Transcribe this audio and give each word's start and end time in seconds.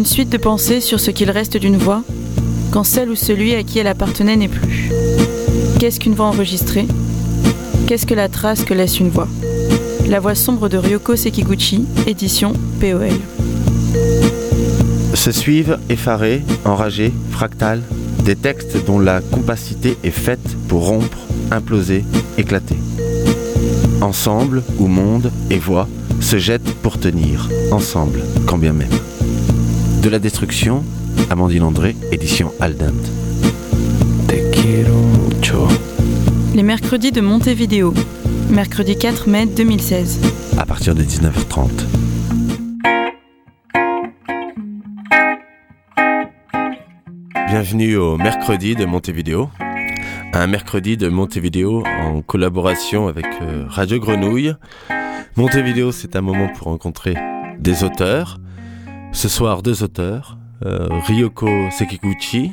Une 0.00 0.06
suite 0.06 0.30
de 0.30 0.38
pensées 0.38 0.80
sur 0.80 0.98
ce 0.98 1.10
qu'il 1.10 1.30
reste 1.30 1.58
d'une 1.58 1.76
voix 1.76 2.02
quand 2.70 2.84
celle 2.84 3.10
ou 3.10 3.14
celui 3.14 3.54
à 3.54 3.62
qui 3.62 3.80
elle 3.80 3.86
appartenait 3.86 4.34
n'est 4.34 4.48
plus. 4.48 4.90
Qu'est-ce 5.78 6.00
qu'une 6.00 6.14
voix 6.14 6.28
enregistrée? 6.28 6.86
Qu'est-ce 7.86 8.06
que 8.06 8.14
la 8.14 8.30
trace 8.30 8.64
que 8.64 8.72
laisse 8.72 8.98
une 8.98 9.10
voix? 9.10 9.28
La 10.08 10.18
voix 10.18 10.34
sombre 10.34 10.70
de 10.70 10.78
Ryoko 10.78 11.16
Sekiguchi, 11.16 11.84
édition 12.06 12.54
POL. 12.80 13.10
Se 15.12 15.32
suivent 15.32 15.78
effarés, 15.90 16.44
enragés, 16.64 17.12
fractales, 17.30 17.82
des 18.24 18.36
textes 18.36 18.82
dont 18.86 19.00
la 19.00 19.20
compacité 19.20 19.98
est 20.02 20.10
faite 20.10 20.56
pour 20.66 20.86
rompre, 20.86 21.18
imploser, 21.50 22.06
éclater. 22.38 22.78
Ensemble, 24.00 24.62
où 24.78 24.86
monde 24.86 25.30
et 25.50 25.58
voix 25.58 25.88
se 26.22 26.38
jettent 26.38 26.72
pour 26.76 26.98
tenir, 26.98 27.50
ensemble, 27.70 28.22
quand 28.46 28.56
bien 28.56 28.72
même. 28.72 28.88
De 30.02 30.08
la 30.08 30.18
destruction, 30.18 30.82
Amandine 31.28 31.62
André, 31.62 31.94
édition 32.10 32.52
Aldent. 32.58 32.94
Les 36.54 36.62
mercredis 36.62 37.12
de 37.12 37.20
Montevideo, 37.20 37.92
mercredi 38.48 38.96
4 38.96 39.28
mai 39.28 39.44
2016. 39.44 40.20
À 40.58 40.64
partir 40.64 40.94
de 40.94 41.02
19h30. 41.02 41.68
Bienvenue 47.48 47.96
au 47.96 48.16
mercredi 48.16 48.74
de 48.74 48.86
Montevideo. 48.86 49.50
Un 50.32 50.46
mercredi 50.46 50.96
de 50.96 51.08
Montevideo 51.08 51.84
en 51.84 52.22
collaboration 52.22 53.06
avec 53.08 53.26
euh, 53.42 53.64
Radio 53.68 54.00
Grenouille. 54.00 54.54
Montevideo, 55.36 55.92
c'est 55.92 56.16
un 56.16 56.22
moment 56.22 56.48
pour 56.48 56.68
rencontrer 56.68 57.16
des 57.58 57.84
auteurs. 57.84 58.38
Ce 59.12 59.28
soir, 59.28 59.62
deux 59.62 59.82
auteurs. 59.82 60.38
Euh, 60.64 60.88
Ryoko 60.90 61.48
Sekiguchi, 61.70 62.52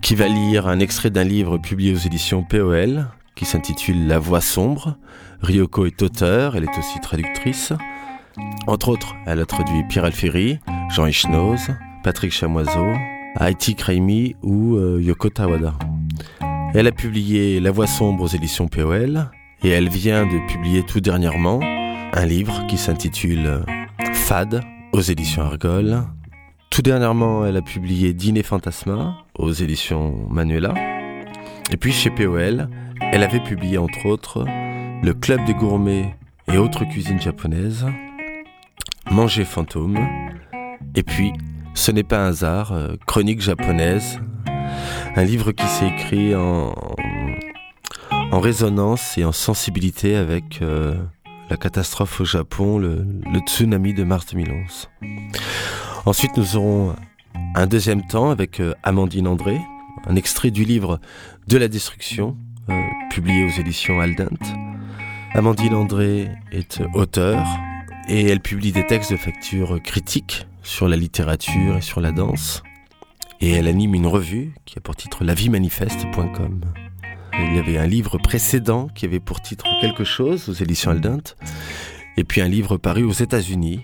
qui 0.00 0.14
va 0.14 0.26
lire 0.26 0.66
un 0.66 0.80
extrait 0.80 1.10
d'un 1.10 1.24
livre 1.24 1.58
publié 1.58 1.92
aux 1.92 1.98
éditions 1.98 2.42
POL, 2.42 3.06
qui 3.34 3.44
s'intitule 3.44 4.06
La 4.06 4.18
voix 4.18 4.40
sombre. 4.40 4.96
Ryoko 5.42 5.86
est 5.86 6.00
auteur, 6.02 6.56
elle 6.56 6.64
est 6.64 6.78
aussi 6.78 7.00
traductrice. 7.00 7.72
Entre 8.66 8.88
autres, 8.88 9.14
elle 9.26 9.40
a 9.40 9.46
traduit 9.46 9.84
Pierre 9.88 10.06
Alferi, 10.06 10.58
Jean 10.90 11.06
Ishnoz, 11.06 11.68
Patrick 12.02 12.32
Chamoiseau, 12.32 12.92
Haiti 13.38 13.74
Kraimi 13.74 14.36
ou 14.42 14.76
euh, 14.76 15.02
Yoko 15.02 15.28
Tawada. 15.28 15.74
Elle 16.74 16.86
a 16.86 16.92
publié 16.92 17.60
La 17.60 17.70
Voix 17.70 17.86
sombre 17.86 18.24
aux 18.24 18.28
éditions 18.28 18.68
POL 18.68 19.28
et 19.62 19.68
elle 19.68 19.90
vient 19.90 20.24
de 20.24 20.46
publier 20.50 20.82
tout 20.82 21.00
dernièrement 21.00 21.60
un 22.14 22.26
livre 22.26 22.66
qui 22.68 22.78
s'intitule 22.78 23.64
Fad 24.14 24.62
aux 24.92 25.00
éditions 25.00 25.42
Argol. 25.42 26.02
Tout 26.70 26.82
dernièrement, 26.82 27.44
elle 27.46 27.56
a 27.56 27.62
publié 27.62 28.12
Dîner 28.12 28.42
Fantasma 28.42 29.16
aux 29.38 29.52
éditions 29.52 30.26
Manuela. 30.30 30.74
Et 31.70 31.76
puis 31.76 31.92
chez 31.92 32.10
POL, 32.10 32.68
elle 33.00 33.22
avait 33.22 33.40
publié 33.40 33.78
entre 33.78 34.06
autres 34.06 34.44
Le 35.02 35.14
Club 35.14 35.44
des 35.46 35.54
gourmets 35.54 36.14
et 36.48 36.58
autres 36.58 36.84
cuisines 36.84 37.20
japonaises, 37.20 37.86
Manger 39.10 39.44
fantôme, 39.44 39.98
et 40.94 41.02
puis 41.02 41.32
ce 41.74 41.90
n'est 41.90 42.02
pas 42.02 42.24
un 42.24 42.28
hasard, 42.28 42.72
euh, 42.72 42.94
Chronique 43.06 43.40
japonaise, 43.40 44.20
un 45.16 45.24
livre 45.24 45.52
qui 45.52 45.66
s'est 45.66 45.88
écrit 45.88 46.34
en, 46.34 46.74
en 48.30 48.40
résonance 48.40 49.18
et 49.18 49.24
en 49.24 49.32
sensibilité 49.32 50.16
avec 50.16 50.60
euh, 50.62 50.94
catastrophe 51.56 52.20
au 52.20 52.24
Japon, 52.24 52.78
le, 52.78 53.06
tsunami 53.46 53.94
de 53.94 54.04
mars 54.04 54.26
2011. 54.26 54.90
Ensuite, 56.06 56.36
nous 56.36 56.56
aurons 56.56 56.96
un 57.54 57.66
deuxième 57.66 58.06
temps 58.06 58.30
avec 58.30 58.60
euh, 58.60 58.74
Amandine 58.82 59.26
André, 59.26 59.60
un 60.06 60.16
extrait 60.16 60.50
du 60.50 60.64
livre 60.64 61.00
De 61.48 61.58
la 61.58 61.68
destruction, 61.68 62.36
publié 63.10 63.44
aux 63.44 63.60
éditions 63.60 64.00
Aldent. 64.00 64.38
Amandine 65.34 65.74
André 65.74 66.28
est 66.50 66.82
auteure 66.94 67.46
et 68.08 68.26
elle 68.26 68.40
publie 68.40 68.72
des 68.72 68.86
textes 68.86 69.12
de 69.12 69.16
facture 69.16 69.80
critique 69.82 70.46
sur 70.62 70.88
la 70.88 70.96
littérature 70.96 71.76
et 71.76 71.82
sur 71.82 72.00
la 72.00 72.12
danse. 72.12 72.62
Et 73.40 73.50
elle 73.52 73.66
anime 73.66 73.94
une 73.94 74.06
revue 74.06 74.54
qui 74.64 74.78
a 74.78 74.80
pour 74.80 74.94
titre 74.94 75.24
lavimanifeste.com. 75.24 76.60
Il 77.38 77.56
y 77.56 77.58
avait 77.58 77.78
un 77.78 77.86
livre 77.86 78.18
précédent 78.18 78.88
qui 78.94 79.06
avait 79.06 79.20
pour 79.20 79.40
titre 79.40 79.64
quelque 79.80 80.04
chose 80.04 80.48
aux 80.48 80.52
éditions 80.52 80.90
Aldent. 80.90 81.22
Et 82.16 82.24
puis 82.24 82.40
un 82.40 82.48
livre 82.48 82.76
paru 82.76 83.04
aux 83.04 83.12
États-Unis, 83.12 83.80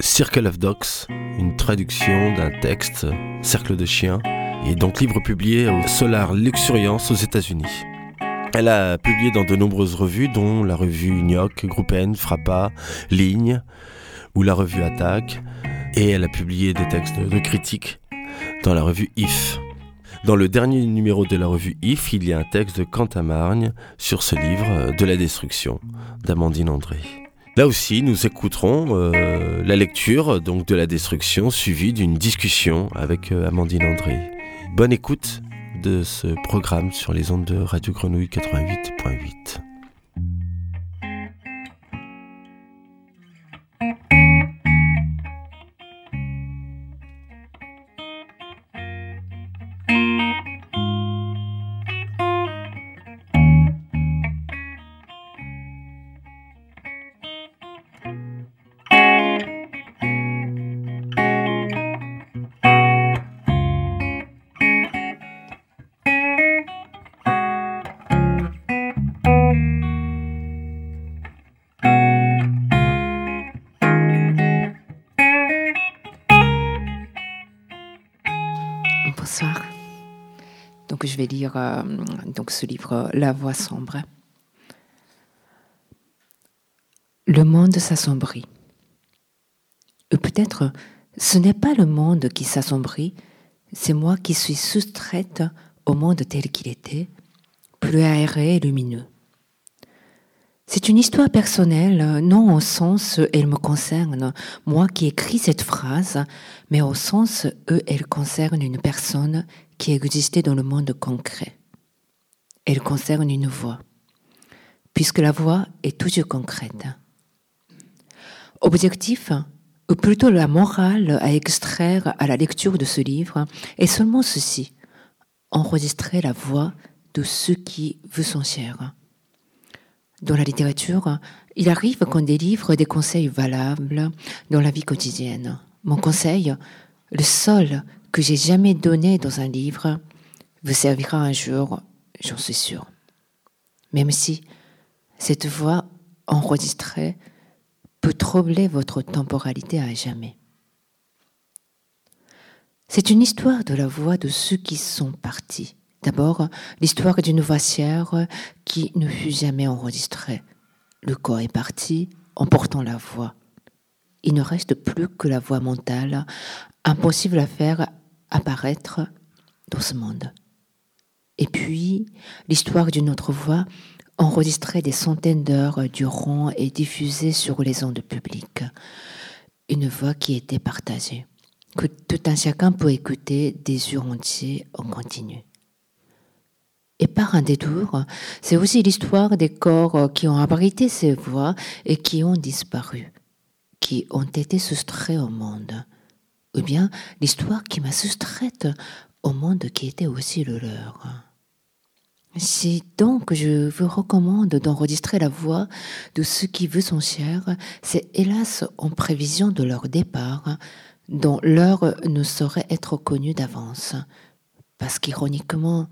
Circle 0.00 0.46
of 0.46 0.58
Dogs, 0.58 1.06
une 1.08 1.56
traduction 1.56 2.34
d'un 2.34 2.50
texte, 2.60 3.06
Cercle 3.42 3.76
de 3.76 3.86
chiens, 3.86 4.18
et 4.66 4.74
donc 4.74 5.00
livre 5.00 5.20
publié 5.20 5.68
au 5.68 5.86
Solar 5.86 6.34
Luxuriance 6.34 7.10
aux 7.10 7.14
États-Unis. 7.14 7.84
Elle 8.52 8.66
a 8.66 8.98
publié 8.98 9.30
dans 9.30 9.44
de 9.44 9.54
nombreuses 9.54 9.94
revues, 9.94 10.28
dont 10.28 10.64
la 10.64 10.74
revue 10.74 11.22
Gnoc, 11.22 11.64
Groupe 11.66 11.92
N, 11.92 12.16
Frappa, 12.16 12.72
Ligne, 13.10 13.62
ou 14.34 14.42
la 14.42 14.54
revue 14.54 14.82
Attaque, 14.82 15.40
et 15.94 16.10
elle 16.10 16.24
a 16.24 16.28
publié 16.28 16.74
des 16.74 16.88
textes 16.88 17.20
de 17.20 17.38
critique 17.38 18.00
dans 18.64 18.74
la 18.74 18.82
revue 18.82 19.10
If. 19.16 19.59
Dans 20.24 20.36
le 20.36 20.48
dernier 20.48 20.84
numéro 20.84 21.24
de 21.24 21.34
la 21.36 21.46
revue 21.46 21.78
If, 21.80 22.12
il 22.12 22.28
y 22.28 22.34
a 22.34 22.38
un 22.38 22.44
texte 22.44 22.78
de 22.78 22.84
Cantamargne 22.84 23.72
sur 23.96 24.22
ce 24.22 24.36
livre 24.36 24.66
euh, 24.68 24.92
de 24.92 25.06
la 25.06 25.16
destruction 25.16 25.80
d'Amandine 26.24 26.68
André. 26.68 26.98
Là 27.56 27.66
aussi, 27.66 28.02
nous 28.02 28.26
écouterons 28.26 28.88
euh, 28.90 29.62
la 29.64 29.76
lecture 29.76 30.42
donc 30.42 30.66
de 30.66 30.76
la 30.76 30.86
destruction 30.86 31.50
suivie 31.50 31.94
d'une 31.94 32.14
discussion 32.14 32.90
avec 32.94 33.32
euh, 33.32 33.48
Amandine 33.48 33.84
André. 33.84 34.30
Bonne 34.76 34.92
écoute 34.92 35.40
de 35.82 36.02
ce 36.02 36.28
programme 36.44 36.92
sur 36.92 37.14
les 37.14 37.30
ondes 37.30 37.46
de 37.46 37.56
Radio 37.56 37.94
Grenouille 37.94 38.28
88.8. 38.28 39.69
euh, 81.56 81.82
donc 82.26 82.50
ce 82.50 82.66
livre 82.66 83.10
La 83.14 83.32
voix 83.32 83.54
sombre. 83.54 83.98
Le 87.26 87.44
monde 87.44 87.76
s'assombrit. 87.76 88.46
Peut-être 90.10 90.72
ce 91.16 91.38
n'est 91.38 91.54
pas 91.54 91.74
le 91.74 91.86
monde 91.86 92.28
qui 92.28 92.44
s'assombrit, 92.44 93.14
c'est 93.72 93.92
moi 93.92 94.16
qui 94.16 94.34
suis 94.34 94.54
soustraite 94.54 95.42
au 95.86 95.94
monde 95.94 96.22
tel 96.28 96.50
qu'il 96.50 96.68
était, 96.68 97.08
plus 97.78 98.02
aéré 98.02 98.56
et 98.56 98.60
lumineux. 98.60 99.06
C'est 100.72 100.88
une 100.88 100.98
histoire 100.98 101.30
personnelle, 101.30 102.20
non 102.22 102.54
au 102.54 102.60
sens 102.60 103.18
elle 103.32 103.48
me 103.48 103.56
concerne, 103.56 104.32
moi 104.66 104.86
qui 104.86 105.08
écris 105.08 105.38
cette 105.38 105.62
phrase, 105.62 106.24
mais 106.70 106.80
au 106.80 106.94
sens 106.94 107.48
où 107.68 107.74
elle 107.88 108.06
concerne 108.06 108.62
une 108.62 108.78
personne 108.78 109.48
qui 109.78 109.90
existait 109.90 110.42
dans 110.42 110.54
le 110.54 110.62
monde 110.62 110.92
concret. 110.92 111.58
Elle 112.66 112.80
concerne 112.80 113.30
une 113.30 113.48
voix, 113.48 113.80
puisque 114.94 115.18
la 115.18 115.32
voix 115.32 115.66
est 115.82 115.98
toujours 115.98 116.28
concrète. 116.28 116.86
Objectif, 118.60 119.32
ou 119.90 119.96
plutôt 119.96 120.30
la 120.30 120.46
morale 120.46 121.18
à 121.20 121.34
extraire 121.34 122.14
à 122.20 122.28
la 122.28 122.36
lecture 122.36 122.78
de 122.78 122.84
ce 122.84 123.00
livre, 123.00 123.44
est 123.76 123.88
seulement 123.88 124.22
ceci, 124.22 124.72
enregistrer 125.50 126.20
la 126.20 126.32
voix 126.32 126.74
de 127.14 127.24
ceux 127.24 127.54
qui 127.54 127.98
vous 128.12 128.22
sont 128.22 128.44
chers. 128.44 128.94
Dans 130.22 130.36
la 130.36 130.44
littérature, 130.44 131.18
il 131.56 131.68
arrive 131.68 131.98
qu'on 131.98 132.20
délivre 132.20 132.74
des 132.74 132.84
conseils 132.84 133.28
valables 133.28 134.10
dans 134.50 134.60
la 134.60 134.70
vie 134.70 134.82
quotidienne. 134.82 135.58
Mon 135.84 135.96
conseil, 135.96 136.54
le 137.10 137.22
seul 137.22 137.82
que 138.12 138.20
j'ai 138.20 138.36
jamais 138.36 138.74
donné 138.74 139.18
dans 139.18 139.40
un 139.40 139.48
livre 139.48 139.98
vous 140.62 140.74
servira 140.74 141.18
un 141.18 141.32
jour, 141.32 141.80
j'en 142.20 142.36
suis 142.36 142.54
sûr. 142.54 142.86
Même 143.92 144.10
si 144.10 144.42
cette 145.18 145.46
voix 145.46 145.86
enregistrée 146.26 147.16
peut 148.00 148.12
troubler 148.12 148.68
votre 148.68 149.02
temporalité 149.02 149.80
à 149.80 149.92
jamais. 149.94 150.36
C'est 152.88 153.10
une 153.10 153.22
histoire 153.22 153.64
de 153.64 153.74
la 153.74 153.86
voix 153.86 154.16
de 154.16 154.28
ceux 154.28 154.56
qui 154.56 154.76
sont 154.76 155.12
partis. 155.12 155.76
D'abord, 156.02 156.48
l'histoire 156.80 157.16
d'une 157.16 157.40
voix 157.40 157.58
chère 157.58 158.26
qui 158.64 158.92
ne 158.94 159.08
fut 159.08 159.30
jamais 159.30 159.66
enregistrée. 159.66 160.42
Le 161.02 161.14
corps 161.14 161.40
est 161.40 161.52
parti, 161.52 162.08
emportant 162.36 162.82
la 162.82 162.96
voix. 162.96 163.34
Il 164.22 164.34
ne 164.34 164.42
reste 164.42 164.74
plus 164.74 165.08
que 165.08 165.28
la 165.28 165.38
voix 165.38 165.60
mentale, 165.60 166.26
impossible 166.84 167.38
à 167.38 167.46
faire 167.46 167.88
apparaître 168.30 169.00
dans 169.70 169.80
ce 169.80 169.94
monde. 169.94 170.32
Et 171.38 171.46
puis, 171.46 172.06
l'histoire 172.48 172.90
d'une 172.90 173.10
autre 173.10 173.32
voix, 173.32 173.64
enregistrée 174.18 174.82
des 174.82 174.92
centaines 174.92 175.44
d'heures 175.44 175.88
durant 175.88 176.50
et 176.50 176.70
diffusée 176.70 177.32
sur 177.32 177.62
les 177.62 177.82
ondes 177.84 178.02
publiques. 178.02 178.64
Une 179.70 179.88
voix 179.88 180.14
qui 180.14 180.34
était 180.34 180.58
partagée, 180.58 181.26
que 181.76 181.86
tout 181.86 182.20
un 182.26 182.36
chacun 182.36 182.72
peut 182.72 182.92
écouter 182.92 183.52
des 183.64 183.92
yeux 183.92 184.00
entiers 184.00 184.66
en 184.74 184.82
continu. 184.82 185.44
Et 187.00 187.06
par 187.06 187.34
un 187.34 187.40
détour, 187.40 188.04
c'est 188.42 188.58
aussi 188.58 188.82
l'histoire 188.82 189.38
des 189.38 189.48
corps 189.48 190.12
qui 190.12 190.28
ont 190.28 190.36
abrité 190.36 190.90
ces 190.90 191.14
voix 191.14 191.54
et 191.86 191.96
qui 191.96 192.22
ont 192.22 192.34
disparu, 192.34 193.10
qui 193.80 194.06
ont 194.10 194.24
été 194.24 194.58
soustraits 194.58 195.18
au 195.18 195.28
monde, 195.28 195.86
ou 196.54 196.60
bien 196.60 196.90
l'histoire 197.22 197.64
qui 197.64 197.80
m'a 197.80 197.90
soustraite 197.90 198.68
au 199.22 199.32
monde 199.32 199.64
qui 199.72 199.88
était 199.88 200.06
aussi 200.06 200.44
le 200.44 200.58
leur. 200.58 201.24
Si 202.36 202.84
donc 202.98 203.32
je 203.32 203.70
vous 203.70 203.88
recommande 203.88 204.50
d'enregistrer 204.50 205.18
la 205.18 205.30
voix 205.30 205.68
de 206.14 206.22
ceux 206.22 206.46
qui 206.46 206.66
vous 206.66 206.82
sont 206.82 207.00
chers, 207.00 207.56
c'est 207.82 208.10
hélas 208.14 208.64
en 208.76 208.90
prévision 208.90 209.48
de 209.48 209.64
leur 209.64 209.88
départ, 209.88 210.58
dont 211.08 211.40
l'heure 211.42 211.96
ne 212.06 212.22
saurait 212.22 212.66
être 212.68 212.98
connue 212.98 213.34
d'avance, 213.34 213.96
parce 214.76 214.98
qu'ironiquement, 214.98 215.88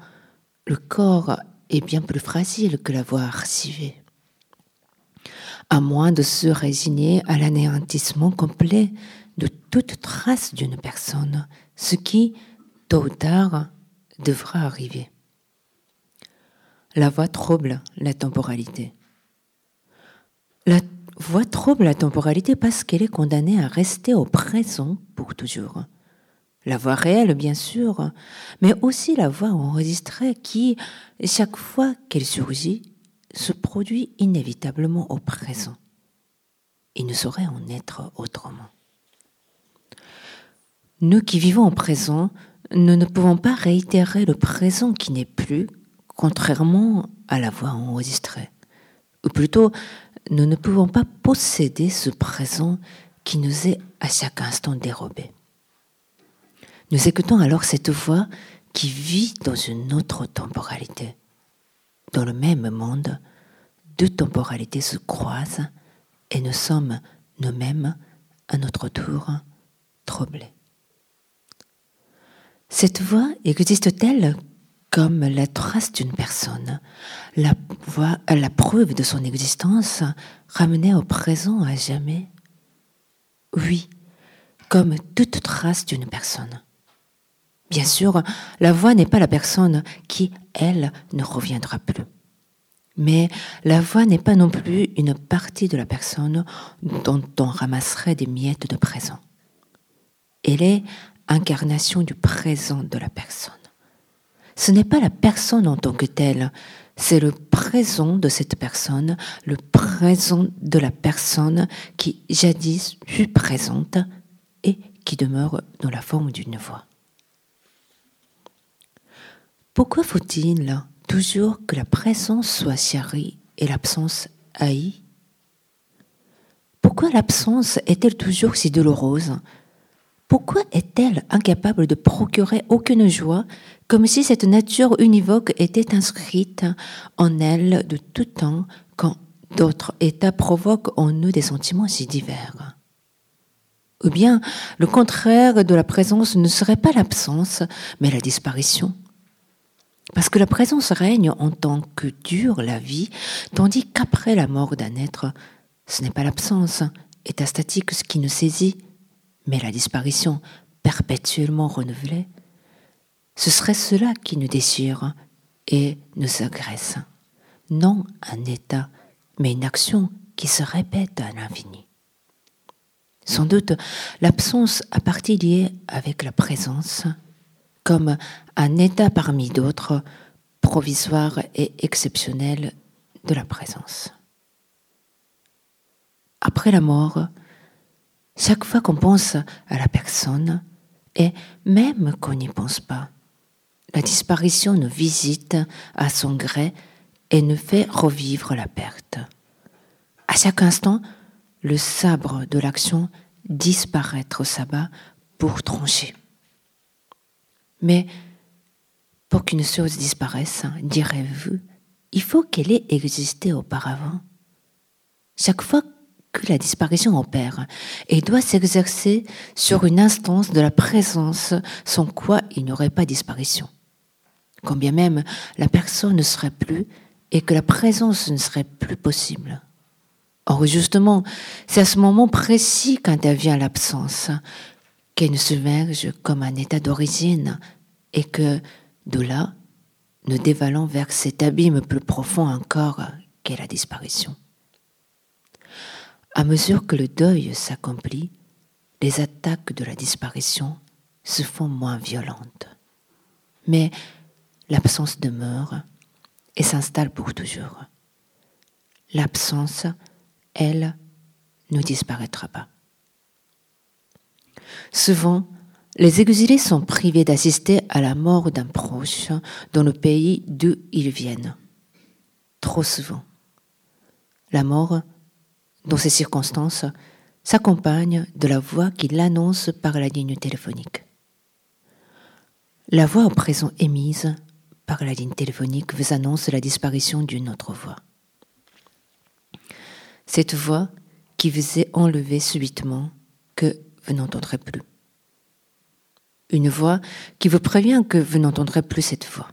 le 0.68 0.76
corps 0.76 1.40
est 1.70 1.80
bien 1.80 2.02
plus 2.02 2.20
fragile 2.20 2.78
que 2.78 2.92
la 2.92 3.02
voix 3.02 3.22
archivée. 3.22 3.94
À 5.70 5.80
moins 5.80 6.12
de 6.12 6.22
se 6.22 6.48
résigner 6.48 7.22
à 7.26 7.38
l'anéantissement 7.38 8.30
complet 8.30 8.90
de 9.38 9.48
toute 9.70 10.00
trace 10.00 10.54
d'une 10.54 10.76
personne, 10.76 11.48
ce 11.74 11.96
qui, 11.96 12.34
tôt 12.88 13.04
ou 13.04 13.08
tard, 13.08 13.68
devra 14.18 14.60
arriver. 14.60 15.10
La 16.94 17.08
voix 17.08 17.28
trouble 17.28 17.80
la 17.96 18.12
temporalité. 18.12 18.94
La 20.66 20.80
voix 21.16 21.44
trouble 21.44 21.84
la 21.84 21.94
temporalité 21.94 22.56
parce 22.56 22.84
qu'elle 22.84 23.02
est 23.02 23.08
condamnée 23.08 23.62
à 23.62 23.68
rester 23.68 24.14
au 24.14 24.24
présent 24.24 24.98
pour 25.14 25.34
toujours 25.34 25.84
la 26.68 26.76
voix 26.76 26.94
réelle 26.94 27.34
bien 27.34 27.54
sûr, 27.54 28.10
mais 28.60 28.74
aussi 28.82 29.16
la 29.16 29.30
voix 29.30 29.48
enregistrée 29.48 30.34
qui, 30.34 30.76
chaque 31.24 31.56
fois 31.56 31.94
qu'elle 32.08 32.26
surgit, 32.26 32.82
se 33.34 33.52
produit 33.52 34.10
inévitablement 34.18 35.10
au 35.10 35.18
présent. 35.18 35.76
Il 36.94 37.06
ne 37.06 37.14
saurait 37.14 37.46
en 37.46 37.66
être 37.68 38.12
autrement. 38.16 38.68
Nous 41.00 41.22
qui 41.22 41.38
vivons 41.38 41.66
au 41.66 41.70
présent, 41.70 42.30
nous 42.70 42.96
ne 42.96 43.06
pouvons 43.06 43.38
pas 43.38 43.54
réitérer 43.54 44.26
le 44.26 44.34
présent 44.34 44.92
qui 44.92 45.10
n'est 45.12 45.24
plus, 45.24 45.68
contrairement 46.08 47.08
à 47.28 47.40
la 47.40 47.48
voix 47.48 47.70
enregistrée. 47.70 48.50
Ou 49.24 49.30
plutôt, 49.30 49.72
nous 50.30 50.44
ne 50.44 50.56
pouvons 50.56 50.86
pas 50.88 51.04
posséder 51.22 51.88
ce 51.88 52.10
présent 52.10 52.78
qui 53.24 53.38
nous 53.38 53.68
est 53.68 53.78
à 54.00 54.08
chaque 54.08 54.42
instant 54.42 54.74
dérobé. 54.74 55.30
Nous 56.90 57.06
écoutons 57.06 57.38
alors 57.38 57.64
cette 57.64 57.90
voix 57.90 58.28
qui 58.72 58.88
vit 58.88 59.34
dans 59.44 59.54
une 59.54 59.92
autre 59.92 60.24
temporalité. 60.24 61.18
Dans 62.14 62.24
le 62.24 62.32
même 62.32 62.70
monde, 62.70 63.18
deux 63.98 64.08
temporalités 64.08 64.80
se 64.80 64.96
croisent 64.96 65.68
et 66.30 66.40
nous 66.40 66.52
sommes 66.52 67.00
nous-mêmes, 67.40 67.94
à 68.48 68.56
notre 68.56 68.88
tour, 68.88 69.30
troublés. 70.06 70.54
Cette 72.70 73.02
voix 73.02 73.28
existe-t-elle 73.44 74.36
comme 74.90 75.20
la 75.20 75.46
trace 75.46 75.92
d'une 75.92 76.12
personne, 76.12 76.80
la, 77.36 77.52
voix, 77.86 78.16
la 78.30 78.48
preuve 78.48 78.94
de 78.94 79.02
son 79.02 79.22
existence 79.24 80.02
ramenée 80.48 80.94
au 80.94 81.02
présent 81.02 81.62
à 81.62 81.74
jamais? 81.74 82.28
Oui, 83.54 83.90
comme 84.70 84.96
toute 85.14 85.42
trace 85.42 85.84
d'une 85.84 86.06
personne. 86.06 86.62
Bien 87.70 87.84
sûr, 87.84 88.22
la 88.60 88.72
voix 88.72 88.94
n'est 88.94 89.06
pas 89.06 89.18
la 89.18 89.28
personne 89.28 89.82
qui, 90.08 90.32
elle, 90.54 90.92
ne 91.12 91.22
reviendra 91.22 91.78
plus. 91.78 92.04
Mais 92.96 93.28
la 93.64 93.80
voix 93.80 94.06
n'est 94.06 94.18
pas 94.18 94.34
non 94.34 94.50
plus 94.50 94.88
une 94.96 95.14
partie 95.14 95.68
de 95.68 95.76
la 95.76 95.86
personne 95.86 96.44
dont 96.82 97.22
on 97.38 97.46
ramasserait 97.46 98.16
des 98.16 98.26
miettes 98.26 98.68
de 98.68 98.76
présent. 98.76 99.20
Elle 100.42 100.62
est 100.62 100.82
incarnation 101.28 102.02
du 102.02 102.14
présent 102.14 102.82
de 102.82 102.98
la 102.98 103.08
personne. 103.08 103.54
Ce 104.56 104.72
n'est 104.72 104.84
pas 104.84 104.98
la 104.98 105.10
personne 105.10 105.68
en 105.68 105.76
tant 105.76 105.92
que 105.92 106.06
telle, 106.06 106.52
c'est 106.96 107.20
le 107.20 107.30
présent 107.30 108.16
de 108.16 108.28
cette 108.28 108.56
personne, 108.56 109.16
le 109.44 109.56
présent 109.56 110.46
de 110.60 110.78
la 110.80 110.90
personne 110.90 111.68
qui 111.96 112.24
jadis 112.28 112.96
fut 113.06 113.28
présente 113.28 113.98
et 114.64 114.80
qui 115.04 115.14
demeure 115.14 115.62
dans 115.78 115.90
la 115.90 116.00
forme 116.00 116.32
d'une 116.32 116.56
voix. 116.56 116.87
Pourquoi 119.78 120.02
faut-il 120.02 120.82
toujours 121.06 121.60
que 121.64 121.76
la 121.76 121.84
présence 121.84 122.50
soit 122.50 122.74
chérie 122.74 123.38
et 123.58 123.68
l'absence 123.68 124.26
haïe? 124.54 125.04
Pourquoi 126.82 127.10
l'absence 127.10 127.78
est-elle 127.86 128.16
toujours 128.16 128.56
si 128.56 128.72
douloureuse? 128.72 129.38
Pourquoi 130.26 130.62
est-elle 130.72 131.22
incapable 131.30 131.86
de 131.86 131.94
procurer 131.94 132.64
aucune 132.68 133.06
joie, 133.06 133.44
comme 133.86 134.08
si 134.08 134.24
cette 134.24 134.42
nature 134.42 134.96
univoque 134.98 135.54
était 135.58 135.94
inscrite 135.94 136.66
en 137.16 137.38
elle 137.38 137.86
de 137.86 137.98
tout 137.98 138.24
temps 138.24 138.66
quand 138.96 139.14
d'autres 139.56 139.94
états 140.00 140.32
provoquent 140.32 140.98
en 140.98 141.12
nous 141.12 141.30
des 141.30 141.40
sentiments 141.40 141.86
si 141.86 142.08
divers? 142.08 142.76
Ou 144.02 144.10
bien 144.10 144.40
le 144.78 144.88
contraire 144.88 145.64
de 145.64 145.74
la 145.76 145.84
présence 145.84 146.34
ne 146.34 146.48
serait 146.48 146.74
pas 146.74 146.90
l'absence, 146.90 147.62
mais 148.00 148.10
la 148.10 148.18
disparition? 148.18 148.92
Parce 150.14 150.28
que 150.28 150.38
la 150.38 150.46
présence 150.46 150.92
règne 150.92 151.30
en 151.30 151.50
tant 151.50 151.82
que 151.96 152.08
dure 152.24 152.62
la 152.62 152.78
vie, 152.78 153.10
tandis 153.54 153.86
qu'après 153.86 154.34
la 154.34 154.46
mort 154.46 154.76
d'un 154.76 154.96
être, 154.96 155.32
ce 155.86 156.02
n'est 156.02 156.10
pas 156.10 156.24
l'absence 156.24 156.82
étastatique 157.24 157.92
ce 157.92 158.04
qui 158.04 158.18
nous 158.18 158.28
saisit, 158.28 158.78
mais 159.46 159.58
la 159.58 159.70
disparition 159.70 160.40
perpétuellement 160.82 161.68
renouvelée. 161.68 162.26
Ce 163.36 163.50
serait 163.50 163.74
cela 163.74 164.14
qui 164.24 164.36
nous 164.36 164.48
déchire 164.48 165.14
et 165.66 165.98
nous 166.16 166.42
agresse. 166.42 166.96
Non 167.70 168.04
un 168.22 168.44
état, 168.44 168.88
mais 169.38 169.52
une 169.52 169.64
action 169.64 170.10
qui 170.36 170.48
se 170.48 170.62
répète 170.62 171.20
à 171.20 171.32
l'infini. 171.32 171.86
Sans 173.24 173.44
doute, 173.44 173.72
l'absence 174.22 174.82
a 174.90 175.00
partie 175.00 175.36
liée 175.36 175.70
avec 175.86 176.22
la 176.22 176.32
présence 176.32 177.04
comme 177.88 178.18
un 178.56 178.76
état 178.76 179.08
parmi 179.08 179.48
d'autres, 179.48 180.02
provisoire 180.60 181.38
et 181.54 181.72
exceptionnel 181.78 182.72
de 183.24 183.32
la 183.32 183.46
présence. 183.46 184.12
Après 186.42 186.70
la 186.70 186.82
mort, 186.82 187.28
chaque 188.36 188.64
fois 188.64 188.82
qu'on 188.82 188.94
pense 188.94 189.36
à 189.36 189.78
la 189.78 189.88
personne, 189.88 190.62
et 191.16 191.32
même 191.64 192.14
qu'on 192.20 192.34
n'y 192.34 192.48
pense 192.48 192.78
pas, 192.78 193.08
la 193.94 194.02
disparition 194.02 194.74
nous 194.74 194.90
visite 194.90 195.56
à 195.94 196.10
son 196.10 196.34
gré 196.36 196.74
et 197.30 197.40
nous 197.40 197.56
fait 197.56 197.86
revivre 197.88 198.54
la 198.54 198.68
perte. 198.68 199.16
À 200.26 200.34
chaque 200.34 200.60
instant, 200.60 201.00
le 201.62 201.78
sabre 201.78 202.44
de 202.50 202.58
l'action 202.58 203.08
disparaître 203.48 204.42
au 204.42 204.44
sabbat 204.44 204.90
pour 205.38 205.62
trancher. 205.62 206.14
Mais 207.82 208.06
pour 209.28 209.44
qu'une 209.44 209.64
chose 209.64 209.96
disparaisse, 209.98 210.64
direz-vous, 210.82 211.58
il 212.12 212.22
faut 212.22 212.42
qu'elle 212.42 212.72
ait 212.72 212.86
existé 212.88 213.52
auparavant. 213.52 214.20
Chaque 215.36 215.62
fois 215.62 215.82
que 216.32 216.46
la 216.48 216.58
disparition 216.58 217.18
opère, 217.18 217.66
elle 218.08 218.22
doit 218.22 218.40
s'exercer 218.40 219.24
sur 219.54 219.84
une 219.84 220.00
instance 220.00 220.50
de 220.50 220.60
la 220.60 220.70
présence 220.70 221.54
sans 221.84 222.06
quoi 222.06 222.40
il 222.56 222.64
n'y 222.64 222.72
aurait 222.72 222.90
pas 222.90 223.04
disparition. 223.04 223.68
Quand 224.64 224.76
bien 224.76 224.92
même 224.92 225.22
la 225.56 225.68
personne 225.68 226.16
ne 226.16 226.22
serait 226.22 226.50
plus 226.50 226.86
et 227.30 227.40
que 227.40 227.54
la 227.54 227.62
présence 227.62 228.30
ne 228.30 228.36
serait 228.36 228.64
plus 228.64 228.96
possible. 228.96 229.62
Or, 230.46 230.64
justement, 230.64 231.24
c'est 231.66 231.82
à 231.82 231.84
ce 231.84 231.98
moment 231.98 232.26
précis 232.26 232.98
qu'intervient 233.02 233.58
l'absence, 233.58 234.30
qu'elle 235.18 235.32
ne 235.32 235.36
submerge 235.36 236.12
comme 236.22 236.44
un 236.44 236.54
état 236.54 236.78
d'origine 236.78 237.58
et 238.12 238.22
que, 238.22 238.60
de 239.06 239.20
là, 239.20 239.52
nous 240.28 240.38
dévalons 240.38 240.86
vers 240.86 241.10
cet 241.10 241.42
abîme 241.42 241.80
plus 241.80 241.98
profond 241.98 242.46
encore 242.46 243.00
qu'est 243.42 243.56
la 243.56 243.66
disparition. 243.66 244.36
À 246.36 246.44
mesure 246.44 246.86
que 246.86 246.94
le 246.94 247.08
deuil 247.08 247.52
s'accomplit, 247.52 248.30
les 249.02 249.20
attaques 249.20 249.72
de 249.72 249.84
la 249.84 249.96
disparition 249.96 250.78
se 251.24 251.42
font 251.42 251.66
moins 251.66 251.98
violentes. 251.98 252.68
Mais 253.66 253.90
l'absence 254.68 255.18
demeure 255.18 255.82
et 256.54 256.62
s'installe 256.62 257.10
pour 257.10 257.34
toujours. 257.34 257.86
L'absence, 259.14 259.84
elle, 260.54 260.96
ne 261.72 261.82
disparaîtra 261.82 262.46
pas. 262.46 262.68
Souvent, 264.92 265.48
les 265.96 266.20
exilés 266.20 266.58
sont 266.58 266.80
privés 266.80 267.24
d'assister 267.24 267.80
à 267.88 268.00
la 268.00 268.14
mort 268.14 268.50
d'un 268.50 268.66
proche 268.66 269.30
dans 269.72 269.82
le 269.82 269.92
pays 269.92 270.44
d'où 270.46 270.76
ils 270.92 271.10
viennent. 271.10 271.56
Trop 272.60 272.82
souvent. 272.82 273.22
La 274.52 274.64
mort, 274.64 275.02
dans 275.86 275.96
ces 275.96 276.10
circonstances, 276.10 276.84
s'accompagne 277.42 278.26
de 278.36 278.48
la 278.48 278.58
voix 278.58 278.90
qui 278.90 279.08
l'annonce 279.08 279.70
par 279.82 279.98
la 279.98 280.08
ligne 280.08 280.36
téléphonique. 280.36 281.04
La 282.90 283.06
voix 283.06 283.24
au 283.24 283.30
présent 283.30 283.70
émise 283.78 284.34
par 284.86 285.04
la 285.04 285.12
ligne 285.12 285.34
téléphonique 285.34 285.94
vous 285.94 286.12
annonce 286.14 286.48
la 286.48 286.60
disparition 286.60 287.22
d'une 287.22 287.50
autre 287.50 287.72
voix. 287.72 287.96
Cette 290.26 290.54
voix 290.54 290.88
qui 291.36 291.50
vous 291.50 291.78
est 291.78 291.90
enlevée 291.92 292.40
subitement 292.40 293.10
que 293.56 293.78
vous 294.08 294.14
n'entendrez 294.14 294.58
plus. 294.58 294.82
Une 296.50 296.68
voix 296.68 297.00
qui 297.38 297.48
vous 297.48 297.60
prévient 297.60 298.02
que 298.08 298.18
vous 298.18 298.38
n'entendrez 298.38 298.82
plus 298.82 299.02
cette 299.02 299.26
voix. 299.26 299.48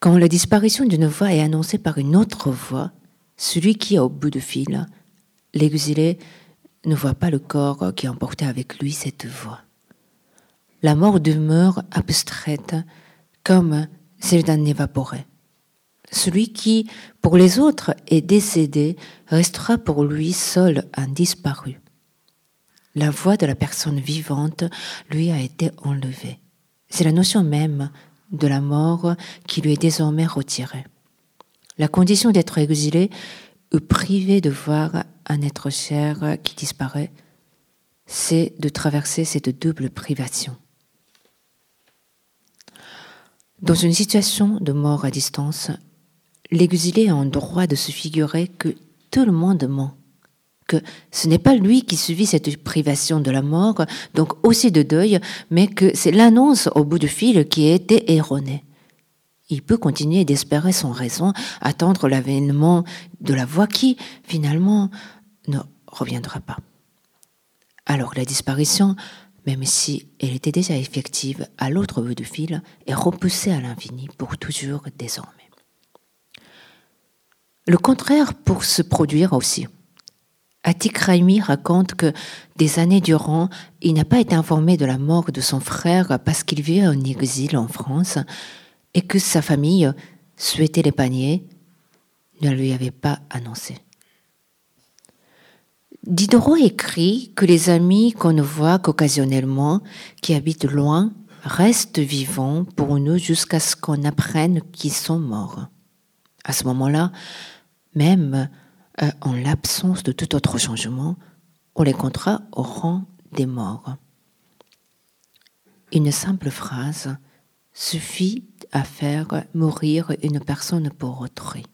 Quand 0.00 0.18
la 0.18 0.28
disparition 0.28 0.84
d'une 0.84 1.06
voix 1.06 1.32
est 1.32 1.40
annoncée 1.40 1.78
par 1.78 1.98
une 1.98 2.16
autre 2.16 2.50
voix, 2.50 2.90
celui 3.36 3.76
qui 3.76 3.94
est 3.94 4.00
au 4.00 4.08
bout 4.08 4.30
de 4.30 4.40
fil, 4.40 4.86
l'exilé, 5.54 6.18
ne 6.84 6.96
voit 6.96 7.14
pas 7.14 7.30
le 7.30 7.38
corps 7.38 7.94
qui 7.94 8.08
emportait 8.08 8.46
avec 8.46 8.80
lui 8.80 8.92
cette 8.92 9.26
voix 9.26 9.60
la 10.82 10.94
mort 10.94 11.20
demeure 11.20 11.82
abstraite 11.90 12.74
comme 13.44 13.86
celle 14.18 14.42
d'un 14.42 14.64
évaporé. 14.64 15.26
Celui 16.10 16.52
qui, 16.52 16.88
pour 17.22 17.36
les 17.36 17.58
autres, 17.58 17.94
est 18.08 18.20
décédé 18.20 18.96
restera 19.28 19.78
pour 19.78 20.04
lui 20.04 20.32
seul 20.32 20.84
un 20.94 21.08
disparu. 21.08 21.80
La 22.94 23.10
voix 23.10 23.36
de 23.36 23.46
la 23.46 23.54
personne 23.54 24.00
vivante 24.00 24.64
lui 25.10 25.30
a 25.30 25.40
été 25.40 25.70
enlevée. 25.78 26.38
C'est 26.88 27.04
la 27.04 27.12
notion 27.12 27.42
même 27.42 27.90
de 28.32 28.46
la 28.46 28.60
mort 28.60 29.14
qui 29.46 29.62
lui 29.62 29.72
est 29.72 29.80
désormais 29.80 30.26
retirée. 30.26 30.84
La 31.78 31.88
condition 31.88 32.30
d'être 32.30 32.58
exilé 32.58 33.10
ou 33.72 33.80
privé 33.80 34.40
de 34.40 34.50
voir 34.50 35.04
un 35.26 35.40
être 35.40 35.70
cher 35.70 36.36
qui 36.42 36.54
disparaît, 36.54 37.10
c'est 38.06 38.54
de 38.58 38.68
traverser 38.68 39.24
cette 39.24 39.58
double 39.58 39.88
privation. 39.88 40.56
Dans 43.62 43.74
une 43.74 43.94
situation 43.94 44.58
de 44.60 44.72
mort 44.72 45.04
à 45.04 45.10
distance, 45.10 45.70
l'exilé 46.50 47.08
a 47.08 47.16
en 47.16 47.24
droit 47.24 47.66
de 47.66 47.76
se 47.76 47.92
figurer 47.92 48.48
que 48.48 48.74
tout 49.10 49.24
le 49.24 49.32
monde 49.32 49.64
ment, 49.68 49.96
ce 51.10 51.28
n'est 51.28 51.38
pas 51.38 51.54
lui 51.54 51.82
qui 51.82 51.96
subit 51.96 52.26
cette 52.26 52.62
privation 52.62 53.20
de 53.20 53.30
la 53.30 53.42
mort, 53.42 53.84
donc 54.14 54.46
aussi 54.46 54.70
de 54.70 54.82
deuil, 54.82 55.20
mais 55.50 55.66
que 55.66 55.90
c'est 55.94 56.12
l'annonce 56.12 56.68
au 56.74 56.84
bout 56.84 56.98
du 56.98 57.08
fil 57.08 57.48
qui 57.48 57.70
a 57.70 57.74
été 57.74 58.12
erronée. 58.12 58.64
Il 59.48 59.62
peut 59.62 59.76
continuer 59.76 60.24
d'espérer 60.24 60.72
son 60.72 60.92
raison, 60.92 61.32
attendre 61.60 62.08
l'avènement 62.08 62.84
de 63.20 63.34
la 63.34 63.44
voix 63.44 63.66
qui, 63.66 63.96
finalement, 64.24 64.90
ne 65.48 65.58
reviendra 65.86 66.40
pas. 66.40 66.56
Alors 67.84 68.12
la 68.16 68.24
disparition 68.24 68.96
même 69.46 69.64
si 69.64 70.08
elle 70.20 70.34
était 70.34 70.52
déjà 70.52 70.76
effective 70.76 71.48
à 71.58 71.70
l'autre 71.70 72.00
bout 72.02 72.14
du 72.14 72.24
fil, 72.24 72.62
est 72.86 72.94
repoussée 72.94 73.50
à 73.50 73.60
l'infini 73.60 74.08
pour 74.18 74.38
toujours 74.38 74.84
désormais. 74.98 75.30
Le 77.66 77.78
contraire 77.78 78.34
pour 78.34 78.64
se 78.64 78.82
produire 78.82 79.32
aussi. 79.32 79.66
Atik 80.64 80.96
Raimi 80.98 81.40
raconte 81.40 81.94
que 81.94 82.12
des 82.56 82.78
années 82.78 83.00
durant, 83.00 83.48
il 83.80 83.94
n'a 83.94 84.04
pas 84.04 84.20
été 84.20 84.34
informé 84.34 84.76
de 84.76 84.84
la 84.84 84.98
mort 84.98 85.32
de 85.32 85.40
son 85.40 85.58
frère 85.58 86.20
parce 86.24 86.44
qu'il 86.44 86.62
vivait 86.62 86.86
en 86.86 87.00
exil 87.02 87.56
en 87.56 87.66
France 87.66 88.18
et 88.94 89.02
que 89.02 89.18
sa 89.18 89.42
famille 89.42 89.90
souhaitait 90.36 90.82
l'épargner, 90.82 91.44
ne 92.42 92.50
lui 92.50 92.72
avait 92.72 92.90
pas 92.90 93.20
annoncé. 93.30 93.78
Diderot 96.06 96.56
écrit 96.56 97.32
que 97.36 97.44
les 97.44 97.70
amis 97.70 98.12
qu'on 98.12 98.32
ne 98.32 98.42
voit 98.42 98.78
qu'occasionnellement, 98.78 99.82
qui 100.20 100.34
habitent 100.34 100.64
loin, 100.64 101.12
restent 101.44 102.00
vivants 102.00 102.64
pour 102.64 102.98
nous 102.98 103.18
jusqu'à 103.18 103.60
ce 103.60 103.76
qu'on 103.76 104.04
apprenne 104.04 104.62
qu'ils 104.72 104.92
sont 104.92 105.18
morts. 105.18 105.66
À 106.44 106.52
ce 106.52 106.64
moment-là, 106.64 107.12
même 107.94 108.48
euh, 109.00 109.10
en 109.20 109.32
l'absence 109.32 110.02
de 110.02 110.12
tout 110.12 110.34
autre 110.34 110.58
changement, 110.58 111.16
on 111.74 111.82
les 111.82 111.94
comptera 111.94 112.42
au 112.52 112.62
rang 112.62 113.04
des 113.32 113.46
morts. 113.46 113.96
Une 115.92 116.12
simple 116.12 116.50
phrase 116.50 117.16
suffit 117.72 118.44
à 118.72 118.84
faire 118.84 119.44
mourir 119.54 120.12
une 120.22 120.40
personne 120.40 120.90
pour 120.90 121.20
autrui. 121.20 121.64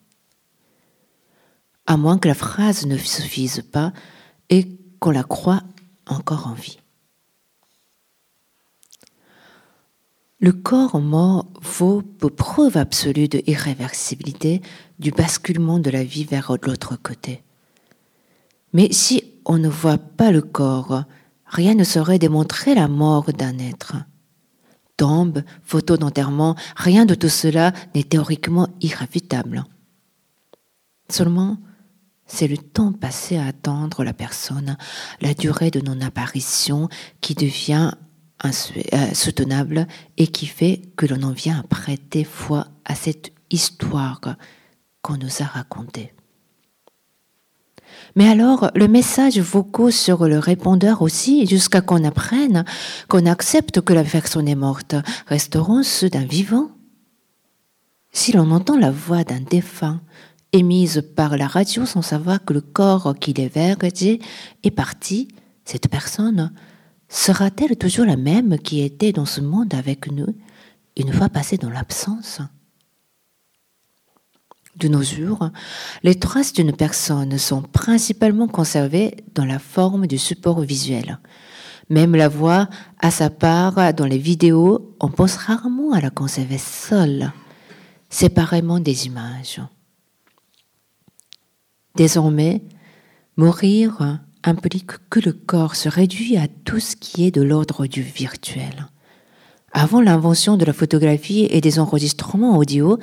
À 1.86 1.96
moins 1.96 2.18
que 2.18 2.28
la 2.28 2.34
phrase 2.34 2.86
ne 2.86 2.96
suffise 2.96 3.62
pas, 3.72 3.92
et 4.50 4.78
qu'on 5.00 5.10
la 5.10 5.24
croit 5.24 5.62
encore 6.06 6.46
en 6.46 6.54
vie. 6.54 6.78
Le 10.40 10.52
corps 10.52 11.00
mort 11.00 11.46
vaut 11.60 12.02
pour 12.02 12.30
preuve 12.30 12.76
absolue 12.76 13.28
de 13.28 13.42
irréversibilité 13.46 14.62
du 14.98 15.10
basculement 15.10 15.78
de 15.78 15.90
la 15.90 16.04
vie 16.04 16.24
vers 16.24 16.56
l'autre 16.62 16.96
côté. 16.96 17.42
Mais 18.72 18.92
si 18.92 19.22
on 19.44 19.58
ne 19.58 19.68
voit 19.68 19.98
pas 19.98 20.30
le 20.30 20.42
corps, 20.42 21.04
rien 21.46 21.74
ne 21.74 21.84
saurait 21.84 22.18
démontrer 22.18 22.74
la 22.74 22.88
mort 22.88 23.32
d'un 23.32 23.58
être. 23.58 23.96
Tombe, 24.96 25.42
photo 25.62 25.96
d'enterrement, 25.96 26.56
rien 26.76 27.06
de 27.06 27.14
tout 27.14 27.28
cela 27.28 27.72
n'est 27.94 28.02
théoriquement 28.02 28.68
irréfutable. 28.80 29.64
Seulement, 31.08 31.56
c'est 32.26 32.48
le 32.48 32.58
temps 32.58 32.92
passé 32.92 33.38
à 33.38 33.46
attendre 33.46 34.04
la 34.04 34.12
personne, 34.12 34.76
la 35.20 35.34
durée 35.34 35.70
de 35.70 35.80
non-apparition 35.80 36.88
qui 37.20 37.34
devient 37.34 37.92
insoutenable 38.40 39.78
euh, 39.78 39.84
et 40.18 40.26
qui 40.26 40.46
fait 40.46 40.82
que 40.96 41.06
l'on 41.06 41.22
en 41.22 41.32
vient 41.32 41.60
à 41.60 41.62
prêter 41.62 42.24
foi 42.24 42.68
à 42.84 42.94
cette 42.94 43.32
histoire 43.50 44.36
nous 45.16 45.42
a 45.42 45.44
racontée. 45.44 46.12
Mais 48.16 48.28
alors, 48.28 48.70
le 48.74 48.88
message 48.88 49.38
vocaux 49.38 49.90
sur 49.90 50.26
le 50.26 50.38
répondeur 50.38 51.02
aussi, 51.02 51.46
jusqu'à 51.46 51.80
qu'on 51.80 52.04
apprenne, 52.04 52.64
qu'on 53.08 53.26
accepte 53.26 53.80
que 53.80 53.92
la 53.92 54.04
personne 54.04 54.48
est 54.48 54.54
morte, 54.54 54.94
resteront 55.26 55.82
ceux 55.82 56.10
d'un 56.10 56.24
vivant. 56.24 56.70
Si 58.12 58.32
l'on 58.32 58.50
entend 58.50 58.76
la 58.76 58.90
voix 58.90 59.24
d'un 59.24 59.40
défunt, 59.40 60.00
émise 60.52 61.02
par 61.14 61.36
la 61.36 61.46
radio 61.46 61.84
sans 61.84 62.02
savoir 62.02 62.44
que 62.44 62.54
le 62.54 62.60
corps 62.60 63.14
qui 63.20 63.32
l'hébergeait 63.32 64.18
est 64.62 64.70
parti, 64.70 65.28
cette 65.64 65.88
personne 65.88 66.52
sera-t-elle 67.08 67.76
toujours 67.76 68.06
la 68.06 68.16
même 68.16 68.58
qui 68.58 68.80
était 68.80 69.12
dans 69.12 69.26
ce 69.26 69.40
monde 69.40 69.74
avec 69.74 70.10
nous 70.10 70.34
une 70.96 71.12
fois 71.12 71.28
passée 71.28 71.58
dans 71.58 71.70
l'absence? 71.70 72.40
De 74.78 74.86
nos 74.86 75.02
jours, 75.02 75.50
les 76.04 76.14
traces 76.14 76.52
d'une 76.52 76.72
personne 76.72 77.36
sont 77.36 77.62
principalement 77.62 78.46
conservées 78.46 79.16
dans 79.34 79.44
la 79.44 79.58
forme 79.58 80.06
du 80.06 80.18
support 80.18 80.60
visuel. 80.60 81.18
Même 81.90 82.14
la 82.14 82.28
voix 82.28 82.68
à 83.00 83.10
sa 83.10 83.28
part 83.28 83.92
dans 83.94 84.06
les 84.06 84.18
vidéos, 84.18 84.94
on 85.00 85.08
pense 85.08 85.34
rarement 85.34 85.92
à 85.92 86.00
la 86.00 86.10
conserver 86.10 86.58
seule, 86.58 87.32
séparément 88.08 88.78
des 88.78 89.06
images. 89.06 89.60
Désormais, 91.96 92.62
mourir 93.36 94.20
implique 94.44 94.92
que 95.10 95.18
le 95.18 95.32
corps 95.32 95.74
se 95.74 95.88
réduit 95.88 96.36
à 96.36 96.46
tout 96.46 96.78
ce 96.78 96.94
qui 96.94 97.24
est 97.24 97.32
de 97.32 97.42
l'ordre 97.42 97.88
du 97.88 98.02
virtuel. 98.02 98.86
Avant 99.72 100.00
l'invention 100.00 100.56
de 100.56 100.64
la 100.64 100.72
photographie 100.72 101.48
et 101.50 101.60
des 101.60 101.80
enregistrements 101.80 102.56
audio, 102.56 102.98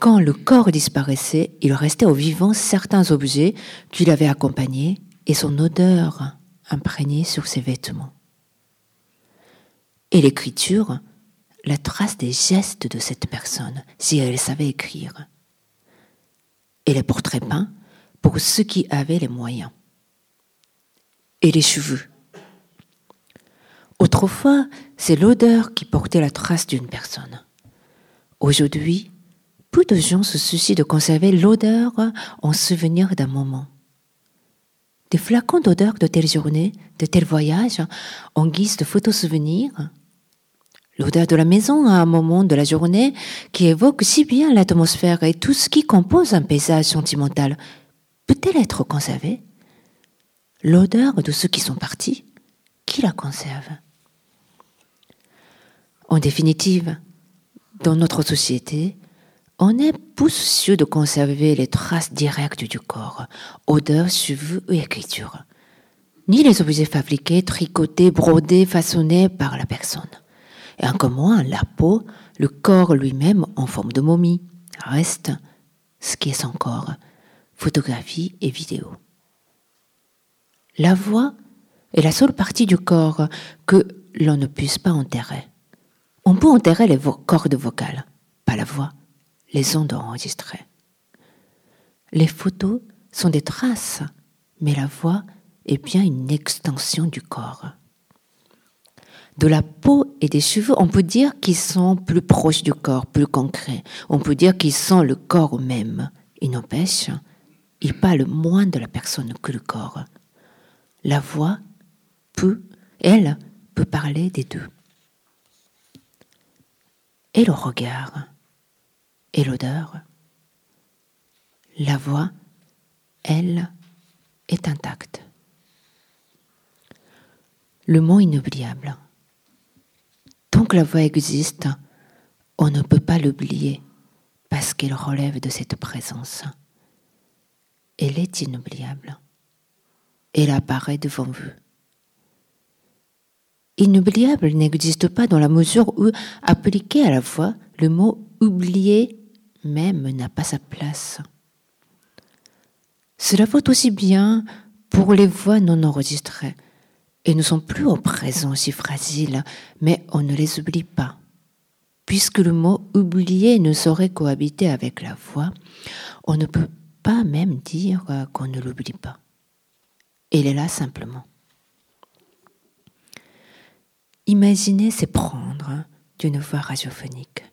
quand 0.00 0.18
le 0.18 0.32
corps 0.32 0.72
disparaissait, 0.72 1.52
il 1.60 1.74
restait 1.74 2.06
au 2.06 2.14
vivant 2.14 2.54
certains 2.54 3.10
objets 3.10 3.54
qui 3.92 4.06
l'avaient 4.06 4.28
accompagné 4.28 4.98
et 5.26 5.34
son 5.34 5.58
odeur 5.58 6.38
imprégnée 6.70 7.22
sur 7.22 7.46
ses 7.46 7.60
vêtements. 7.60 8.12
Et 10.10 10.22
l'écriture, 10.22 11.00
la 11.64 11.76
trace 11.76 12.16
des 12.16 12.32
gestes 12.32 12.90
de 12.90 12.98
cette 12.98 13.28
personne, 13.28 13.84
si 13.98 14.18
elle 14.18 14.38
savait 14.38 14.68
écrire. 14.68 15.28
Et 16.86 16.94
les 16.94 17.02
portraits 17.02 17.44
peints 17.44 17.70
pour 18.22 18.40
ceux 18.40 18.64
qui 18.64 18.86
avaient 18.90 19.18
les 19.18 19.28
moyens. 19.28 19.70
Et 21.42 21.52
les 21.52 21.62
cheveux. 21.62 22.02
Autrefois, 23.98 24.66
c'est 24.96 25.16
l'odeur 25.16 25.74
qui 25.74 25.84
portait 25.84 26.22
la 26.22 26.30
trace 26.30 26.66
d'une 26.66 26.86
personne. 26.86 27.44
Aujourd'hui, 28.40 29.10
peu 29.70 29.84
de 29.84 29.96
gens 29.96 30.22
se 30.22 30.38
soucient 30.38 30.74
de 30.74 30.82
conserver 30.82 31.32
l'odeur 31.32 31.92
en 32.42 32.52
souvenir 32.52 33.14
d'un 33.14 33.26
moment. 33.26 33.66
Des 35.10 35.18
flacons 35.18 35.60
d'odeur 35.60 35.94
de 35.94 36.06
telle 36.06 36.28
journée, 36.28 36.72
de 36.98 37.06
tel 37.06 37.24
voyage, 37.24 37.82
en 38.34 38.46
guise 38.46 38.76
de 38.76 38.84
photos 38.84 39.16
souvenirs. 39.16 39.90
L'odeur 40.98 41.26
de 41.26 41.36
la 41.36 41.44
maison 41.44 41.86
à 41.86 41.94
un 41.94 42.06
moment 42.06 42.44
de 42.44 42.54
la 42.54 42.64
journée 42.64 43.14
qui 43.52 43.66
évoque 43.66 44.02
si 44.02 44.24
bien 44.24 44.52
l'atmosphère 44.52 45.22
et 45.22 45.34
tout 45.34 45.52
ce 45.54 45.68
qui 45.68 45.82
compose 45.82 46.34
un 46.34 46.42
paysage 46.42 46.84
sentimental 46.84 47.56
peut-elle 48.26 48.58
être 48.58 48.84
conservée? 48.84 49.42
L'odeur 50.62 51.14
de 51.14 51.32
ceux 51.32 51.48
qui 51.48 51.60
sont 51.60 51.74
partis, 51.74 52.24
qui 52.86 53.02
la 53.02 53.12
conserve 53.12 53.68
En 56.08 56.18
définitive, 56.18 56.96
dans 57.82 57.96
notre 57.96 58.22
société, 58.22 58.96
on 59.60 59.78
est 59.78 59.92
soucieux 60.28 60.76
de 60.76 60.84
conserver 60.84 61.54
les 61.54 61.66
traces 61.66 62.12
directes 62.12 62.64
du 62.64 62.80
corps, 62.80 63.26
odeur, 63.66 64.08
cheveux 64.08 64.62
et 64.68 64.78
écriture, 64.78 65.44
ni 66.28 66.42
les 66.42 66.60
objets 66.62 66.84
fabriqués, 66.84 67.42
tricotés, 67.42 68.10
brodés, 68.10 68.64
façonnés 68.64 69.28
par 69.28 69.58
la 69.58 69.66
personne. 69.66 70.10
Et 70.78 70.86
encore 70.86 71.10
moins 71.10 71.42
la 71.42 71.62
peau, 71.76 72.04
le 72.38 72.48
corps 72.48 72.94
lui-même 72.94 73.44
en 73.56 73.66
forme 73.66 73.92
de 73.92 74.00
momie. 74.00 74.40
Reste 74.84 75.32
ce 75.98 76.16
qui 76.16 76.30
est 76.30 76.40
son 76.40 76.52
corps, 76.52 76.94
photographie 77.54 78.36
et 78.40 78.50
vidéo. 78.50 78.92
La 80.78 80.94
voix 80.94 81.34
est 81.92 82.02
la 82.02 82.12
seule 82.12 82.32
partie 82.32 82.66
du 82.66 82.78
corps 82.78 83.28
que 83.66 83.86
l'on 84.14 84.36
ne 84.36 84.46
puisse 84.46 84.78
pas 84.78 84.92
enterrer. 84.92 85.48
On 86.24 86.34
peut 86.34 86.48
enterrer 86.48 86.86
les 86.86 86.98
cordes 87.26 87.54
vocales, 87.54 88.06
pas 88.44 88.56
la 88.56 88.64
voix 88.64 88.92
les 89.52 89.76
ondes 89.76 89.92
enregistrées. 89.92 90.66
Les 92.12 92.26
photos 92.26 92.80
sont 93.12 93.30
des 93.30 93.42
traces, 93.42 94.02
mais 94.60 94.74
la 94.74 94.86
voix 94.86 95.24
est 95.66 95.82
bien 95.82 96.02
une 96.02 96.30
extension 96.30 97.06
du 97.06 97.22
corps. 97.22 97.66
De 99.38 99.46
la 99.46 99.62
peau 99.62 100.16
et 100.20 100.28
des 100.28 100.40
cheveux, 100.40 100.74
on 100.78 100.88
peut 100.88 101.02
dire 101.02 101.38
qu'ils 101.40 101.56
sont 101.56 101.96
plus 101.96 102.20
proches 102.20 102.62
du 102.62 102.74
corps, 102.74 103.06
plus 103.06 103.26
concrets. 103.26 103.82
On 104.08 104.18
peut 104.18 104.34
dire 104.34 104.56
qu'ils 104.56 104.74
sont 104.74 105.02
le 105.02 105.14
corps 105.14 105.58
même. 105.60 106.10
Il 106.40 106.50
n'empêche, 106.50 107.10
il 107.80 107.98
parle 107.98 108.24
moins 108.26 108.66
de 108.66 108.78
la 108.78 108.88
personne 108.88 109.32
que 109.40 109.52
le 109.52 109.60
corps. 109.60 110.04
La 111.04 111.20
voix 111.20 111.58
peut, 112.32 112.62
elle, 113.00 113.38
peut 113.74 113.84
parler 113.84 114.30
des 114.30 114.44
deux. 114.44 114.68
Et 117.32 117.44
le 117.44 117.52
regard 117.52 118.29
et 119.32 119.44
l'odeur. 119.44 120.00
La 121.78 121.96
voix, 121.96 122.30
elle, 123.22 123.70
est 124.48 124.68
intacte. 124.68 125.22
Le 127.86 128.00
mot 128.00 128.20
inoubliable. 128.20 128.96
Tant 130.50 130.64
que 130.64 130.76
la 130.76 130.84
voix 130.84 131.02
existe, 131.02 131.68
on 132.58 132.70
ne 132.70 132.82
peut 132.82 133.00
pas 133.00 133.18
l'oublier 133.18 133.82
parce 134.48 134.74
qu'elle 134.74 134.94
relève 134.94 135.40
de 135.40 135.48
cette 135.48 135.76
présence. 135.76 136.44
Elle 137.98 138.18
est 138.18 138.42
inoubliable. 138.42 139.18
Elle 140.32 140.50
apparaît 140.50 140.98
devant 140.98 141.24
vous. 141.24 141.50
Inoubliable 143.78 144.48
n'existe 144.48 145.08
pas 145.08 145.26
dans 145.26 145.38
la 145.38 145.48
mesure 145.48 145.98
où, 145.98 146.10
appliqué 146.42 147.02
à 147.04 147.10
la 147.10 147.20
voix, 147.20 147.54
le 147.78 147.88
mot 147.88 148.28
oublier 148.40 149.19
même 149.64 150.08
n'a 150.10 150.28
pas 150.28 150.44
sa 150.44 150.58
place. 150.58 151.18
Cela 153.18 153.44
vaut 153.44 153.68
aussi 153.68 153.90
bien 153.90 154.44
pour 154.88 155.14
les 155.14 155.26
voix 155.26 155.60
non 155.60 155.82
enregistrées. 155.82 156.56
Et 157.26 157.34
ne 157.34 157.42
sont 157.42 157.60
plus 157.60 157.84
au 157.84 157.96
présent 157.96 158.54
si 158.54 158.72
fragiles, 158.72 159.44
mais 159.82 160.06
on 160.08 160.22
ne 160.22 160.34
les 160.34 160.58
oublie 160.58 160.84
pas. 160.84 161.18
Puisque 162.06 162.38
le 162.38 162.52
mot 162.52 162.88
oublier 162.94 163.58
ne 163.58 163.74
saurait 163.74 164.08
cohabiter 164.08 164.70
avec 164.70 165.02
la 165.02 165.14
voix, 165.14 165.52
on 166.26 166.36
ne 166.36 166.46
peut 166.46 166.68
pas 167.02 167.22
même 167.24 167.58
dire 167.58 168.06
qu'on 168.32 168.48
ne 168.48 168.58
l'oublie 168.58 168.94
pas. 168.94 169.18
Elle 170.32 170.46
est 170.46 170.54
là 170.54 170.66
simplement. 170.66 171.24
Imaginez 174.26 174.90
c'est 174.90 175.06
prendre 175.06 175.84
d'une 176.18 176.38
voix 176.38 176.60
radiophonique 176.60 177.49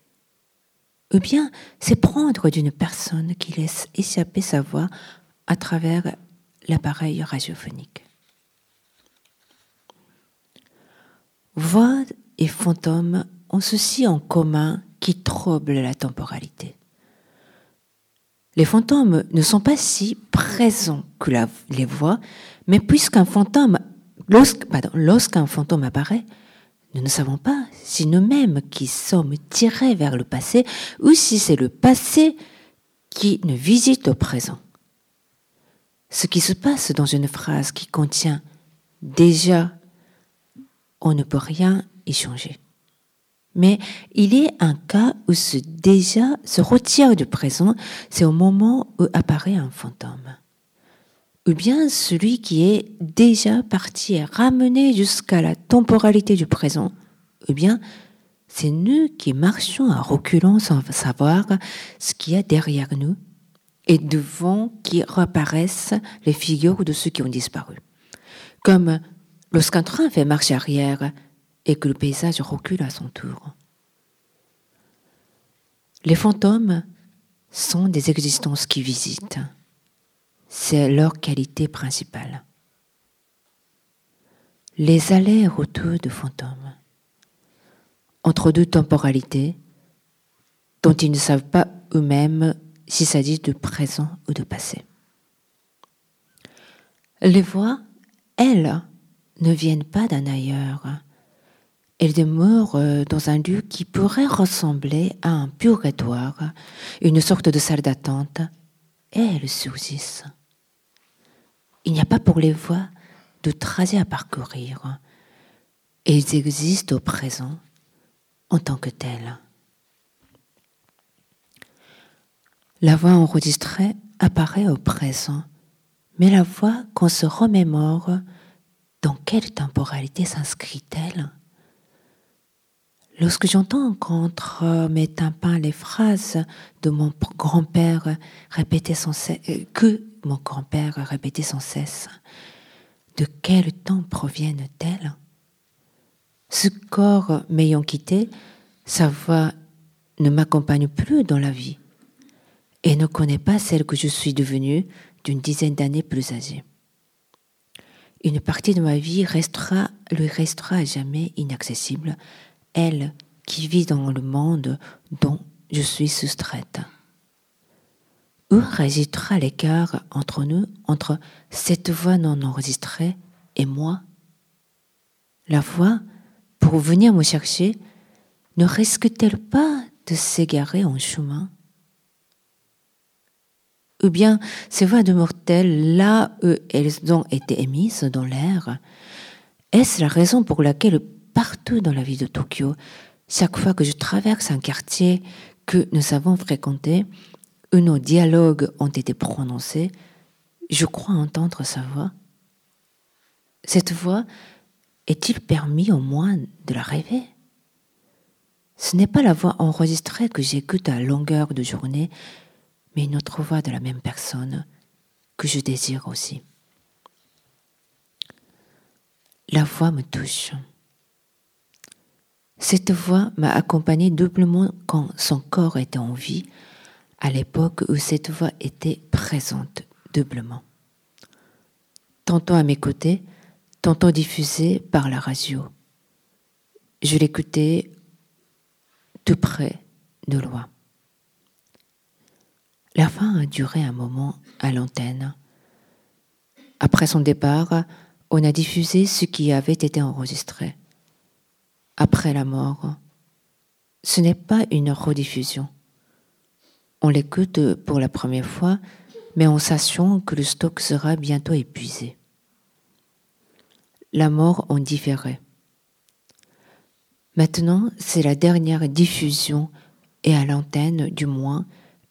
ou 1.13 1.19
bien 1.19 1.51
c'est 1.79 1.95
prendre 1.95 2.49
d'une 2.49 2.71
personne 2.71 3.35
qui 3.35 3.53
laisse 3.53 3.87
échapper 3.95 4.41
sa 4.41 4.61
voix 4.61 4.89
à 5.47 5.55
travers 5.55 6.15
l'appareil 6.67 7.23
radiophonique. 7.23 8.03
Voix 11.55 12.03
et 12.37 12.47
fantômes 12.47 13.25
ont 13.49 13.61
ceci 13.61 14.05
en 14.05 14.19
commun 14.19 14.83
qui 14.99 15.15
trouble 15.15 15.73
la 15.73 15.95
temporalité. 15.95 16.75
Les 18.55 18.65
fantômes 18.65 19.23
ne 19.31 19.41
sont 19.41 19.59
pas 19.59 19.77
si 19.77 20.17
présents 20.31 21.03
que 21.19 21.31
les 21.69 21.85
voix, 21.85 22.19
mais 22.65 22.79
puisqu'un 22.79 23.25
fantôme, 23.25 23.77
lorsqu'un 24.27 25.45
fantôme 25.45 25.83
apparaît, 25.83 26.25
nous 26.97 27.03
ne 27.03 27.09
savons 27.09 27.37
pas 27.37 27.67
si 27.83 28.07
nous-mêmes 28.07 28.59
qui 28.71 28.87
sommes 28.87 29.35
tirés 29.51 29.93
vers 29.93 30.17
le 30.17 30.23
passé 30.23 30.65
ou 30.99 31.13
si 31.13 31.37
c'est 31.37 31.55
le 31.55 31.69
passé 31.69 32.35
qui 33.11 33.39
nous 33.43 33.55
visite 33.55 34.07
au 34.07 34.15
présent. 34.15 34.57
Ce 36.09 36.25
qui 36.25 36.39
se 36.39 36.53
passe 36.53 36.91
dans 36.93 37.05
une 37.05 37.27
phrase 37.27 37.71
qui 37.71 37.85
contient 37.85 38.41
déjà, 39.03 39.73
on 40.99 41.13
ne 41.13 41.21
peut 41.21 41.37
rien 41.37 41.85
y 42.07 42.13
changer. 42.13 42.57
Mais 43.53 43.77
il 44.13 44.33
y 44.33 44.47
a 44.47 44.51
un 44.59 44.73
cas 44.73 45.13
où 45.27 45.35
ce 45.35 45.57
déjà 45.57 46.35
se 46.43 46.61
retire 46.61 47.15
du 47.15 47.27
présent, 47.27 47.75
c'est 48.09 48.25
au 48.25 48.31
moment 48.31 48.87
où 48.97 49.05
apparaît 49.13 49.55
un 49.55 49.69
fantôme 49.69 50.36
ou 51.47 51.53
bien 51.53 51.87
celui 51.87 52.41
qui 52.41 52.69
est 52.69 52.91
déjà 52.99 53.63
parti 53.63 54.15
et 54.15 54.25
ramené 54.25 54.93
jusqu'à 54.93 55.41
la 55.41 55.55
temporalité 55.55 56.35
du 56.35 56.45
présent, 56.45 56.91
ou 57.47 57.53
bien 57.53 57.79
c'est 58.49 58.69
nous 58.69 59.07
qui 59.07 59.33
marchons 59.33 59.89
à 59.89 60.01
reculons 60.01 60.59
sans 60.59 60.81
savoir 60.91 61.45
ce 61.99 62.13
qu'il 62.13 62.33
y 62.33 62.37
a 62.37 62.43
derrière 62.43 62.89
nous 62.97 63.15
et 63.87 63.97
devant 63.97 64.73
qui 64.83 65.03
reparaissent 65.03 65.93
les 66.25 66.33
figures 66.33 66.83
de 66.83 66.91
ceux 66.91 67.09
qui 67.09 67.23
ont 67.23 67.29
disparu. 67.29 67.77
Comme 68.63 68.99
lorsqu'un 69.53 69.83
train 69.83 70.09
fait 70.09 70.25
marche 70.25 70.51
arrière 70.51 71.11
et 71.65 71.75
que 71.75 71.87
le 71.87 71.93
paysage 71.93 72.41
recule 72.41 72.83
à 72.83 72.89
son 72.89 73.07
tour. 73.07 73.53
Les 76.03 76.15
fantômes 76.15 76.83
sont 77.51 77.87
des 77.87 78.09
existences 78.09 78.65
qui 78.65 78.81
visitent 78.81 79.39
c'est 80.49 80.89
leur 80.89 81.19
qualité 81.19 81.67
principale. 81.67 82.43
Les 84.77 85.11
allers-retours 85.11 85.99
de 86.01 86.09
fantômes 86.09 86.73
entre 88.23 88.51
deux 88.51 88.65
temporalités 88.65 89.57
dont 90.83 90.93
ils 90.93 91.11
ne 91.11 91.17
savent 91.17 91.45
pas 91.45 91.67
eux-mêmes 91.95 92.53
s'il 92.87 93.07
s'agit 93.07 93.39
de 93.39 93.53
présent 93.53 94.09
ou 94.27 94.33
de 94.33 94.43
passé. 94.43 94.85
Les 97.21 97.41
voix, 97.41 97.79
elles, 98.37 98.81
ne 99.41 99.51
viennent 99.51 99.83
pas 99.83 100.07
d'un 100.07 100.25
ailleurs. 100.27 100.85
Elles 101.99 102.13
demeurent 102.13 103.05
dans 103.05 103.29
un 103.29 103.39
lieu 103.39 103.61
qui 103.61 103.85
pourrait 103.85 104.27
ressembler 104.27 105.13
à 105.21 105.29
un 105.29 105.47
purgatoire, 105.47 106.53
une 107.01 107.21
sorte 107.21 107.49
de 107.49 107.59
salle 107.59 107.81
d'attente, 107.81 108.41
et 109.13 109.21
elles 109.21 109.49
surgissent. 109.49 110.23
Il 111.87 111.93
n'y 111.93 112.01
a 112.01 112.05
pas 112.05 112.19
pour 112.19 112.41
les 112.41 112.51
voix 112.51 112.89
de 113.43 113.51
trajet 113.51 113.97
à 113.97 114.03
parcourir. 114.03 114.99
Et 116.03 116.17
ils 116.17 116.35
existent 116.35 116.97
au 116.97 116.99
présent 116.99 117.59
en 118.49 118.59
tant 118.59 118.75
que 118.75 118.89
tels. 118.89 119.39
La 122.81 122.97
voix 122.97 123.11
enregistrée 123.11 123.95
apparaît 124.19 124.67
au 124.67 124.75
présent, 124.75 125.45
mais 126.19 126.29
la 126.29 126.43
voix 126.43 126.83
qu'on 126.93 127.07
se 127.07 127.25
remémore 127.25 128.19
dans 129.01 129.15
quelle 129.23 129.53
temporalité 129.53 130.25
s'inscrit-elle? 130.25 131.31
Lorsque 133.19 133.47
j'entends 133.47 133.95
contre 133.95 134.87
mes 134.91 135.07
tympans 135.07 135.57
les 135.57 135.71
phrases 135.71 136.37
de 136.83 136.91
mon 136.91 137.11
grand-père 137.35 138.15
répétées 138.51 138.93
sans 138.93 139.13
cesse, 139.13 139.39
euh, 139.49 139.65
que 139.73 140.03
mon 140.23 140.39
grand-père 140.43 140.95
répétait 140.97 141.41
sans 141.41 141.59
cesse, 141.59 142.09
de 143.17 143.25
quel 143.41 143.73
temps 143.73 144.03
proviennent-elles? 144.03 145.15
Ce 146.49 146.67
corps 146.67 147.41
m'ayant 147.49 147.81
quitté, 147.81 148.29
sa 148.85 149.07
voix 149.07 149.51
ne 150.19 150.29
m'accompagne 150.29 150.87
plus 150.87 151.23
dans 151.23 151.39
la 151.39 151.51
vie 151.51 151.79
et 152.83 152.95
ne 152.95 153.07
connaît 153.07 153.39
pas 153.39 153.57
celle 153.57 153.85
que 153.85 153.95
je 153.95 154.07
suis 154.07 154.35
devenue 154.35 154.85
d'une 155.23 155.41
dizaine 155.41 155.75
d'années 155.75 156.03
plus 156.03 156.33
âgée. 156.33 156.63
Une 158.23 158.39
partie 158.39 158.73
de 158.73 158.81
ma 158.81 158.97
vie 158.97 159.25
restera, 159.25 159.89
lui 160.11 160.27
restera 160.27 160.77
à 160.77 160.85
jamais 160.85 161.33
inaccessible 161.35 162.15
elle 162.77 163.13
qui 163.45 163.67
vit 163.67 163.85
dans 163.85 164.11
le 164.11 164.21
monde 164.21 164.79
dont 165.21 165.39
je 165.71 165.81
suis 165.81 166.07
soustraite. 166.07 166.79
Où 168.51 168.61
résidera 168.61 169.39
l'écart 169.39 170.05
entre 170.11 170.45
nous, 170.45 170.65
entre 170.85 171.19
cette 171.49 171.89
voix 171.89 172.17
non 172.17 172.41
enregistrée 172.43 173.17
et 173.55 173.65
moi? 173.65 174.01
La 175.47 175.59
voix, 175.59 175.99
pour 176.59 176.77
venir 176.77 177.13
me 177.13 177.23
chercher, 177.23 177.77
ne 178.55 178.65
risque-t-elle 178.65 179.37
pas 179.37 179.83
de 180.05 180.15
s'égarer 180.15 180.85
en 180.85 180.97
chemin? 180.97 181.49
Ou 184.03 184.09
bien 184.09 184.39
ces 184.69 184.85
voix 184.85 185.03
de 185.03 185.13
mortelles, 185.13 185.97
là 185.97 186.37
où 186.43 186.53
elles 186.69 187.11
ont 187.11 187.25
été 187.31 187.61
émises 187.61 188.03
dans 188.03 188.23
l'air, 188.23 188.79
est-ce 189.71 189.99
la 189.99 190.07
raison 190.07 190.43
pour 190.43 190.61
laquelle 190.63 191.01
partout 191.37 191.81
dans 191.81 191.93
la 191.93 192.01
ville 192.01 192.17
de 192.17 192.25
Tokyo, 192.25 192.73
chaque 193.27 193.57
fois 193.57 193.75
que 193.75 193.83
je 193.83 193.91
traverse 193.91 194.49
un 194.49 194.57
quartier 194.57 195.21
que 195.67 195.87
nous 195.91 196.15
avons 196.15 196.35
fréquenté, 196.35 197.05
où 197.71 197.77
nos 197.77 197.99
dialogues 197.99 198.71
ont 198.79 198.87
été 198.87 199.13
prononcés, 199.13 199.91
je 200.71 200.87
crois 200.87 201.13
entendre 201.13 201.61
sa 201.61 201.81
voix. 201.81 202.11
Cette 203.63 203.91
voix 203.91 204.25
est-il 205.05 205.39
permis 205.39 205.91
au 205.91 205.99
moins 205.99 206.37
de 206.37 206.73
la 206.73 206.81
rêver? 206.81 207.21
Ce 208.75 208.95
n'est 208.95 209.05
pas 209.05 209.21
la 209.21 209.33
voix 209.33 209.57
enregistrée 209.59 210.29
que 210.29 210.41
j'écoute 210.41 210.89
à 210.89 210.99
longueur 210.99 211.53
de 211.53 211.61
journée, 211.61 212.09
mais 212.95 213.03
une 213.03 213.15
autre 213.15 213.43
voix 213.43 213.61
de 213.61 213.69
la 213.69 213.79
même 213.79 214.01
personne 214.01 214.65
que 215.37 215.47
je 215.47 215.59
désire 215.59 216.07
aussi. 216.07 216.41
La 219.49 219.63
voix 219.63 219.91
me 219.91 220.01
touche. 220.01 220.53
Cette 222.59 222.91
voix 222.91 223.31
m'a 223.37 223.51
accompagné 223.51 224.09
doublement 224.09 224.71
quand 224.87 225.09
son 225.17 225.39
corps 225.39 225.77
était 225.77 225.99
en 225.99 226.13
vie, 226.13 226.45
à 227.19 227.29
l'époque 227.29 227.83
où 227.87 227.95
cette 227.95 228.31
voix 228.31 228.51
était 228.59 229.01
présente 229.11 229.83
doublement. 230.13 230.63
Tantôt 232.25 232.55
à 232.55 232.63
mes 232.63 232.75
côtés, 232.75 233.23
tantôt 233.81 234.11
diffusée 234.11 234.79
par 234.79 235.09
la 235.09 235.19
radio. 235.19 235.65
Je 237.03 237.17
l'écoutais 237.17 237.91
tout 239.23 239.35
près, 239.35 239.79
de 240.27 240.39
loin. 240.39 240.67
La 242.95 243.07
fin 243.07 243.35
a 243.35 243.45
duré 243.45 243.83
un 243.83 243.91
moment 243.91 244.35
à 244.59 244.71
l'antenne. 244.71 245.35
Après 246.79 247.07
son 247.07 247.19
départ, 247.19 247.83
on 248.31 248.43
a 248.43 248.51
diffusé 248.51 249.05
ce 249.05 249.25
qui 249.25 249.51
avait 249.51 249.73
été 249.73 250.01
enregistré 250.01 250.75
après 251.97 252.33
la 252.33 252.45
mort, 252.45 252.95
ce 254.03 254.21
n'est 254.21 254.35
pas 254.35 254.65
une 254.71 254.91
rediffusion. 254.91 255.67
On 257.01 257.09
l'écoute 257.09 257.75
pour 257.75 257.99
la 257.99 258.09
première 258.09 258.45
fois, 258.45 258.79
mais 259.35 259.47
en 259.47 259.59
sachant 259.59 260.19
que 260.19 260.35
le 260.35 260.43
stock 260.43 260.79
sera 260.79 261.15
bientôt 261.15 261.53
épuisé. 261.53 262.17
La 264.13 264.29
mort 264.29 264.65
en 264.69 264.79
différait. 264.79 265.41
Maintenant, 267.35 267.89
c'est 267.97 268.23
la 268.23 268.35
dernière 268.35 268.87
diffusion 268.87 269.69
et 270.23 270.35
à 270.35 270.45
l'antenne, 270.45 271.09
du 271.09 271.25
moins, 271.25 271.65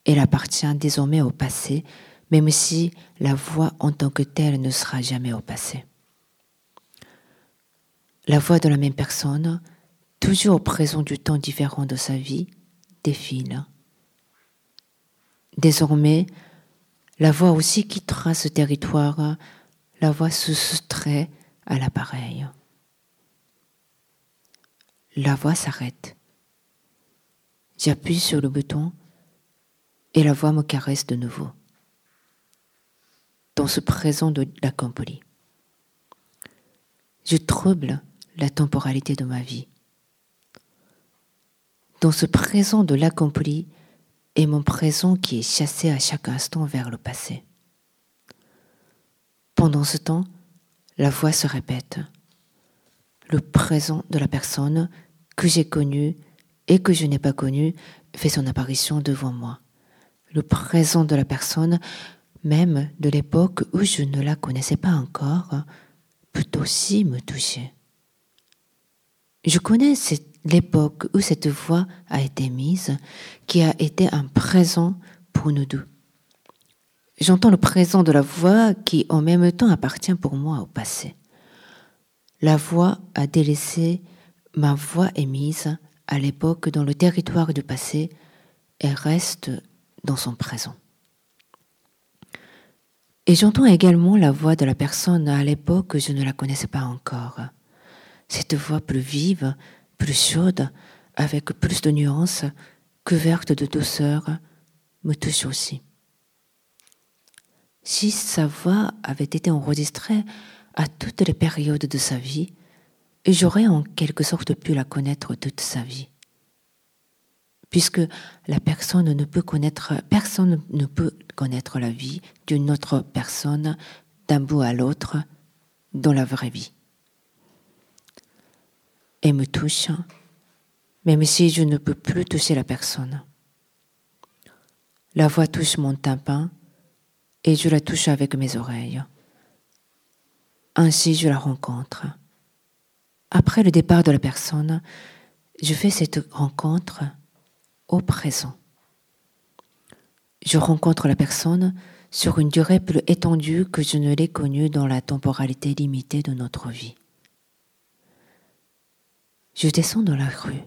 elle 0.05 0.21
appartient 0.21 0.73
désormais 0.75 1.21
au 1.21 1.31
passé, 1.31 1.85
même 2.31 2.51
si 2.51 2.93
la 3.19 3.35
voix 3.35 3.73
en 3.81 3.93
tant 3.93 4.11
que 4.11 4.23
telle 4.23 4.61
ne 4.61 4.71
sera 4.71 5.01
jamais 5.01 5.33
au 5.33 5.41
passé. 5.41 5.85
La 8.29 8.39
voix 8.39 8.59
de 8.59 8.69
la 8.69 8.77
même 8.77 8.95
personne, 8.95 9.61
toujours 10.27 10.57
au 10.57 10.59
présent 10.59 11.03
du 11.03 11.21
temps 11.21 11.39
différent 11.39 11.87
de 11.87 11.95
sa 11.95 12.17
vie, 12.17 12.49
défile. 13.05 13.65
Désormais, 15.57 16.27
la 17.21 17.31
voix 17.31 17.53
aussi 17.53 17.87
quittera 17.87 18.35
ce 18.35 18.49
territoire, 18.49 19.37
la 20.01 20.11
voix 20.11 20.31
se 20.31 20.53
soustrait 20.53 21.31
à 21.65 21.79
l'appareil. 21.79 22.45
La 25.15 25.37
voix 25.37 25.55
s'arrête. 25.55 26.17
J'appuie 27.79 28.19
sur 28.19 28.41
le 28.41 28.49
bouton 28.49 28.93
et 30.15 30.25
la 30.25 30.33
voix 30.33 30.51
me 30.51 30.63
caresse 30.63 31.07
de 31.07 31.15
nouveau. 31.15 31.51
Dans 33.55 33.69
ce 33.69 33.79
présent 33.79 34.33
de 34.33 34.49
la 34.61 34.73
campolie. 34.73 35.21
Je 37.25 37.37
trouble 37.37 38.03
la 38.37 38.51
temporalité 38.51 39.15
de 39.15 39.25
ma 39.25 39.41
vie 39.41 39.69
dans 42.01 42.13
ce 42.13 42.27
présent 42.27 42.85
de 42.85 42.95
l'accompli 42.95 43.67
et 44.35 44.47
mon 44.47 44.63
présent 44.63 45.17
qui 45.17 45.39
est 45.39 45.43
chassé 45.43 45.91
à 45.91 45.99
chaque 45.99 46.29
instant 46.29 46.65
vers 46.65 46.91
le 46.91 46.99
passé. 46.99 47.45
Pendant 49.55 49.85
ce 49.85 49.97
temps, 49.97 50.25
la 50.99 51.11
voix 51.11 51.33
se 51.33 51.47
répète. 51.47 51.99
Le 53.29 53.41
présent 53.41 54.05
de 54.11 54.19
la 54.19 54.29
personne 54.29 54.91
que 55.37 55.49
j'ai 55.49 55.67
connue 55.67 56.17
et 56.69 56.79
que 56.81 56.93
je 56.93 57.07
n'ai 57.07 57.19
pas 57.19 57.33
connue 57.33 57.75
fait 58.15 58.29
son 58.29 58.47
apparition 58.47 59.01
devant 59.01 59.33
moi. 59.33 59.61
Le 60.33 60.43
présent 60.43 61.05
de 61.05 61.17
la 61.17 61.25
personne, 61.25 61.81
même 62.45 62.91
de 63.01 63.09
l'époque 63.09 63.63
où 63.73 63.83
je 63.83 64.03
ne 64.03 64.21
la 64.21 64.37
connaissais 64.37 64.77
pas 64.77 64.93
encore, 64.93 65.63
peut 66.33 66.61
aussi 66.61 67.05
me 67.05 67.21
toucher. 67.21 67.73
Je 69.45 69.59
connais 69.59 69.95
cette 69.95 70.36
l'époque 70.53 71.07
où 71.15 71.21
cette 71.21 71.49
voix 71.49 71.87
a 72.09 72.21
été 72.21 72.49
mise, 72.49 72.97
qui 73.47 73.63
a 73.63 73.75
été 73.79 74.13
un 74.13 74.25
présent 74.25 74.95
pour 75.33 75.53
nous 75.53 75.67
deux. 75.67 75.87
J'entends 77.21 77.51
le 77.51 77.57
présent 77.57 78.03
de 78.03 78.13
la 78.13 78.21
voix 78.21 78.75
qui 78.75 79.07
en 79.09 79.23
même 79.23 79.51
temps 79.53 79.71
appartient 79.71 80.15
pour 80.15 80.37
moi 80.37 80.61
au 80.61 80.67
passé. 80.67 81.15
La 82.43 82.57
voix 82.57 82.99
a 83.15 83.27
délaissé 83.27 84.03
ma 84.55 84.75
voix 84.75 85.09
émise 85.15 85.77
à 86.07 86.19
l'époque 86.19 86.69
dans 86.69 86.85
le 86.85 86.95
territoire 86.95 87.55
du 87.55 87.63
passé 87.63 88.11
et 88.81 88.91
reste 88.91 89.51
dans 90.05 90.17
son 90.17 90.35
présent. 90.35 90.75
Et 93.27 93.35
j'entends 93.35 93.65
également 93.65 94.17
la 94.17 94.31
voix 94.31 94.55
de 94.55 94.65
la 94.65 94.75
personne 94.75 95.29
à 95.29 95.43
l'époque 95.43 95.89
que 95.89 95.99
je 95.99 96.13
ne 96.13 96.23
la 96.23 96.33
connaissais 96.33 96.69
pas 96.69 96.83
encore. 96.83 97.41
Cette 98.29 98.55
voix 98.55 98.81
plus 98.81 99.01
vive, 99.01 99.55
plus 99.99 100.33
chaude, 100.33 100.71
avec 101.15 101.47
plus 101.53 101.81
de 101.81 101.91
nuances, 101.91 102.45
couverte 103.05 103.53
de 103.53 103.67
douceur, 103.67 104.39
me 105.05 105.15
touche 105.15 105.47
aussi. 105.47 105.83
Si 107.83 108.11
sa 108.11 108.47
voix 108.47 108.93
avait 109.03 109.25
été 109.25 109.51
enregistrée 109.51 110.25
à 110.75 110.89
toutes 110.89 111.23
les 111.23 111.35
périodes 111.35 111.87
de 111.87 111.99
sa 111.99 112.19
vie, 112.19 112.53
j'aurais 113.27 113.67
en 113.67 113.83
quelque 113.83 114.25
sorte 114.25 114.55
pu 114.55 114.75
la 114.75 114.85
connaître 114.85 115.35
toute 115.35 115.61
sa 115.61 115.83
vie. 115.83 116.09
Puisque 117.71 118.01
personne 118.65 119.13
ne 119.13 119.25
peut 119.25 119.43
connaître, 119.43 119.95
personne 120.09 120.63
ne 120.71 120.87
peut 120.87 121.13
connaître 121.35 121.79
la 121.79 121.91
vie 121.91 122.21
d'une 122.47 122.71
autre 122.71 123.01
personne 123.01 123.77
d'un 124.29 124.41
bout 124.41 124.61
à 124.61 124.73
l'autre 124.73 125.19
dans 125.93 126.13
la 126.13 126.25
vraie 126.25 126.51
vie 126.51 126.73
et 129.27 129.33
me 129.33 129.45
touche, 129.45 129.89
même 131.05 131.25
si 131.25 131.51
je 131.51 131.65
ne 131.65 131.79
peux 131.79 131.97
plus 131.97 132.25
toucher 132.25 132.55
la 132.55 132.63
personne. 132.63 133.25
La 135.17 135.27
voix 135.27 135.49
touche 135.49 135.79
mon 135.79 135.97
tympan 135.97 136.49
et 137.43 137.57
je 137.57 137.69
la 137.69 137.81
touche 137.81 138.07
avec 138.07 138.37
mes 138.37 138.57
oreilles. 138.57 139.03
Ainsi 140.77 141.17
je 141.17 141.29
la 141.29 141.39
rencontre. 141.39 142.07
Après 143.33 143.65
le 143.65 143.73
départ 143.73 144.05
de 144.05 144.13
la 144.13 144.21
personne, 144.21 144.81
je 145.61 145.75
fais 145.75 145.91
cette 145.91 146.25
rencontre 146.31 147.03
au 147.89 148.01
présent. 148.01 148.57
Je 150.45 150.59
rencontre 150.59 151.09
la 151.09 151.17
personne 151.17 151.75
sur 152.13 152.39
une 152.39 152.49
durée 152.49 152.79
plus 152.79 153.01
étendue 153.09 153.65
que 153.65 153.83
je 153.83 153.99
ne 153.99 154.15
l'ai 154.15 154.29
connue 154.29 154.71
dans 154.71 154.87
la 154.87 155.01
temporalité 155.01 155.75
limitée 155.75 156.23
de 156.23 156.33
notre 156.33 156.69
vie. 156.69 156.95
Je 159.57 159.69
descends 159.71 160.03
dans 160.03 160.17
la 160.17 160.29
rue. 160.29 160.61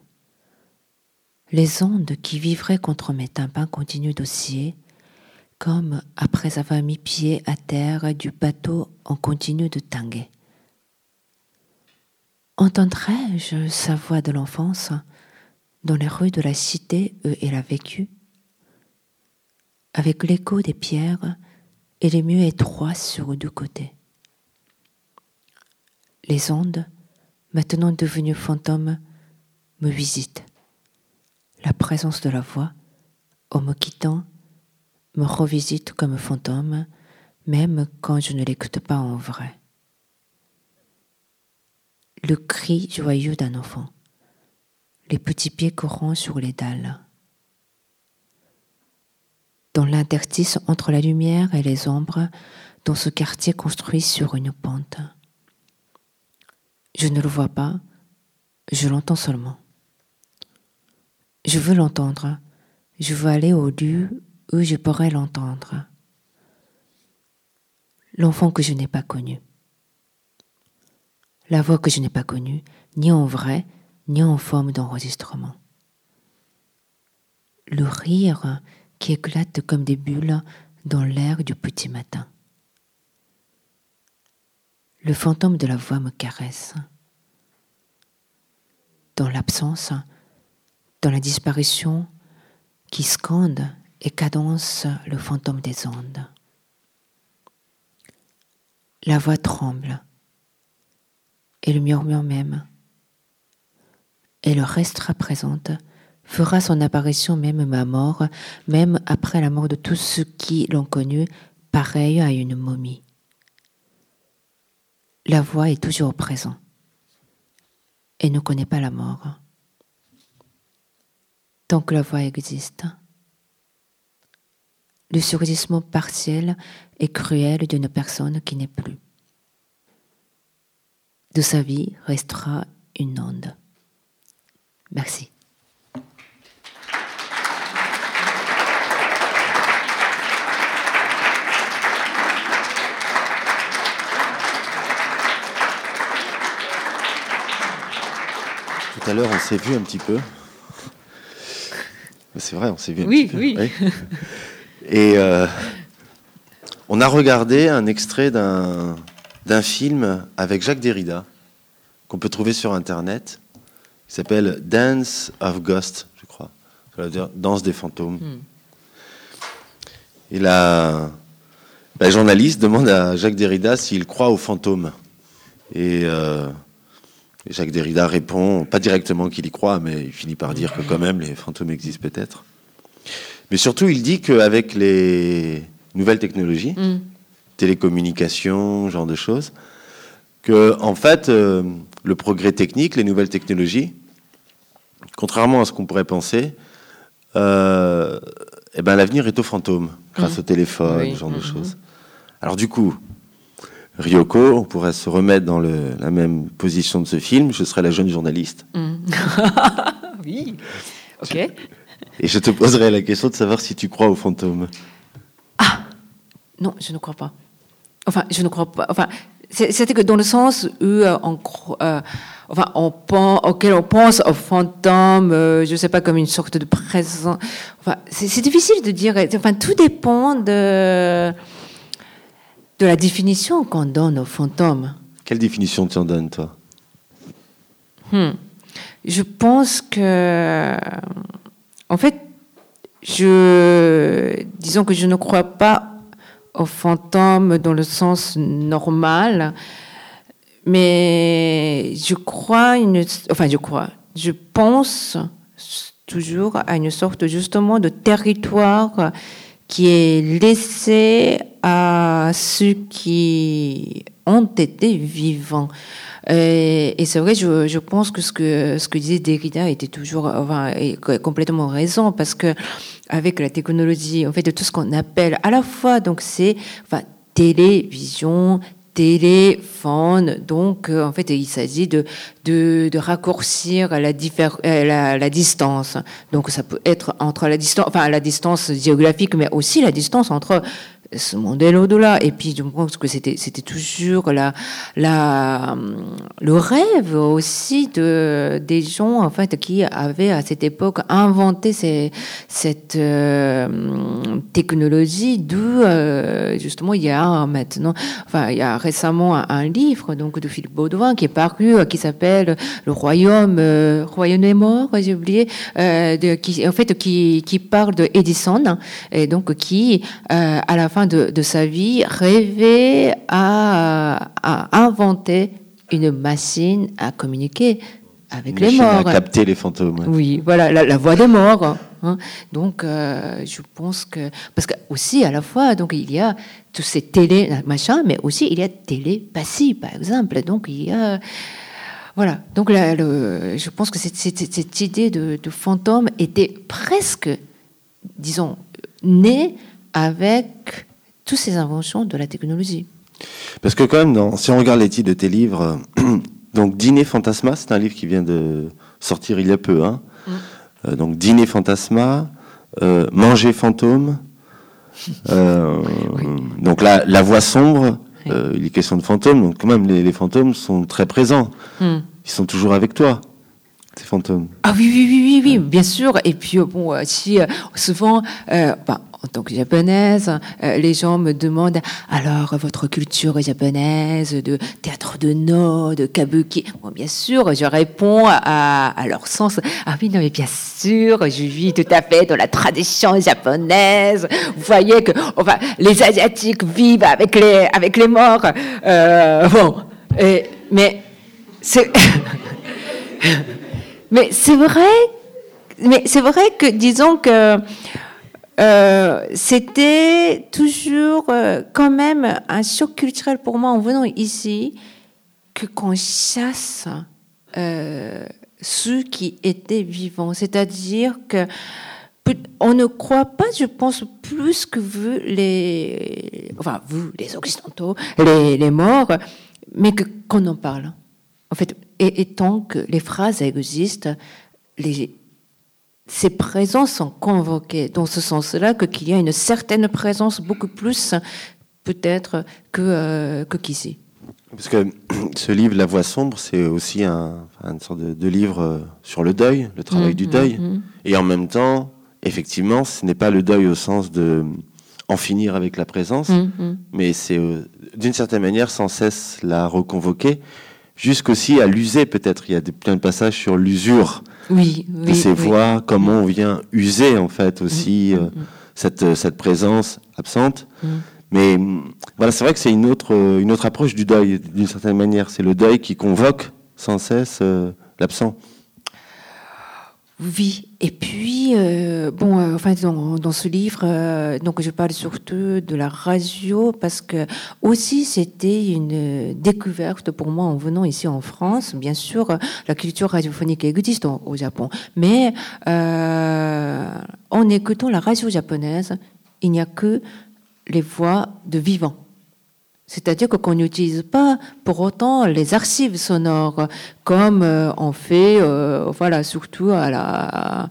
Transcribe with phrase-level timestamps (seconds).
[1.52, 4.76] Les ondes qui vivraient contre mes tympans continuent d'osciller,
[5.60, 10.30] comme après avoir mis pied à terre du bateau en continu de tanguer.
[12.58, 14.92] Entendrai-je sa voix de l'enfance
[15.84, 18.10] dans les rues de la cité où elle a vécu?
[19.94, 21.38] Avec l'écho des pierres
[22.02, 23.94] et les murs étroits sur deux côtés.
[26.28, 26.86] Les ondes,
[27.54, 29.00] maintenant devenues fantômes,
[29.82, 30.44] me visitent.
[31.64, 32.74] La présence de la voix,
[33.52, 34.24] en me quittant,
[35.16, 36.86] me revisite comme fantôme,
[37.48, 39.60] même quand je ne l'écoute pas en vrai.
[42.28, 43.90] Le cri joyeux d'un enfant,
[45.10, 47.00] les petits pieds courant sur les dalles
[49.80, 52.28] dans l'interstice entre la lumière et les ombres
[52.86, 54.98] dans ce quartier construit sur une pente.
[56.98, 57.80] Je ne le vois pas,
[58.72, 59.58] je l'entends seulement.
[61.46, 62.40] Je veux l'entendre,
[63.00, 65.86] je veux aller au lieu où je pourrais l'entendre.
[68.18, 69.40] L'enfant que je n'ai pas connu.
[71.50, 72.64] La voix que je n'ai pas connue,
[72.98, 73.66] ni en vrai,
[74.08, 75.56] ni en forme d'enregistrement.
[77.68, 78.62] Le rire
[78.98, 80.44] qui éclatent comme des bulles
[80.86, 82.28] dans l'air du petit matin.
[85.02, 86.74] Le fantôme de la voix me caresse.
[89.16, 89.94] Dans l'absence,
[91.02, 92.08] dans la disparition
[92.92, 93.68] qui scande
[94.02, 96.26] et cadence le fantôme des ondes.
[99.06, 100.04] La voix tremble
[101.64, 102.66] et le murmure même.
[104.42, 105.72] Elle restera présente
[106.30, 108.28] fera son apparition même ma mort,
[108.68, 111.26] même après la mort de tous ceux qui l'ont connu,
[111.72, 113.02] pareil à une momie.
[115.30, 116.58] La voix est toujours présente
[118.20, 119.40] et ne connaît pas la mort.
[121.68, 122.86] Tant que la voix existe,
[125.12, 126.58] le surgissement partiel
[126.98, 128.98] et cruel d'une personne qui n'est plus.
[131.36, 132.66] De sa vie restera
[133.00, 133.56] une onde.
[134.90, 135.32] Merci.
[148.94, 150.18] Tout à l'heure, on s'est vu un petit peu.
[152.38, 153.40] C'est vrai, on s'est vu un oui, petit peu.
[153.40, 153.92] Oui, oui.
[154.88, 155.46] Et euh,
[156.88, 158.96] on a regardé un extrait d'un,
[159.46, 161.26] d'un film avec Jacques Derrida,
[162.08, 163.40] qu'on peut trouver sur Internet,
[164.08, 166.50] qui s'appelle Dance of Ghosts, je crois.
[166.96, 168.16] Ça veut dire Danse des fantômes.
[168.16, 168.40] Hmm.
[170.32, 171.12] Et la,
[172.00, 174.92] la journaliste demande à Jacques Derrida s'il croit aux fantômes.
[175.74, 176.48] Et euh,
[177.50, 180.82] et Jacques Derrida répond, pas directement qu'il y croit, mais il finit par dire que
[180.84, 182.44] quand même les fantômes existent peut-être.
[183.52, 185.64] Mais surtout, il dit qu'avec les
[185.96, 187.00] nouvelles technologies, Mm.
[187.58, 189.52] télécommunications, genre de choses,
[190.44, 191.64] que en fait, euh,
[192.04, 193.94] le progrès technique, les nouvelles technologies,
[195.18, 196.54] contrairement à ce qu'on pourrait penser,
[197.36, 198.20] euh,
[198.76, 200.40] eh ben, l'avenir est aux fantômes, grâce Mm.
[200.40, 201.16] au téléphone, Oui.
[201.16, 201.42] genre de Mhm.
[201.42, 201.78] choses.
[202.42, 202.96] Alors du coup,
[204.00, 207.82] Ryoko, on pourrait se remettre dans le- la même position de ce film, je serais
[207.82, 208.66] la jeune journaliste.
[208.74, 208.96] Mm.
[210.26, 210.56] oui.
[211.22, 211.36] Ok.
[212.22, 214.68] Et je te poserai la question de savoir si tu crois aux fantômes.
[216.62, 217.32] Non, je ne crois pas.
[218.08, 218.86] Enfin, je ne crois pas.
[218.90, 219.08] Enfin,
[219.50, 222.02] c'est- c'était que dans le sens où euh, on, cro- euh,
[222.50, 226.26] enfin, on pense, auquel on pense aux fantômes, euh, je ne sais pas, comme une
[226.26, 227.38] sorte de présent.
[227.80, 229.16] Enfin, c'est c'est difficile de dire.
[229.36, 231.32] Enfin, tout dépend de
[232.80, 234.96] de la définition qu'on donne aux fantômes.
[235.26, 236.56] Quelle définition tu en donnes, toi?
[238.12, 238.32] Hmm.
[239.06, 240.78] Je pense que,
[241.90, 242.16] en fait,
[243.04, 245.92] je, disons que je ne crois pas
[246.54, 249.54] aux fantômes dans le sens normal,
[250.66, 255.18] mais je crois une, enfin, je crois, je pense
[256.06, 259.12] toujours à une sorte justement de territoire
[259.70, 265.70] qui est laissé à ceux qui ont été vivants.
[266.28, 270.26] Et, c'est vrai, je, je pense que ce que ce que disait Derrida était toujours
[270.26, 270.74] enfin,
[271.24, 272.54] complètement raison parce que
[273.08, 276.56] avec la technologie, en fait, de tout ce qu'on appelle à la fois donc c'est
[276.84, 277.04] enfin,
[277.34, 278.60] télévision,
[279.00, 280.40] téléphone.
[280.46, 282.04] Donc, euh, en fait, il s'agit de,
[282.44, 285.96] de, de raccourcir la, euh, la, la distance.
[286.34, 290.32] Donc, ça peut être entre la distance, enfin, la distance géographique, mais aussi la distance
[290.32, 290.62] entre
[291.16, 292.24] ce monde et l'au-delà.
[292.24, 294.54] Et puis, je pense que c'était, c'était toujours la,
[294.96, 295.76] la,
[296.42, 302.12] le rêve aussi de, des gens, en fait, qui avaient à cette époque inventé ces,
[302.48, 303.68] cette euh,
[304.54, 307.94] technologie d'où, euh, justement, il y a maintenant,
[308.26, 311.86] enfin, il y a récemment un, livre, donc, de Philippe Baudouin qui est paru, euh,
[311.86, 313.60] qui s'appelle Le Royaume,
[314.06, 318.78] Royaume des morts, j'ai oublié, de, qui, en fait, qui, qui parle de Edison,
[319.12, 324.32] et donc, qui, à la fin, de, sa vie, rêvait à,
[324.72, 325.52] inventer
[325.92, 327.80] une machine à communiquer
[328.30, 329.08] avec les morts.
[329.08, 330.06] À capter les fantômes.
[330.08, 331.78] Oui, voilà, la, voix des morts.
[332.04, 332.18] Hein.
[332.52, 334.30] Donc, euh, je pense que.
[334.56, 336.36] Parce que, aussi, à la fois, donc, il y a
[336.72, 340.42] tous ces télé, machin, mais aussi, il y a télépathie, par exemple.
[340.44, 341.20] Donc, il y a.
[342.16, 342.40] Voilà.
[342.54, 347.30] Donc, là, je pense que cette, cette, idée de, de, fantôme était presque,
[348.18, 348.58] disons,
[349.04, 349.56] née
[349.94, 350.86] avec
[351.30, 352.88] toutes ces inventions de la technologie.
[353.62, 355.80] Parce que quand même, si on regarde les titres de tes livres,
[356.56, 359.84] donc Dîner Fantasma, c'est un livre qui vient de sortir il y a peu.
[359.84, 360.02] Hein.
[360.26, 360.32] Mm.
[360.88, 362.32] Euh, donc Dîner Fantasma,
[362.82, 364.18] euh, Manger fantôme.
[365.30, 365.82] Euh,
[366.62, 369.42] donc la, la voix sombre, il est question de fantômes.
[369.42, 371.52] Donc quand même, les, fantômes sont très présents.
[371.80, 372.00] Mm.
[372.26, 373.22] Ils sont toujours avec toi.
[374.06, 374.48] Fantômes.
[374.64, 376.18] Ah oui, oui, oui, oui, bien sûr.
[376.24, 377.40] Et puis, bon, si
[377.76, 384.34] souvent, bah, en tant que japonaise, euh, les gens me demandent alors votre culture japonaise
[384.34, 386.64] de théâtre de no, de kabuki?
[386.82, 389.60] Bon, bien sûr, je réponds à, leur sens.
[389.86, 394.26] Ah oui, non, mais bien sûr, je vis tout à fait dans la tradition japonaise.
[394.56, 398.46] Vous voyez que, enfin, les asiatiques vivent avec les avec les morts.
[398.86, 399.76] Euh, bon,
[400.72, 401.02] mais
[401.62, 401.92] c'est
[404.12, 404.90] mais c'est vrai.
[405.82, 407.58] Mais c'est vrai que disons que
[408.60, 414.76] euh, c'était toujours euh, quand même un choc culturel pour moi en venant ici
[415.54, 416.88] que qu'on chasse
[417.56, 418.26] euh,
[418.60, 420.34] ceux qui étaient vivants.
[420.34, 421.48] C'est-à-dire que
[422.60, 428.58] on ne croit pas, je pense, plus que vous, les, enfin, vous, les occidentaux, les,
[428.58, 429.12] les morts,
[429.74, 430.94] mais que, qu'on en parle.
[431.52, 434.16] En fait, et, et tant que les phrases existent,
[434.78, 435.16] les,
[436.08, 440.68] ces présences sont convoquées dans ce sens-là que qu'il y a une certaine présence beaucoup
[440.68, 441.16] plus
[441.84, 443.98] peut-être que euh, que qu'ici.
[444.52, 444.88] Parce que
[445.36, 449.34] ce livre, La Voix sombre, c'est aussi un, une sorte de, livre euh, sur le
[449.34, 450.58] deuil, le travail du mmh, deuil.
[450.58, 450.82] Mmh, mmh.
[451.06, 451.92] Et en même temps,
[452.24, 454.44] effectivement, ce n'est pas le deuil au sens de
[455.08, 456.30] en finir avec la présence,
[456.94, 460.40] mais c'est euh, d'une certaine manière sans cesse la reconvoquer,
[461.00, 462.44] jusqu'aussi à l'user peut-être.
[462.50, 466.26] Il y a des, plein de passages sur l'usure oui, de ces voix, comment on
[466.26, 468.46] vient user en fait aussi mm, mm, euh, mm.
[468.76, 470.68] cette, euh, cette présence absente.
[471.32, 471.60] Mais
[472.18, 474.98] voilà, c'est vrai que c'est une autre, euh, une autre approche du deuil d'une certaine
[474.98, 475.30] manière.
[475.30, 477.42] C'est le deuil qui convoque sans cesse
[478.00, 478.36] l'absent.
[480.22, 485.62] Oui, et puis euh, bon, euh, enfin dans, ce livre, euh, donc je parle surtout
[485.62, 487.26] de la radio parce que
[487.62, 491.74] aussi c'était une découverte pour moi en venant ici en France.
[491.74, 495.34] Bien sûr, la culture radiophonique existe au Japon, mais
[495.66, 498.98] en écoutant la radio japonaise,
[499.42, 500.02] il n'y a que
[500.68, 501.96] les voix de vivants.
[502.90, 506.68] C'est-à-dire qu'on n'utilise pas pour autant les archives sonores
[507.04, 510.70] comme euh, on fait, euh, voilà, surtout à la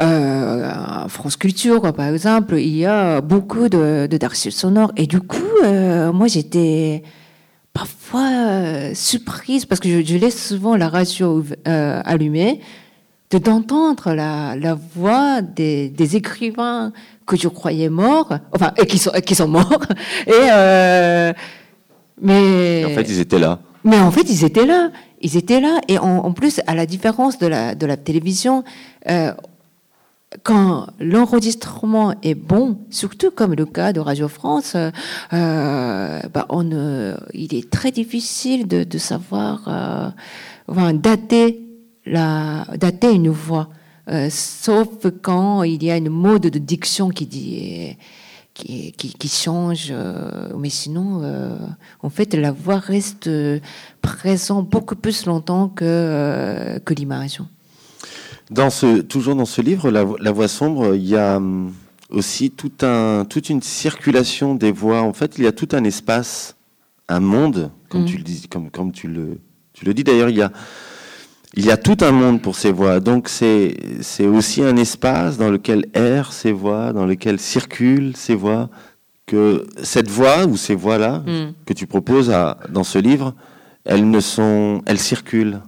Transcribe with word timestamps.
euh, 0.00 1.08
France 1.08 1.36
Culture, 1.36 1.92
par 1.92 2.08
exemple, 2.08 2.58
il 2.58 2.74
y 2.74 2.86
a 2.86 3.20
beaucoup 3.20 3.68
de 3.68 4.08
d'archives 4.10 4.54
sonores. 4.54 4.92
Et 4.96 5.06
du 5.06 5.20
coup, 5.20 5.36
moi, 5.62 6.26
j'étais 6.26 7.02
parfois 7.74 8.94
surprise 8.94 9.66
parce 9.66 9.78
que 9.78 10.02
je, 10.02 10.16
laisse 10.16 10.48
souvent 10.48 10.74
la 10.74 10.88
radio 10.88 11.44
allumée 11.66 12.62
de 13.30 13.38
d'entendre 13.38 14.12
la, 14.12 14.56
la 14.56 14.74
voix 14.74 15.40
des, 15.40 15.88
des 15.88 16.16
écrivains 16.16 16.92
que 17.26 17.36
je 17.36 17.48
croyais 17.48 17.88
morts, 17.88 18.38
enfin, 18.52 18.72
et 18.76 18.86
qui 18.86 18.98
sont, 18.98 19.12
qui 19.24 19.34
sont 19.34 19.48
morts. 19.48 19.84
Et 20.26 20.32
euh, 20.52 21.32
mais 22.20 22.84
en 22.84 22.90
fait, 22.90 23.08
ils 23.08 23.20
étaient 23.20 23.38
là. 23.38 23.60
Mais 23.84 23.98
en 23.98 24.10
fait, 24.10 24.28
ils 24.28 24.44
étaient 24.44 24.66
là. 24.66 24.90
Ils 25.22 25.36
étaient 25.36 25.60
là. 25.60 25.80
Et 25.88 25.98
en, 25.98 26.32
plus, 26.32 26.60
à 26.66 26.74
la 26.74 26.86
différence 26.86 27.38
de 27.38 27.46
la, 27.46 27.74
de 27.74 27.86
la 27.86 27.96
télévision, 27.96 28.64
euh, 29.08 29.32
quand 30.42 30.86
l'enregistrement 31.00 32.14
est 32.22 32.34
bon, 32.34 32.78
surtout 32.90 33.30
comme 33.30 33.54
le 33.54 33.66
cas 33.66 33.92
de 33.92 34.00
Radio 34.00 34.28
France, 34.28 34.76
euh, 34.76 36.20
bah 36.32 36.46
on, 36.50 36.70
il 37.34 37.54
est 37.54 37.70
très 37.70 37.90
difficile 37.90 38.68
de, 38.68 38.84
de 38.84 38.98
savoir, 38.98 39.62
euh, 39.66 40.10
enfin, 40.68 40.94
dater, 40.94 41.60
dater 42.06 43.12
une 43.12 43.30
voix. 43.30 43.68
Euh, 44.08 44.28
sauf 44.30 44.88
quand 45.22 45.62
il 45.62 45.84
y 45.84 45.90
a 45.90 45.96
une 45.96 46.08
mode 46.08 46.42
de 46.42 46.58
diction 46.58 47.10
qui 47.10 47.26
dit 47.26 47.96
qui, 48.54 48.92
qui, 48.92 49.28
change, 49.28 49.88
euh, 49.90 50.48
mais 50.58 50.68
sinon, 50.68 51.20
euh, 51.22 51.56
en 52.02 52.10
fait, 52.10 52.34
la 52.34 52.52
voix 52.52 52.78
reste 52.78 53.30
présente 54.02 54.68
beaucoup 54.68 54.96
plus 54.96 55.24
longtemps 55.26 55.68
que 55.68 56.78
que 56.84 56.92
l'image. 56.92 57.40
Dans 58.50 58.68
ce, 58.68 59.00
toujours 59.00 59.36
dans 59.36 59.44
ce 59.44 59.62
livre, 59.62 59.90
la, 59.90 60.32
voix 60.32 60.48
sombre, 60.48 60.94
il 60.96 61.06
y 61.06 61.16
a 61.16 61.36
hum, 61.36 61.72
aussi 62.10 62.50
tout 62.50 62.72
un, 62.82 63.24
toute 63.24 63.48
une 63.48 63.62
circulation 63.62 64.56
des 64.56 64.72
voix. 64.72 65.02
En 65.02 65.12
fait, 65.12 65.38
il 65.38 65.44
y 65.44 65.46
a 65.46 65.52
tout 65.52 65.68
un 65.72 65.84
espace, 65.84 66.56
un 67.08 67.20
monde, 67.20 67.70
comme 67.88 68.02
mm. 68.02 68.06
tu 68.06 68.16
le 68.16 68.24
dis, 68.24 68.48
comme, 68.48 68.70
comme 68.70 68.90
tu 68.92 69.06
le, 69.06 69.38
tu 69.72 69.84
le 69.84 69.94
dis. 69.94 70.02
D'ailleurs, 70.02 70.30
il 70.30 70.36
y 70.36 70.42
a 70.42 70.50
il 71.56 71.64
y 71.66 71.70
a 71.70 71.76
tout 71.76 71.96
un 72.00 72.12
monde 72.12 72.40
pour 72.42 72.56
ces 72.56 72.72
voix. 72.72 73.00
Donc 73.00 73.28
c'est 73.28 73.76
c'est 74.02 74.26
aussi 74.26 74.62
un 74.62 74.76
espace 74.76 75.36
dans 75.38 75.50
lequel 75.50 75.86
errent 75.94 76.32
ces 76.32 76.52
voix, 76.52 76.92
dans 76.92 77.06
lequel 77.06 77.38
circulent 77.40 78.14
ces 78.16 78.34
voix, 78.34 78.68
que 79.26 79.66
cette 79.82 80.08
voix 80.08 80.46
ou 80.46 80.56
ces 80.56 80.74
voix-là 80.74 81.22
Mm. 81.26 81.52
que 81.66 81.72
tu 81.72 81.86
proposes 81.86 82.30
à- 82.30 82.58
dans 82.68 82.84
ce 82.84 82.98
livre, 82.98 83.34
elles 83.84 84.08
ne 84.08 84.20
sont, 84.20 84.82
elles 84.86 84.98
circulent, 84.98 85.60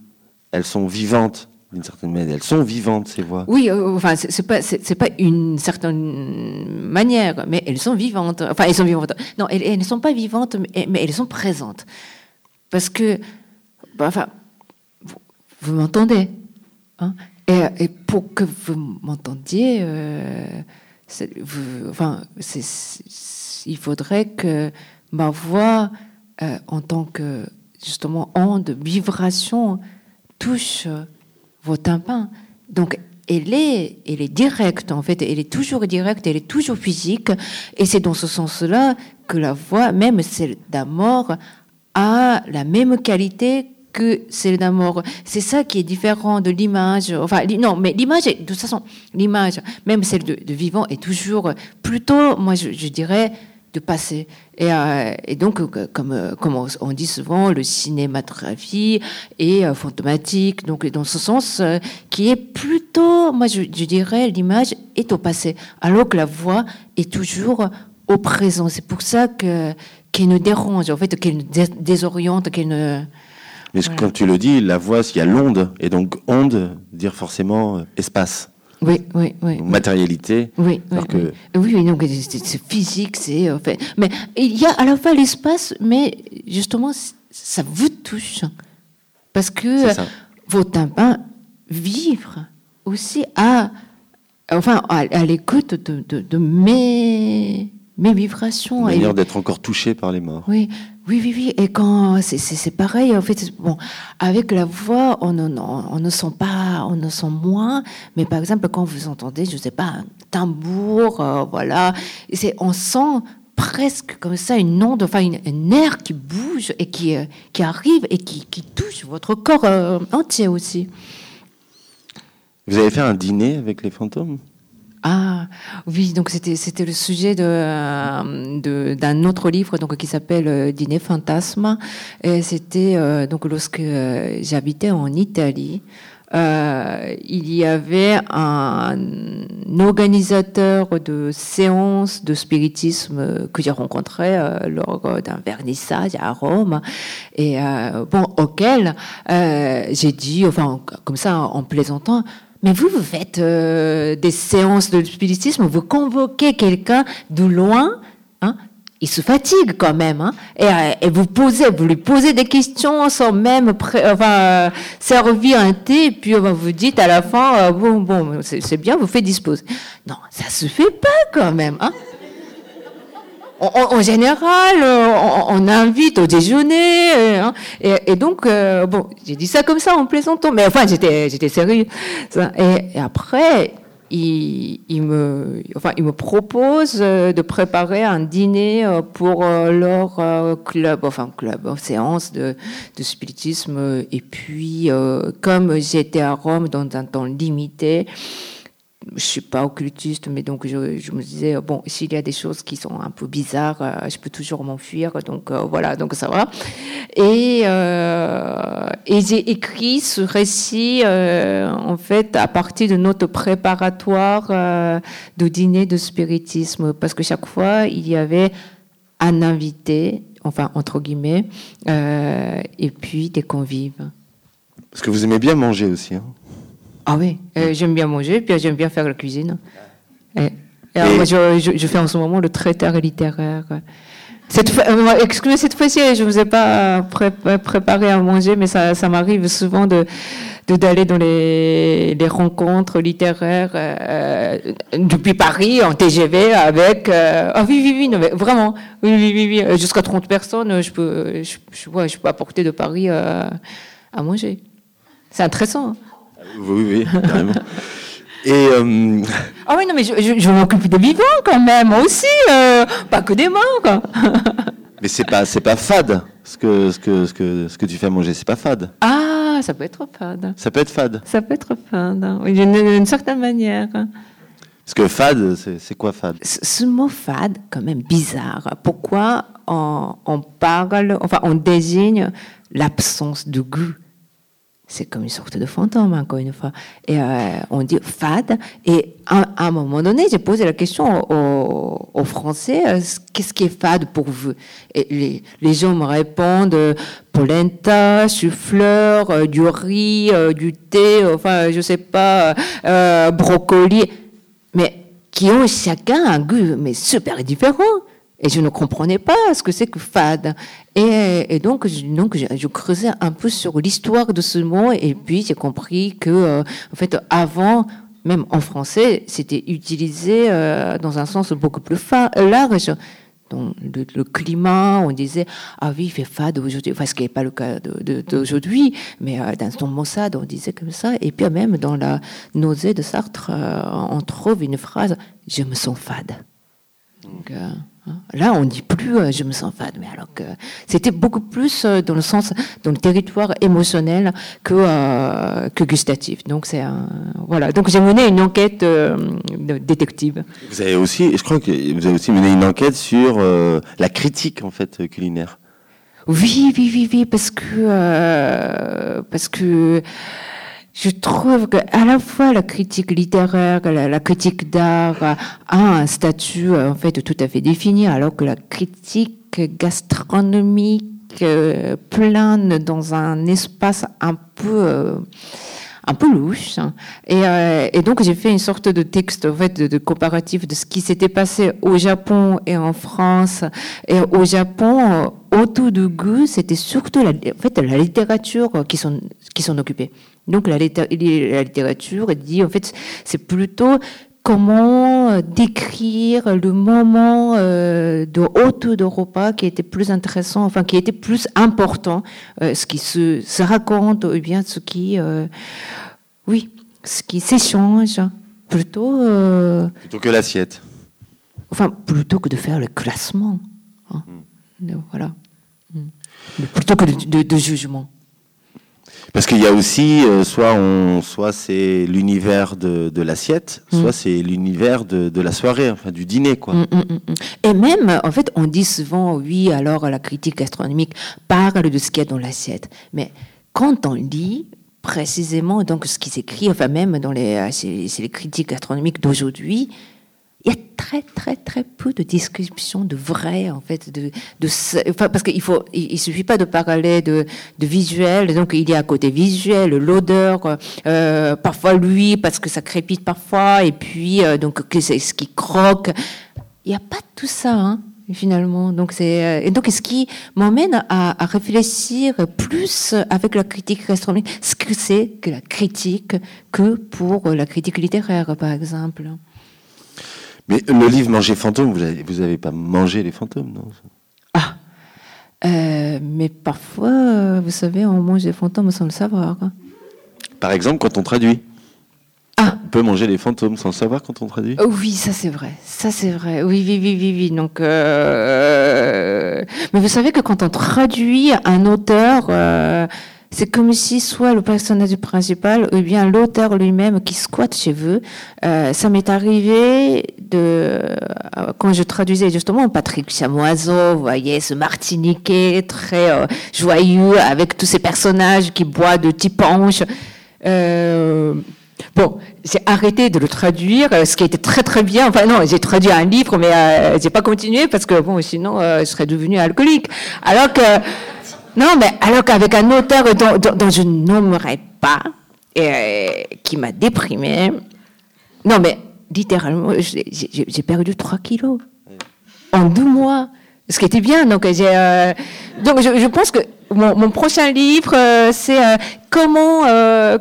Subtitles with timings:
[0.53, 2.35] elles sont vivantes d'une certaine manière.
[2.35, 3.45] Elles sont vivantes ces voix.
[3.49, 8.43] Oui, euh, enfin, c'est pas, c'est pas une certaine manière, mais elles sont vivantes.
[8.43, 9.13] Enfin, elles sont vivantes.
[9.39, 11.87] Non, elles, elles ne sont pas vivantes, mais, mais elles sont présentes.
[12.71, 13.19] Parce que,
[13.97, 14.27] bah, enfin,
[15.63, 16.29] vous, m'entendez.
[16.99, 17.15] hein?
[17.47, 20.63] Et, pour que vous m'entendiez, euh,
[21.91, 22.23] enfin,
[23.67, 24.71] il faudrait que
[25.11, 25.91] ma voix,
[26.43, 27.47] euh, en tant que
[27.83, 29.81] justement onde, vibration,
[30.39, 30.87] touche
[31.63, 32.29] vos tympans.
[32.69, 32.99] Donc,
[33.29, 35.23] elle est, elle est directe, en fait.
[35.23, 37.31] Elle est toujours directe, elle est toujours physique.
[37.77, 38.97] Et c'est dans ce sens-là
[39.27, 41.37] que la voix, même celle d'un mort,
[41.95, 45.03] a la même qualité que d'un mort.
[45.25, 47.13] C'est ça qui est différent de l'image.
[47.13, 48.83] Enfin, non, mais l'image, de toute façon,
[49.15, 53.33] l'image, même celle de, vivant, est toujours plutôt, moi, je, dirais,
[53.73, 54.27] de passé.
[54.59, 56.35] Et, euh, donc, euh, comme, euh,
[56.81, 59.01] on, dit souvent, le cinématographie
[59.39, 61.63] est fantomatique, donc dans ce sens
[62.11, 66.67] qui est plutôt, moi je, je dirais, l'image est au passé, alors que la voix
[66.99, 67.69] est toujours
[68.09, 68.69] au présent.
[68.69, 69.73] C'est pour ça que
[70.13, 73.03] qu'elle nous dérange, en fait, qu'elle nous dé- désoriente, qu'elle ne...
[73.75, 73.97] Mais Voilà.
[73.99, 77.79] comme tu le dis, la voix, il y a l'onde, et donc onde, dire forcément
[77.79, 78.51] euh, espace,
[78.83, 79.59] Oui, oui, oui.
[79.61, 80.51] ou matérialité.
[80.59, 83.79] Oui, oui, que- oui, oui, donc c'est physique, c'est en fait.
[83.97, 86.17] Mais il y a à la fois l'espace, mais
[86.47, 86.93] justement,
[87.31, 88.43] ça vous touche
[89.33, 90.05] parce que ça.
[90.49, 91.17] vos tympans
[91.71, 92.45] vivent
[92.85, 93.71] aussi à,
[94.51, 97.69] enfin, à, à l'écoute de, de, de mes
[97.99, 98.89] mes vibrations.
[98.89, 100.45] Une Et- manière d'être encore touché par les morts.
[100.49, 100.69] oui,
[101.09, 101.55] oui, oui, oui.
[101.57, 103.77] Et quand c'est- pareil, en fait, bon,
[104.19, 107.83] avec la voix, on ne, on, on ne sent pas, on ne sent moins.
[108.17, 111.93] Mais par exemple, quand vous entendez, je sais pas, un tambour, euh, voilà,
[112.33, 113.21] c'est, on sent
[113.57, 117.63] presque comme ça une onde, enfin une, un air qui bouge et qui, euh, qui
[117.63, 120.89] arrive et qui, qui touche votre corps euh, entier aussi.
[122.67, 124.39] Vous avez fait un dîner avec les fantômes?
[125.05, 125.47] Ah
[125.89, 130.71] oui, donc c'était c'était le sujet de euh, d'un autre livre donc qui s'appelle euh,
[130.71, 131.77] Dîner fantasme.
[132.23, 135.83] Et c'était euh, donc lorsque euh, j'habitais en Italie.
[136.35, 138.97] euh, il y avait un
[139.81, 144.39] organisateur de séances de spiritisme que j'ai rencontré
[144.69, 146.81] lors d'un vernissage à Rome
[147.37, 147.59] et
[148.11, 148.95] bon auquel
[149.29, 152.25] j'ai dit enfin comme ça en plaisantant
[152.63, 158.01] mais vous, vous faites euh, des séances de spiritisme, vous convoquez quelqu'un de loin,
[158.41, 158.57] hein,
[159.01, 162.45] il se fatigue quand même, hein, et, euh, et vous posez, vous lui posez des
[162.45, 167.23] questions sans même enfin, euh, servir un thé, et puis euh, vous dites à la
[167.23, 169.65] fin, bon, bon, c'est c'est bien, vous faites disposer.
[170.07, 171.91] Non, ça se fait pas quand même, hein.
[173.63, 175.07] En, général, euh,
[175.49, 179.95] on, invite au déjeuner, euh, hein, et, donc euh, bon, j'ai dit ça comme ça
[179.95, 181.87] en plaisantant, mais enfin j'étais j'étais sérieux.
[182.59, 183.75] Et, après,
[184.11, 190.21] il, me enfin il me propose de préparer un dîner pour leur
[190.65, 192.57] club, enfin club, séance de,
[193.01, 194.03] spiritisme.
[194.11, 194.91] Et puis
[195.41, 198.09] comme j'étais à Rome dans un temps limité
[199.17, 202.63] je suis pas occultiste, mais donc je, me disais bon, s'il y a des choses
[202.63, 206.29] qui sont un peu bizarres, euh, je peux toujours m'enfuir, donc euh, voilà, donc ça
[206.29, 206.51] va.
[207.17, 214.49] Et, euh, et j'ai écrit ce récit en fait à partir de notre préparatoire
[215.37, 218.53] de dîner de spiritisme, parce que chaque fois il y avait
[219.21, 221.45] un invité, enfin entre guillemets,
[221.87, 224.11] et puis des convives.
[224.91, 226.15] Parce que vous aimez bien manger aussi.
[226.15, 226.25] Hein
[227.07, 229.59] Ah oui, euh, j'aime bien manger, puis j'aime bien faire la cuisine.
[230.37, 230.51] Et,
[230.95, 233.65] et alors, moi, je, je- je fais en ce moment le traiteur littéraire.
[234.49, 237.31] Cette euh, excusez cette fois-ci, je ne vous ai pas pré-
[237.63, 240.05] préparé à manger, mais ça, ça m'arrive souvent de
[240.69, 244.59] d'aller dans les, les rencontres littéraires euh,
[244.97, 248.73] depuis Paris en TGV avec euh, ah oui oui oui non, mais vraiment
[249.03, 252.29] oui oui oui, oui euh, jusqu'à 30 personnes je peux je, je, ouais, je peux
[252.29, 253.43] apporter de Paris euh,
[254.15, 254.61] à manger
[255.31, 255.97] c'est intéressant hein.
[256.59, 257.53] Oui, oui, carrément.
[258.45, 259.23] Et euh,
[259.67, 263.23] Ah oui, non, mais je, je, je m'occupe des vivants quand même, aussi, euh, pas
[263.23, 263.81] que des morts.
[263.83, 264.03] quoi.
[265.01, 267.97] mais c'est pas c'est pas fade ce que ce que ce que ce que tu
[267.97, 268.91] fais à manger, c'est pas fade.
[269.01, 270.55] Ah, ça peut être fade.
[270.57, 271.23] Ça peut être fade.
[271.25, 273.87] Ça peut être fade, oui, d'une certaine manière.
[273.93, 276.37] Parce que fade, c'est c'est quoi fade?
[276.43, 278.75] Ce, ce mot fade, quand même bizarre.
[278.83, 282.33] Pourquoi on, on parle, enfin, on désigne
[282.73, 283.93] l'absence de goût?
[284.93, 286.71] C'est comme une sorte de fantôme, encore une fois.
[287.09, 288.59] Et euh, on dit fade.
[288.85, 293.01] Et à, un moment donné, j'ai posé la question aux, Français euh,
[293.33, 294.53] qu'est-ce qui est fade pour vous?
[294.95, 296.95] Et les, les, gens me répondent
[297.33, 302.55] polenta, chou-fleur, euh, du riz, du thé, enfin, je sais pas,
[303.33, 304.05] brocoli.
[304.75, 307.83] Mais qui ont chacun un goût mais super différent.
[308.43, 310.55] Et je ne comprenais pas ce que c'est que fade.
[310.97, 315.55] Et, donc, donc je, creusais un peu sur l'histoire de ce mot, et puis j'ai
[315.55, 317.87] compris que, euh, en fait, avant,
[318.25, 321.99] même en français, c'était utilisé euh, dans un sens beaucoup plus
[322.35, 322.93] large.
[323.49, 325.45] Dans le, climat, on disait
[325.79, 329.41] ah oui, il fait fade aujourd'hui, enfin, ce qui n'est pas le cas d'aujourd'hui, mais
[329.41, 331.13] euh, dans son Mossad, on disait comme ça.
[331.21, 332.21] Et puis même dans la
[332.55, 333.51] nausée de Sartre,
[334.11, 335.17] on trouve une phrase
[335.47, 336.33] je me sens fade.
[337.23, 337.53] Donc?
[338.35, 340.43] Là, on dit plus euh, je me sens fade, mais alors que
[340.89, 344.33] c'était beaucoup plus euh, dans le sens, dans le territoire émotionnel
[344.65, 346.43] que euh, que gustatif.
[346.45, 346.83] Donc c'est
[347.47, 347.71] voilà.
[347.71, 348.85] Donc j'ai mené une enquête
[349.81, 350.43] détective.
[350.69, 354.65] Vous avez aussi, je crois que vous avez aussi mené une enquête sur la critique
[354.65, 355.61] en fait culinaire.
[356.27, 360.03] Oui, oui, oui, oui, parce que parce que
[360.95, 365.37] je trouve que à la fois la critique littéraire, la, critique d'art a
[365.79, 371.05] un statut euh, en fait tout à fait défini, alors que la critique gastronomique
[371.41, 375.17] euh, plane dans un espace un peu euh,
[376.07, 376.79] un peu louche.
[377.27, 381.01] Et, donc j'ai fait une sorte de texte en fait de, comparatif de ce qui
[381.01, 383.65] s'était passé au Japon et en France.
[384.09, 389.21] Et au Japon, autour du goût, c'était surtout la, en fait la littérature qui s'en
[389.55, 390.11] qui s'en occupait.
[390.49, 392.93] Donc la, littérature dit en fait
[393.25, 393.99] c'est plutôt
[394.43, 400.85] comment euh, décrire le moment euh, de haute de repas qui était plus intéressant, enfin
[400.85, 402.23] qui était plus important,
[402.61, 405.19] euh, ce qui se, se, raconte ou bien ce qui,
[406.47, 406.71] oui,
[407.05, 408.21] ce qui s'échange
[408.69, 409.19] plutôt.
[410.01, 410.83] plutôt que l'assiette.
[411.71, 413.59] Enfin, plutôt que de faire le classement.
[414.11, 414.23] Hein.
[414.81, 414.93] Hmm.
[415.11, 415.33] Voilà.
[415.95, 416.09] Hmm.
[416.75, 418.11] Plutôt que de, de jugement.
[419.33, 424.01] Parce qu'il y a aussi, euh, soit, on, soit c'est l'univers de, de l'assiette, mm.
[424.01, 426.75] soit c'est l'univers de, de, la soirée, enfin du dîner, quoi.
[426.75, 431.15] Mm, mm, Et même, en fait, on dit souvent, oui, alors la critique gastronomique
[431.49, 432.91] parle de ce qu'il y a dans l'assiette.
[433.13, 433.33] Mais
[433.73, 434.67] quand on lit,
[435.03, 439.91] précisément donc ce qui s'écrit, enfin même dans les, euh, c'est les critiques gastronomiques d'aujourd'hui,
[440.65, 444.69] il y a très très très peu de descriptions de vrai en fait de, de
[445.11, 447.45] enfin, parce qu'il faut il, suffit pas de parler de,
[447.79, 448.55] de visuel.
[448.55, 453.25] Donc il y a à côté visuel l'odeur euh, parfois lui parce que ça crépite
[453.25, 456.11] parfois et puis euh, donc c'est ce qui croque.
[456.85, 458.01] Il n'y a pas tout ça hein,
[458.33, 458.93] finalement.
[458.93, 464.07] Donc c'est euh, et donc ce qui m'emmène à, à, réfléchir plus avec la critique
[464.07, 466.37] gastronomique ce que c'est que la critique
[466.71, 469.25] que pour la critique littéraire par exemple
[470.69, 473.89] mais le livre Manger fantôme, vous n'avez pas mangé les fantômes, non?
[474.55, 474.77] Ah
[475.65, 479.57] euh, Mais parfois, euh, vous savez, on mange des fantômes sans le savoir.
[480.61, 481.61] Par exemple, quand on traduit.
[482.59, 482.77] Ah.
[482.85, 484.77] On peut manger les fantômes sans le savoir quand on traduit?
[484.79, 485.73] Oh Oui, ça c'est vrai.
[485.85, 486.63] Ça c'est vrai.
[486.63, 487.51] Oui, oui, oui, oui, oui.
[487.51, 492.47] Donc, euh, mais vous savez que quand on traduit un auteur,
[493.53, 498.21] c'est comme si soit le personnage principal ou bien l'auteur lui-même qui squatte chez vous.
[498.65, 501.17] Euh, ça m'est arrivé de euh,
[501.79, 507.87] quand je traduisais justement Patrick Chamoiseau, vous voyez, ce Martiniquais très euh, joyeux avec tous
[507.87, 509.55] ces personnages qui boivent de petits.
[510.67, 511.55] Euh,
[512.17, 515.29] Bon, j'ai arrêté de le traduire, ce qui était très très bien.
[515.29, 518.81] Enfin non, j'ai traduit un livre, mais euh, j'ai pas continué parce que bon, sinon
[518.81, 520.09] je serais devenu alcoolique.
[520.43, 520.81] Alors que
[521.77, 525.23] non, mais alors qu'avec un auteur dont, je ne nommerai pas,
[525.75, 527.73] et, qui m'a déprimé,
[528.65, 528.99] non, mais
[529.35, 531.79] littéralement, j'ai perdu 3 kilos
[532.73, 533.49] en deux mois.
[533.89, 534.47] Ce qui était bien.
[534.47, 535.35] Donc, euh,
[535.85, 536.61] je, pense que
[536.91, 538.97] mon, prochain livre, euh, c'est euh,
[539.29, 539.83] comment,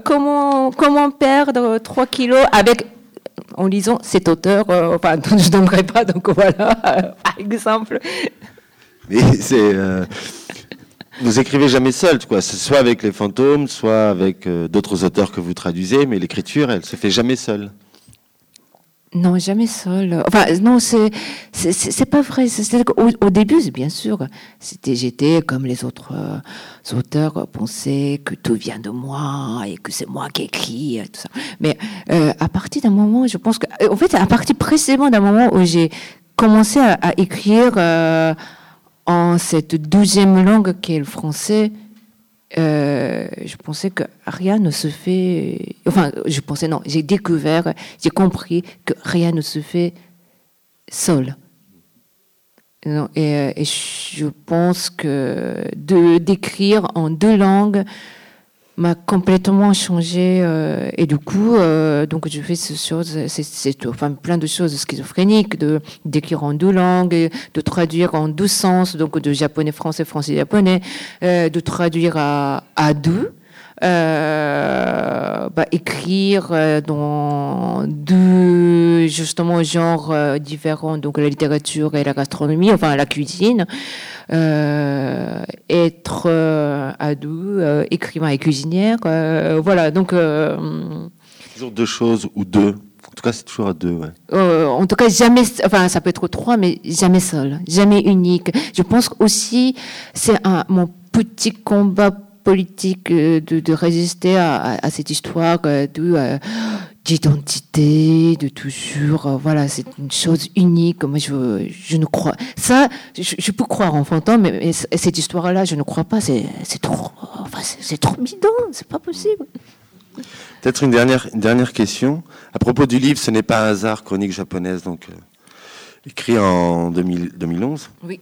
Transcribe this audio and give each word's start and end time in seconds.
comment, 0.03 0.71
comment 0.71 1.11
perdre 1.11 1.77
3 1.79 2.07
kilos 2.07 2.45
avec 2.51 2.85
en 3.57 3.67
lisant 3.67 3.97
cet 4.01 4.29
auteur, 4.29 4.65
enfin, 4.69 5.15
je 5.25 5.49
ne 5.49 5.57
nommerai 5.57 5.83
pas, 5.83 6.05
donc 6.05 6.29
voilà, 6.29 7.15
exemple. 7.37 7.99
Mais 9.09 9.21
c'est 9.33 9.73
vous 11.19 11.39
écrivez 11.39 11.67
jamais 11.67 11.91
seul, 11.91 12.25
quoi. 12.25 12.41
Soit 12.41 12.79
avec 12.79 13.03
les 13.03 13.11
fantômes, 13.11 13.67
soit 13.67 14.09
avec 14.09 14.47
euh, 14.47 14.67
d'autres 14.67 15.03
auteurs 15.03 15.31
que 15.31 15.41
vous 15.41 15.53
traduisez, 15.53 16.05
mais 16.05 16.19
l'écriture, 16.19 16.71
elle 16.71 16.85
se 16.85 16.95
fait 16.95 17.11
jamais 17.11 17.35
seule. 17.35 17.71
Non, 19.13 19.37
jamais 19.37 19.67
seul. 19.67 20.23
Enfin, 20.25 20.45
non, 20.61 20.79
c'est 20.79 21.11
c'est 21.51 22.05
pas 22.05 22.21
vrai. 22.21 22.45
Au, 22.95 23.25
au, 23.25 23.29
début, 23.29 23.59
bien 23.69 23.89
sûr, 23.89 24.25
c'était 24.61 24.95
j'étais 24.95 25.41
comme 25.41 25.65
les 25.65 25.83
autres 25.83 26.13
euh, 26.15 26.97
auteurs 26.97 27.45
pensaient 27.47 28.21
que 28.23 28.35
tout 28.35 28.53
vient 28.53 28.79
de 28.79 28.89
moi 28.89 29.63
et 29.67 29.75
que 29.75 29.91
c'est 29.91 30.07
moi 30.07 30.29
qui 30.29 30.43
écris 30.43 31.01
tout 31.11 31.19
ça. 31.19 31.29
Mais 31.59 31.77
euh, 32.09 32.31
à 32.39 32.47
partir 32.47 32.83
d'un 32.83 32.89
moment, 32.89 33.27
je 33.27 33.37
pense 33.37 33.59
que, 33.59 33.67
en 33.85 33.97
fait, 33.97 34.15
à 34.15 34.25
partir 34.27 34.55
précisément 34.55 35.09
d'un 35.09 35.19
moment 35.19 35.53
où 35.53 35.65
j'ai 35.65 35.89
commencé 36.37 36.79
à 36.79 37.11
écrire 37.17 37.73
en 39.05 39.37
cette 39.37 39.75
douzième 39.75 40.43
langue 40.43 40.79
qu'est 40.79 40.99
le 40.99 41.05
français, 41.05 41.71
je 42.55 43.55
pensais 43.57 43.89
que 43.89 44.03
rien 44.25 44.59
ne 44.59 44.71
se 44.71 44.87
fait. 44.87 45.75
Enfin, 45.87 46.11
je 46.25 46.41
pensais 46.41 46.67
non, 46.67 46.81
j'ai 46.85 47.03
découvert, 47.03 47.73
j'ai 48.01 48.09
compris 48.09 48.63
que 48.85 48.93
rien 49.03 49.31
ne 49.31 49.41
se 49.41 49.59
fait 49.59 49.93
seul. 50.89 51.35
Et, 53.15 53.61
et, 53.61 53.63
je 53.63 54.25
pense 54.25 54.89
que 54.89 55.63
d'écrire 55.75 56.87
en 56.95 57.11
deux 57.11 57.37
langues, 57.37 57.83
m'a 58.81 58.95
complètement 58.95 59.73
changé 59.73 60.41
euh, 60.41 60.89
et 60.97 61.05
du 61.05 61.17
coup 61.17 61.55
euh, 61.55 62.07
donc 62.07 62.27
je 62.27 62.41
fais 62.41 62.55
ce 62.55 62.73
chose 62.73 63.15
c'est 63.27 63.85
enfin 63.85 64.11
plein 64.11 64.39
de 64.39 64.47
choses 64.47 64.75
schizophréniques 64.75 65.57
de 65.59 65.81
d'écrire 66.03 66.43
en 66.43 66.53
deux 66.53 66.71
langues 66.71 67.29
de 67.53 67.61
traduire 67.61 68.15
en 68.15 68.27
deux 68.27 68.47
sens 68.47 68.95
donc 68.95 69.19
de 69.19 69.33
japonais 69.33 69.71
français 69.71 70.03
français 70.03 70.35
japonais 70.35 70.81
euh, 71.23 71.49
de 71.49 71.59
traduire 71.59 72.17
à 72.17 72.63
à 72.75 72.93
deux 72.95 73.33
euh, 73.83 75.49
bah, 75.55 75.65
écrire 75.71 76.49
euh, 76.51 76.81
dans 76.81 77.83
deux 77.87 79.07
justement 79.07 79.63
genres 79.63 80.11
euh, 80.11 80.37
différents, 80.37 80.97
donc 80.97 81.17
la 81.17 81.27
littérature 81.27 81.95
et 81.95 82.03
la 82.03 82.13
gastronomie, 82.13 82.71
enfin 82.71 82.95
la 82.95 83.05
cuisine, 83.05 83.65
euh, 84.31 85.43
être 85.69 86.23
euh, 86.27 86.91
ado, 86.99 87.59
écrivain 87.89 88.29
et 88.29 88.37
cuisinière, 88.37 88.97
voilà. 89.63 89.91
Donc 89.91 90.13
toujours 91.53 91.71
deux 91.71 91.85
choses 91.85 92.27
ou 92.35 92.45
deux. 92.45 92.75
En 93.07 93.13
tout 93.13 93.23
cas, 93.23 93.33
c'est 93.33 93.43
toujours 93.43 93.67
à 93.67 93.73
deux. 93.73 93.91
Ouais. 93.91 94.65
en 94.65 94.85
tout 94.85 94.95
cas, 94.95 95.09
jamais, 95.09 95.41
enfin, 95.65 95.89
ça 95.89 95.99
peut 96.01 96.09
être 96.11 96.27
trois, 96.27 96.55
mais 96.55 96.79
jamais 96.85 97.19
seul, 97.19 97.59
jamais 97.67 97.99
unique. 98.01 98.51
Je 98.73 98.83
pense 98.83 99.09
aussi, 99.19 99.75
c'est 100.13 100.37
un 100.45 100.63
mon 100.69 100.87
petit 101.11 101.51
combat 101.51 102.11
politique 102.43 103.11
euh, 103.11 103.39
de, 103.39 103.59
de 103.59 103.73
résister 103.73 104.37
à, 104.37 104.77
à, 104.81 104.89
cette 104.89 105.09
histoire 105.09 105.59
euh, 105.65 105.87
de 105.87 106.13
euh, 106.15 106.37
d'identité, 107.03 108.35
de 108.35 108.47
toujours, 108.47 109.39
voilà, 109.41 109.67
c'est 109.67 109.85
une 109.97 110.11
chose 110.11 110.49
unique. 110.55 111.03
Moi, 111.03 111.17
je, 111.17 111.67
je 111.69 111.97
ne 111.97 112.05
crois 112.05 112.35
ça. 112.55 112.89
Je, 113.17 113.35
je 113.39 113.51
peux 113.51 113.65
croire 113.65 113.95
en 113.95 114.03
fantôme, 114.03 114.41
mais, 114.41 114.51
mais 114.51 114.71
cette 114.71 115.17
histoire-là, 115.17 115.65
je 115.65 115.75
ne 115.75 115.81
crois 115.81 116.03
pas. 116.03 116.21
C'est, 116.21 116.45
c'est 116.63 116.79
trop, 116.79 117.11
enfin, 117.39 117.59
c'est 117.61 117.99
trop 117.99 118.15
bidon. 118.21 118.49
C'est 118.71 118.87
pas 118.87 118.99
possible. 118.99 119.45
Peut-être 120.61 120.83
une 120.83 120.91
dernière, 120.91 121.27
une 121.33 121.39
dernière 121.39 121.73
question 121.73 122.21
à 122.53 122.59
propos 122.59 122.85
du 122.85 122.99
livre. 122.99 123.19
Ce 123.19 123.31
n'est 123.31 123.43
pas 123.43 123.65
un 123.65 123.71
hasard, 123.71 124.03
chronique 124.03 124.31
japonaise, 124.31 124.83
donc 124.83 125.07
euh, 125.09 125.13
écrit 126.05 126.37
en 126.37 126.91
2000, 126.91 127.31
2011. 127.35 127.89
Oui. 128.03 128.19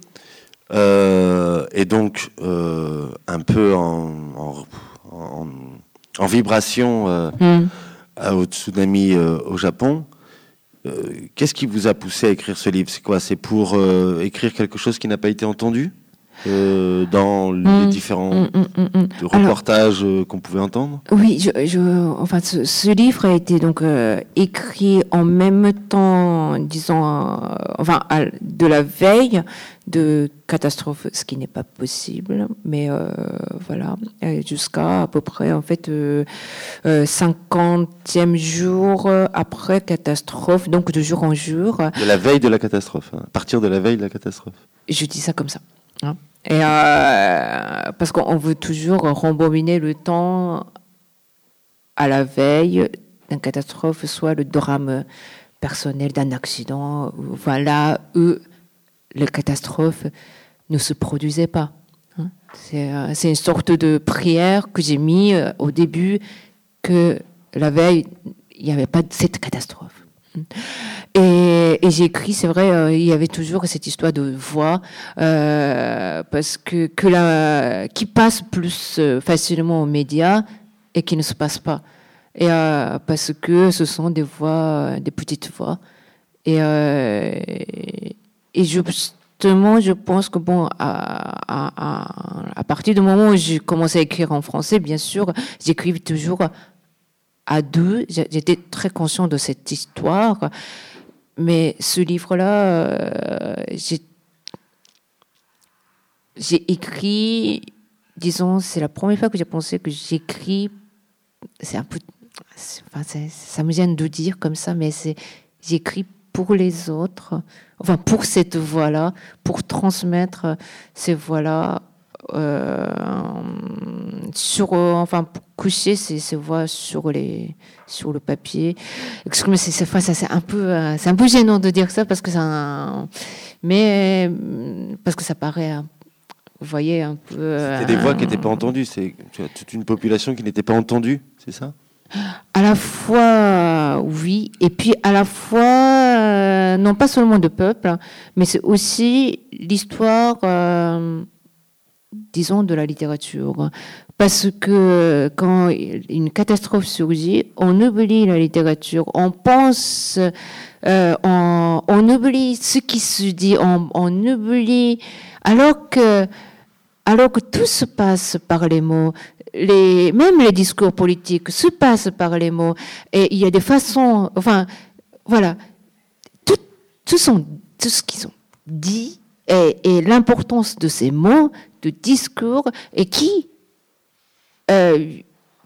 Euh, 0.71 1.65
et 1.71 1.85
donc 1.85 2.29
euh, 2.41 3.09
un 3.27 3.39
peu 3.39 3.73
en, 3.73 4.13
en, 4.37 4.65
en, 5.11 5.47
en 6.19 6.25
vibration 6.27 7.31
mm. 7.39 7.67
au 8.31 8.45
tsunami 8.45 9.15
au 9.15 9.57
Japon. 9.57 10.05
Qu'est-ce 11.35 11.53
qui 11.53 11.65
vous 11.65 11.87
a 11.87 11.93
poussé 11.93 12.27
à 12.27 12.29
écrire 12.29 12.57
ce 12.57 12.69
livre? 12.69 12.89
C'est 12.89 13.03
quoi? 13.03 13.19
C'est 13.19 13.35
pour 13.35 13.77
écrire 14.21 14.53
quelque 14.53 14.77
chose 14.77 14.97
qui 14.99 15.07
n'a 15.07 15.17
pas 15.17 15.29
été 15.29 15.45
entendu? 15.45 15.91
Euh, 16.47 17.05
dans 17.11 17.51
mmh, 17.51 17.63
les 17.63 17.87
différents 17.87 18.33
mmh, 18.33 18.49
mmh, 18.77 19.25
reportages 19.25 20.03
Alors, 20.03 20.27
qu'on 20.27 20.39
pouvait 20.39 20.61
entendre 20.61 21.01
Oui, 21.11 21.39
je, 21.39 21.65
je, 21.65 21.79
enfin, 22.19 22.39
ce, 22.39 22.63
ce, 22.63 22.89
livre 22.91 23.25
a 23.25 23.33
été 23.33 23.59
donc 23.59 23.81
euh, 23.81 24.21
écrit 24.35 25.03
en 25.11 25.25
même 25.25 25.73
temps, 25.73 26.57
disons, 26.59 27.03
euh, 27.03 27.35
enfin, 27.77 28.01
à, 28.09 28.25
de 28.41 28.65
la 28.65 28.81
veille 28.83 29.43
de 29.87 30.29
catastrophe, 30.47 31.07
ce 31.11 31.25
qui 31.25 31.35
n'est 31.35 31.47
pas 31.47 31.63
possible, 31.63 32.47
mais 32.63 32.89
euh, 32.89 33.09
voilà, 33.67 33.95
jusqu'à 34.45 35.03
à 35.03 35.07
peu 35.07 35.19
près 35.19 35.51
en 35.51 35.61
fait 35.61 35.89
euh, 35.89 36.23
50e 36.85 38.35
jour 38.35 39.09
après 39.33 39.81
catastrophe, 39.81 40.69
donc 40.69 40.91
de 40.91 41.01
jour 41.01 41.23
en 41.23 41.33
jour. 41.33 41.77
De 41.77 42.05
la 42.05 42.17
veille 42.17 42.39
de 42.39 42.47
la 42.47 42.59
catastrophe, 42.59 43.11
hein, 43.13 43.23
à 43.25 43.29
partir 43.29 43.61
de 43.61 43.67
la 43.67 43.79
veille 43.79 43.97
de 43.97 44.03
la 44.03 44.09
catastrophe. 44.09 44.53
Je 44.87 45.05
dis 45.05 45.19
ça 45.19 45.33
comme 45.33 45.49
ça. 45.49 45.59
Et 46.45 46.63
euh, 46.63 47.91
parce 47.97 48.11
qu'on 48.11 48.37
veut 48.37 48.55
toujours 48.55 49.01
rembobiner 49.01 49.79
le 49.79 49.93
temps 49.93 50.67
à 51.95 52.07
la 52.07 52.23
veille 52.23 52.89
d'une 53.29 53.39
catastrophe, 53.39 54.05
soit 54.05 54.33
le 54.33 54.45
drame 54.45 55.03
personnel 55.59 56.13
d'un 56.13 56.31
accident. 56.31 57.13
Enfin, 57.33 57.59
là, 57.59 57.99
eux, 58.15 58.41
les 59.13 59.27
catastrophes 59.27 60.05
ne 60.69 60.77
se 60.77 60.93
produisaient 60.93 61.47
pas. 61.47 61.71
Hein. 62.17 62.31
Euh, 62.73 63.11
c'est 63.13 63.29
une 63.29 63.35
sorte 63.35 63.71
de 63.71 63.97
prière 63.97 64.71
que 64.71 64.81
j'ai 64.81 64.97
mis 64.97 65.33
euh, 65.33 65.51
au 65.59 65.71
début 65.71 66.19
que 66.81 67.19
la 67.53 67.69
veille, 67.69 68.07
il 68.55 68.65
n'y 68.65 68.71
avait 68.71 68.87
pas 68.87 69.01
cette 69.09 69.39
catastrophe. 69.39 69.98
Et, 71.15 71.79
et 71.81 71.91
j'ai 71.91 72.05
écrit, 72.05 72.33
c'est 72.33 72.47
vrai, 72.47 72.69
euh, 72.69 72.91
il 72.93 73.03
y 73.03 73.11
avait 73.11 73.27
toujours 73.27 73.65
cette 73.65 73.87
histoire 73.87 74.13
de 74.13 74.33
voix, 74.35 74.81
euh, 75.19 76.23
parce 76.29 76.57
que, 76.57 76.87
qui 77.87 78.05
passe 78.05 78.41
plus 78.41 78.97
euh, 78.99 79.19
facilement 79.21 79.81
aux 79.81 79.85
médias 79.85 80.43
et 80.93 81.01
qui 81.01 81.17
ne 81.17 81.21
se 81.21 81.33
passe 81.33 81.57
pas. 81.57 81.81
Et 82.35 82.47
parce 82.47 83.33
que 83.41 83.71
ce 83.71 83.83
sont 83.85 84.09
des 84.11 84.21
voix, 84.21 84.93
des 85.01 85.11
petites 85.11 85.51
voix. 85.51 85.79
Et, 86.45 86.57
justement, 88.55 89.81
je 89.81 89.91
pense 89.91 90.29
que 90.29 90.39
bon, 90.39 90.69
à, 90.79 91.41
à, 91.47 92.51
à 92.55 92.63
partir 92.63 92.93
du 92.93 93.01
moment 93.01 93.29
où 93.29 93.35
j'ai 93.35 93.59
commencé 93.59 93.99
à 93.99 94.01
écrire 94.03 94.31
en 94.31 94.41
français, 94.41 94.79
bien 94.79 94.97
sûr, 94.97 95.33
j'écrivais 95.65 95.99
toujours 95.99 96.39
à 97.49 97.61
deux. 97.63 98.05
J'étais 98.07 98.55
très 98.55 98.89
conscient 98.89 99.27
de 99.27 99.35
cette 99.35 99.69
histoire. 99.71 100.49
Mais 101.37 101.75
ce 101.79 101.99
livre-là, 101.99 102.63
euh, 102.65 103.55
j'ai 106.37 106.71
écrit, 106.71 107.61
disons, 108.15 108.59
c'est 108.59 108.79
la 108.79 108.87
première 108.87 109.17
fois 109.17 109.29
que 109.29 109.37
j'ai 109.37 109.45
pensé 109.45 109.79
que 109.79 109.89
j'écris. 109.89 110.69
C'est 111.59 111.77
un 111.77 111.83
peu. 111.83 111.99
Enfin, 112.93 113.03
ça 113.29 113.63
me 113.63 113.71
gêne 113.71 113.95
de 113.95 114.07
dire 114.07 114.37
comme 114.37 114.55
ça, 114.55 114.75
mais 114.75 114.91
c'est 114.91 115.15
j'écris 115.61 116.05
pour 116.31 116.53
les 116.53 116.89
autres, 116.89 117.41
enfin 117.79 117.97
pour 117.97 118.25
cette 118.25 118.55
voix-là, 118.55 119.13
pour 119.43 119.63
transmettre 119.63 120.55
ces 120.93 121.13
voix-là 121.13 121.81
euh, 122.33 123.41
sur, 124.35 124.73
euh, 124.73 124.93
enfin, 124.93 125.23
pour 125.23 125.43
coucher 125.55 125.95
ces, 125.95 126.19
ces 126.19 126.35
voix 126.35 126.67
sur 126.67 127.11
les, 127.11 127.55
sur 127.87 128.13
le 128.13 128.19
papier. 128.19 128.75
Excusez-moi, 129.25 129.57
c'est, 129.57 129.71
c'est, 129.71 130.13
c'est 130.13 130.31
un 130.31 130.41
peu, 130.41 130.63
euh, 130.63 130.97
c'est 130.97 131.09
un 131.09 131.15
peu 131.15 131.27
gênant 131.27 131.59
de 131.59 131.69
dire 131.69 131.91
ça 131.91 132.05
parce 132.05 132.21
que 132.21 132.31
ça, 132.31 133.07
mais 133.63 134.31
parce 135.03 135.15
que 135.15 135.23
ça 135.23 135.35
paraît, 135.35 135.75
vous 136.59 136.67
voyez, 136.67 137.01
un 137.01 137.15
peu. 137.15 137.57
C'était 137.79 137.93
des 137.93 137.99
voix 138.01 138.13
qui 138.13 138.21
n'étaient 138.25 138.37
pas 138.37 138.49
entendues. 138.49 138.85
C'est 138.85 139.15
toute 139.33 139.73
une 139.73 139.85
population 139.85 140.35
qui 140.35 140.43
n'était 140.43 140.63
pas 140.63 140.73
entendue, 140.73 141.21
c'est 141.43 141.51
ça? 141.51 141.73
À 142.55 142.63
la 142.63 142.73
fois, 142.73 144.01
oui, 144.01 144.51
et 144.59 144.71
puis 144.71 144.95
à 145.03 145.11
la 145.11 145.25
fois, 145.25 145.59
euh, 145.59 146.77
non 146.77 146.95
pas 146.95 147.07
seulement 147.07 147.37
de 147.37 147.47
peuple, 147.47 147.95
mais 148.35 148.45
c'est 148.45 148.61
aussi 148.61 149.41
l'histoire 149.51 150.37
euh, 150.43 151.23
disons, 152.33 152.63
de 152.63 152.73
la 152.73 152.85
littérature. 152.85 153.69
Parce 154.19 154.47
que 154.59 155.31
quand 155.37 155.69
une 155.69 156.29
catastrophe 156.29 156.85
surgit, 156.85 157.45
on 157.55 157.79
oublie 157.79 158.25
la 158.25 158.37
littérature, 158.37 159.05
on 159.13 159.31
pense, 159.31 160.19
euh, 160.85 161.15
on, 161.23 161.81
on, 161.87 162.09
oublie 162.09 162.57
ce 162.57 162.79
qui 162.79 162.99
se 162.99 163.31
dit, 163.31 163.55
on, 163.57 163.89
on, 163.93 164.11
oublie, 164.25 164.99
alors 165.41 165.87
que, 165.89 166.27
alors 167.05 167.31
que 167.31 167.39
tout 167.39 167.65
se 167.65 167.85
passe 167.85 168.37
par 168.45 168.67
les 168.67 168.81
mots. 168.81 169.13
Les, 169.53 170.11
même 170.11 170.41
les 170.41 170.51
discours 170.51 170.91
politiques 170.91 171.49
se 171.49 171.67
passent 171.69 172.11
par 172.11 172.37
les 172.37 172.51
mots. 172.51 172.75
Et 173.13 173.33
il 173.33 173.39
y 173.39 173.45
a 173.45 173.51
des 173.51 173.61
façons, 173.61 174.29
enfin, 174.35 174.65
voilà, 175.25 175.55
tout, 176.43 176.57
tout, 177.05 177.17
sont, 177.17 177.45
tout 177.77 177.87
ce 177.87 178.03
qu'ils 178.03 178.27
ont 178.27 178.33
dit 178.67 179.17
et, 179.47 179.77
et 179.81 180.01
l'importance 180.01 180.75
de 180.75 180.89
ces 180.89 181.09
mots, 181.09 181.53
de 181.81 181.89
discours 181.89 182.65
et 182.93 183.05
qui 183.05 183.31
euh, 183.31 183.48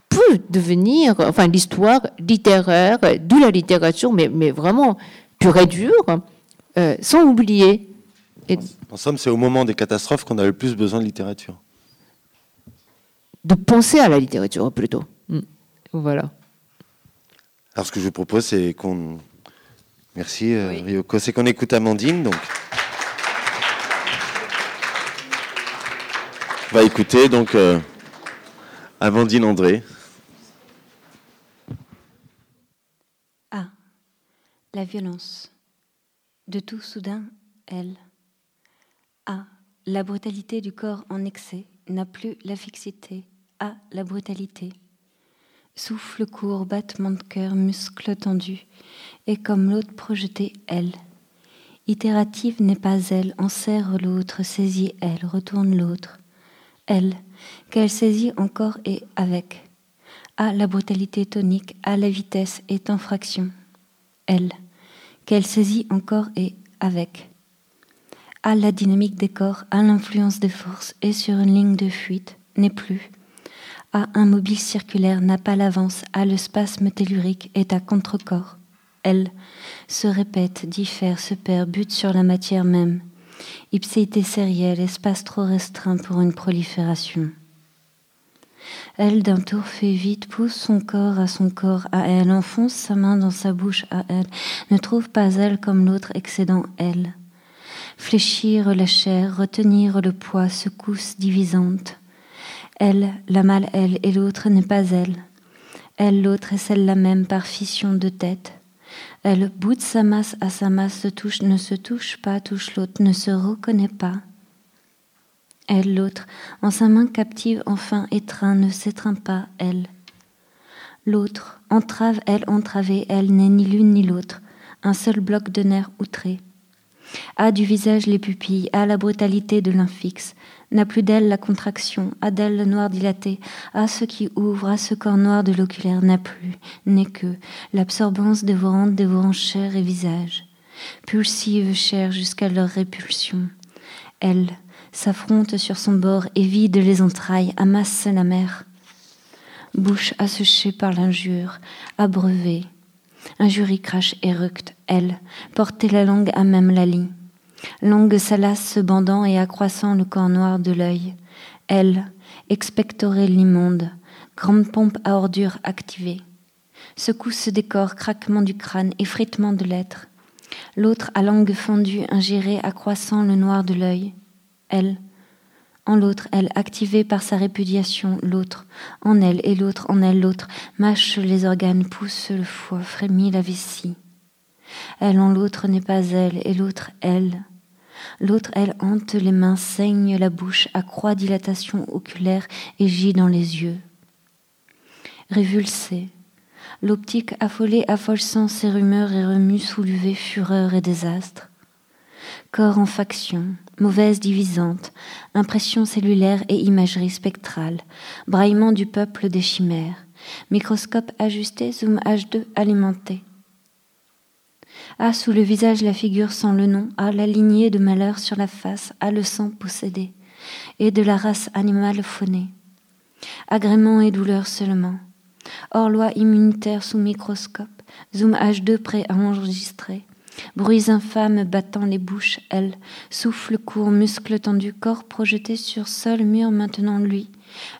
peut 0.09 0.39
devenir, 0.49 1.15
enfin, 1.19 1.47
l'histoire 1.47 2.01
littéraire, 2.19 2.99
de 2.99 3.41
la 3.41 3.49
littérature, 3.49 4.13
mais, 4.13 4.29
mais 4.29 4.51
vraiment 4.51 4.97
pure 5.39 5.57
et 5.57 5.65
dure, 5.65 6.05
euh, 6.77 6.95
sans 7.01 7.23
oublier. 7.23 7.89
Et 8.49 8.57
en 8.91 8.97
somme, 8.97 9.17
c'est 9.17 9.29
au 9.29 9.37
moment 9.37 9.65
des 9.65 9.73
catastrophes 9.73 10.23
qu'on 10.23 10.37
a 10.37 10.45
le 10.45 10.53
plus 10.53 10.75
besoin 10.75 10.99
de 10.99 11.05
littérature. 11.05 11.59
De 13.43 13.55
penser 13.55 13.99
à 13.99 14.09
la 14.09 14.19
littérature, 14.19 14.71
plutôt. 14.71 15.03
Mm. 15.29 15.39
Voilà. 15.93 16.31
Alors, 17.75 17.85
ce 17.85 17.91
que 17.91 17.99
je 17.99 18.05
vous 18.05 18.11
propose, 18.11 18.45
c'est 18.45 18.73
qu'on. 18.73 19.17
Merci, 20.15 20.53
euh, 20.53 20.69
oui. 20.69 20.81
Ryoko. 20.81 21.19
C'est 21.19 21.33
qu'on 21.33 21.45
écoute 21.45 21.73
Amandine, 21.73 22.23
donc. 22.23 22.35
va 26.71 26.81
écouter 26.81 27.29
donc 27.29 27.53
euh, 27.53 27.79
Amandine 29.05 29.43
André. 29.43 29.83
A. 33.51 33.65
La 34.73 34.85
violence. 34.85 35.51
De 36.47 36.61
tout 36.61 36.79
soudain, 36.79 37.23
elle. 37.67 37.97
A. 39.25 39.43
La 39.85 40.03
brutalité 40.03 40.61
du 40.61 40.71
corps 40.71 41.03
en 41.09 41.25
excès 41.25 41.65
n'a 41.89 42.05
plus 42.05 42.37
la 42.45 42.55
fixité. 42.55 43.25
A. 43.59 43.75
La 43.91 44.05
brutalité. 44.05 44.71
Souffle 45.75 46.25
court, 46.25 46.65
battement 46.65 47.11
de 47.11 47.23
cœur, 47.23 47.55
muscle 47.55 48.15
tendu, 48.15 48.65
et 49.27 49.35
comme 49.35 49.69
l'autre 49.69 49.93
projeté, 49.93 50.53
elle. 50.65 50.93
Itérative 51.87 52.61
n'est 52.61 52.77
pas 52.77 53.09
elle, 53.09 53.35
enserre 53.37 53.97
l'autre, 54.01 54.43
saisit 54.43 54.95
elle, 55.01 55.25
retourne 55.25 55.75
l'autre. 55.75 56.19
Elle, 56.85 57.17
qu'elle 57.69 57.89
saisit 57.89 58.31
encore 58.37 58.77
et 58.85 59.03
avec. 59.15 59.69
A 60.37 60.53
la 60.53 60.67
brutalité 60.67 61.25
tonique, 61.25 61.75
à 61.83 61.97
la 61.97 62.09
vitesse 62.09 62.63
est 62.69 62.89
en 62.89 62.97
fraction. 62.97 63.49
Elle, 64.25 64.51
qu'elle 65.25 65.45
saisit 65.45 65.87
encore 65.89 66.27
et 66.35 66.55
avec. 66.79 67.29
A 68.41 68.55
la 68.55 68.71
dynamique 68.71 69.15
des 69.15 69.29
corps, 69.29 69.63
à 69.71 69.83
l'influence 69.83 70.39
des 70.39 70.49
forces 70.49 70.95
et 71.01 71.13
sur 71.13 71.35
une 71.35 71.53
ligne 71.53 71.75
de 71.75 71.89
fuite, 71.89 72.37
n'est 72.57 72.69
plus. 72.69 73.11
A 73.93 74.07
un 74.15 74.25
mobile 74.25 74.59
circulaire, 74.59 75.21
n'a 75.21 75.37
pas 75.37 75.55
l'avance, 75.55 76.03
à 76.13 76.25
le 76.25 76.35
spasme 76.35 76.89
tellurique 76.89 77.51
est 77.53 77.73
à 77.73 77.79
contre-corps. 77.79 78.57
Elle 79.03 79.29
se 79.87 80.07
répète, 80.07 80.67
diffère, 80.67 81.19
se 81.19 81.35
perd, 81.35 81.69
bute 81.69 81.91
sur 81.91 82.11
la 82.11 82.23
matière 82.23 82.63
même. 82.63 83.01
Ipséité 83.71 84.23
sérielle, 84.23 84.79
espace 84.79 85.23
trop 85.23 85.43
restreint 85.43 85.97
pour 85.97 86.21
une 86.21 86.33
prolifération. 86.33 87.29
Elle 88.97 89.23
d'un 89.23 89.39
tour 89.39 89.65
fait 89.65 89.93
vite, 89.93 90.27
pousse 90.27 90.55
son 90.55 90.79
corps 90.79 91.19
à 91.19 91.27
son 91.27 91.49
corps 91.49 91.87
à 91.91 92.07
elle, 92.07 92.31
enfonce 92.31 92.73
sa 92.73 92.95
main 92.95 93.17
dans 93.17 93.31
sa 93.31 93.53
bouche 93.53 93.85
à 93.91 94.03
elle, 94.07 94.27
ne 94.71 94.77
trouve 94.77 95.09
pas 95.09 95.33
elle 95.33 95.59
comme 95.59 95.85
l'autre 95.85 96.11
excédant 96.15 96.63
elle. 96.77 97.13
Fléchir 97.97 98.73
la 98.75 98.85
chair, 98.85 99.37
retenir 99.37 100.01
le 100.01 100.11
poids, 100.11 100.49
secousse 100.49 101.17
divisante. 101.17 101.99
Elle, 102.79 103.13
la 103.27 103.43
mal 103.43 103.69
elle, 103.73 103.99
et 104.03 104.11
l'autre 104.11 104.49
n'est 104.49 104.61
pas 104.61 104.83
elle. 104.83 105.15
Elle, 105.97 106.21
l'autre 106.21 106.53
est 106.53 106.57
celle-là 106.57 106.95
même 106.95 107.25
par 107.25 107.45
fission 107.45 107.93
de 107.93 108.09
tête. 108.09 108.53
Elle 109.23 109.49
bout 109.49 109.79
sa 109.79 110.03
masse 110.03 110.35
à 110.41 110.49
sa 110.49 110.69
masse, 110.69 111.01
se 111.01 111.07
touche, 111.07 111.41
ne 111.41 111.57
se 111.57 111.75
touche 111.75 112.17
pas, 112.17 112.39
touche 112.39 112.75
l'autre, 112.75 113.01
ne 113.01 113.13
se 113.13 113.31
reconnaît 113.31 113.87
pas. 113.87 114.15
Elle, 115.67 115.95
l'autre, 115.95 116.27
en 116.61 116.71
sa 116.71 116.89
main 116.89 117.07
captive, 117.07 117.63
enfin 117.65 118.07
étreint, 118.11 118.55
ne 118.55 118.69
s'étreint 118.69 119.13
pas, 119.13 119.47
elle. 119.57 119.87
L'autre, 121.05 121.61
entrave, 121.69 122.19
elle, 122.25 122.43
entravée, 122.47 123.05
elle 123.09 123.33
n'est 123.33 123.49
ni 123.49 123.65
l'une 123.65 123.91
ni 123.91 124.03
l'autre, 124.03 124.41
un 124.83 124.93
seul 124.93 125.19
bloc 125.19 125.49
de 125.49 125.63
nerfs 125.63 125.91
outré. 125.99 126.39
A 127.37 127.51
du 127.51 127.63
visage 127.63 128.05
les 128.07 128.19
pupilles, 128.19 128.69
a 128.73 128.85
la 128.85 128.97
brutalité 128.97 129.61
de 129.61 129.71
l'infixe, 129.71 130.35
n'a 130.73 130.85
plus 130.85 131.03
d'elle 131.03 131.29
la 131.29 131.37
contraction, 131.37 132.11
a 132.21 132.31
d'elle 132.31 132.57
le 132.57 132.65
noir 132.65 132.89
dilaté, 132.89 133.39
a 133.73 133.87
ce 133.87 134.05
qui 134.05 134.29
ouvre, 134.35 134.67
à 134.67 134.77
ce 134.77 134.95
corps 134.95 135.17
noir 135.17 135.43
de 135.43 135.53
l'oculaire, 135.53 136.01
n'a 136.01 136.17
plus, 136.17 136.57
n'est 136.85 137.05
que 137.05 137.35
l'absorbance 137.73 138.43
dévorante 138.43 138.95
dévorant 138.95 139.31
chair 139.31 139.75
et 139.75 139.81
visage, 139.81 140.45
pulsive 141.07 141.73
chair 141.73 142.11
jusqu'à 142.11 142.49
leur 142.49 142.67
répulsion. 142.67 143.47
Elle 144.19 144.47
s'affronte 144.91 145.57
sur 145.57 145.77
son 145.77 145.93
bord 145.93 146.27
et 146.35 146.43
vide 146.43 146.77
les 146.77 147.01
entrailles, 147.01 147.53
amasse 147.57 148.05
la 148.05 148.23
mer. 148.23 148.65
Bouche 149.75 150.13
asséchée 150.17 150.71
par 150.71 150.93
l'injure, 150.93 151.59
abreuvée. 151.97 152.65
Injurie 153.39 153.79
crache 153.79 154.15
éructe, 154.21 154.75
elle, 154.87 155.19
portait 155.55 155.87
la 155.87 156.03
langue 156.03 156.29
à 156.33 156.43
même 156.43 156.71
la 156.71 156.85
lie 156.85 157.09
longue 157.81 158.17
salace 158.17 158.73
se 158.73 158.79
bandant 158.79 159.25
et 159.25 159.37
accroissant 159.37 159.95
le 159.95 160.05
corps 160.05 160.29
noir 160.29 160.59
de 160.59 160.71
l'œil. 160.71 161.15
Elle, 161.67 162.11
expectorait 162.49 163.27
l'immonde, 163.27 163.89
grande 164.35 164.71
pompe 164.71 164.97
à 165.03 165.15
ordures 165.15 165.57
activée. 165.63 166.21
Secousse 166.95 167.49
des 167.49 167.63
corps, 167.63 167.95
craquement 167.95 168.41
du 168.41 168.55
crâne, 168.55 168.93
effritement 168.99 169.53
de 169.53 169.63
l'être. 169.63 170.07
L'autre 170.75 171.11
à 171.15 171.23
langue 171.23 171.53
fondue, 171.53 172.03
ingérée, 172.09 172.59
accroissant 172.61 173.23
le 173.23 173.35
noir 173.35 173.63
de 173.63 173.73
l'œil. 173.73 174.13
Elle, 174.69 174.97
en 175.85 175.97
l'autre, 175.97 176.27
elle, 176.31 176.49
activée 176.55 177.03
par 177.03 177.21
sa 177.21 177.35
répudiation, 177.35 178.17
l'autre, 178.23 178.65
en 179.01 179.19
elle 179.19 179.41
et 179.43 179.53
l'autre, 179.53 179.85
en 179.89 180.01
elle, 180.01 180.21
l'autre, 180.21 180.47
mâche 180.77 181.17
les 181.17 181.45
organes, 181.45 181.85
pousse 181.85 182.29
le 182.29 182.43
foie, 182.43 182.79
frémit 182.79 183.31
la 183.31 183.41
vessie. 183.41 183.95
Elle 184.99 185.19
en 185.19 185.29
l'autre 185.29 185.67
n'est 185.67 185.81
pas 185.81 186.01
elle, 186.01 186.41
et 186.45 186.53
l'autre 186.53 186.91
elle. 187.01 187.43
L'autre, 188.19 188.51
elle, 188.53 188.75
hante 188.79 189.13
les 189.13 189.31
mains, 189.31 189.55
saigne 189.55 190.17
la 190.17 190.29
bouche, 190.29 190.67
accroît 190.73 191.15
dilatation 191.15 191.85
oculaire 191.93 192.47
et 192.79 192.87
gît 192.87 193.13
dans 193.13 193.27
les 193.27 193.61
yeux. 193.61 193.77
Révulsée, 195.29 196.09
l'optique 196.81 197.33
affolée 197.39 197.85
sans 198.17 198.47
ses 198.47 198.69
rumeurs 198.69 199.13
et 199.13 199.25
remue 199.25 199.59
soulevée 199.59 200.15
fureur 200.15 200.73
et 200.73 200.81
désastre. 200.81 201.49
Corps 202.51 202.77
en 202.77 202.85
faction, 202.85 203.45
mauvaise 203.79 204.19
divisante, 204.19 204.93
impression 205.33 205.85
cellulaire 205.85 206.43
et 206.49 206.55
imagerie 206.55 207.09
spectrale, 207.09 207.81
braillement 208.27 208.71
du 208.71 208.85
peuple 208.85 209.29
des 209.29 209.41
chimères, 209.41 210.05
microscope 210.51 211.11
ajusté, 211.19 211.71
zoom 211.71 211.99
H2 212.05 212.45
alimenté, 212.55 213.23
a 214.99 215.13
sous 215.13 215.31
le 215.31 215.41
visage 215.41 215.81
la 215.81 215.93
figure 215.93 216.31
sans 216.31 216.53
le 216.53 216.65
nom, 216.65 216.89
a 216.97 217.11
la 217.11 217.27
lignée 217.27 217.69
de 217.69 217.79
malheur 217.79 218.19
sur 218.19 218.37
la 218.37 218.47
face, 218.47 218.93
a 218.99 219.11
le 219.11 219.23
sang 219.23 219.49
possédé, 219.49 220.11
et 220.79 220.91
de 220.91 221.01
la 221.01 221.17
race 221.17 221.49
animale 221.53 222.03
faunée. 222.03 222.47
Agrément 223.47 224.01
et 224.01 224.11
douleur 224.11 224.47
seulement. 224.47 224.95
Hors 225.71 225.89
immunitaire 226.15 226.83
sous 226.83 226.97
microscope, 226.97 227.81
zoom 228.15 228.33
H2 228.33 228.77
prêt 228.77 229.05
à 229.09 229.15
enregistrer. 229.15 230.05
Bruits 230.55 230.89
infâmes 230.89 231.43
battant 231.43 231.85
les 231.85 231.99
bouches, 231.99 232.39
elle, 232.49 232.75
souffle 233.09 233.57
court, 233.57 233.91
muscle 233.91 234.39
tendu, 234.39 234.73
corps 234.73 235.03
projeté 235.03 235.55
sur 235.55 235.87
seul 235.87 236.25
mur 236.25 236.49
maintenant 236.51 236.97
lui. 236.97 237.29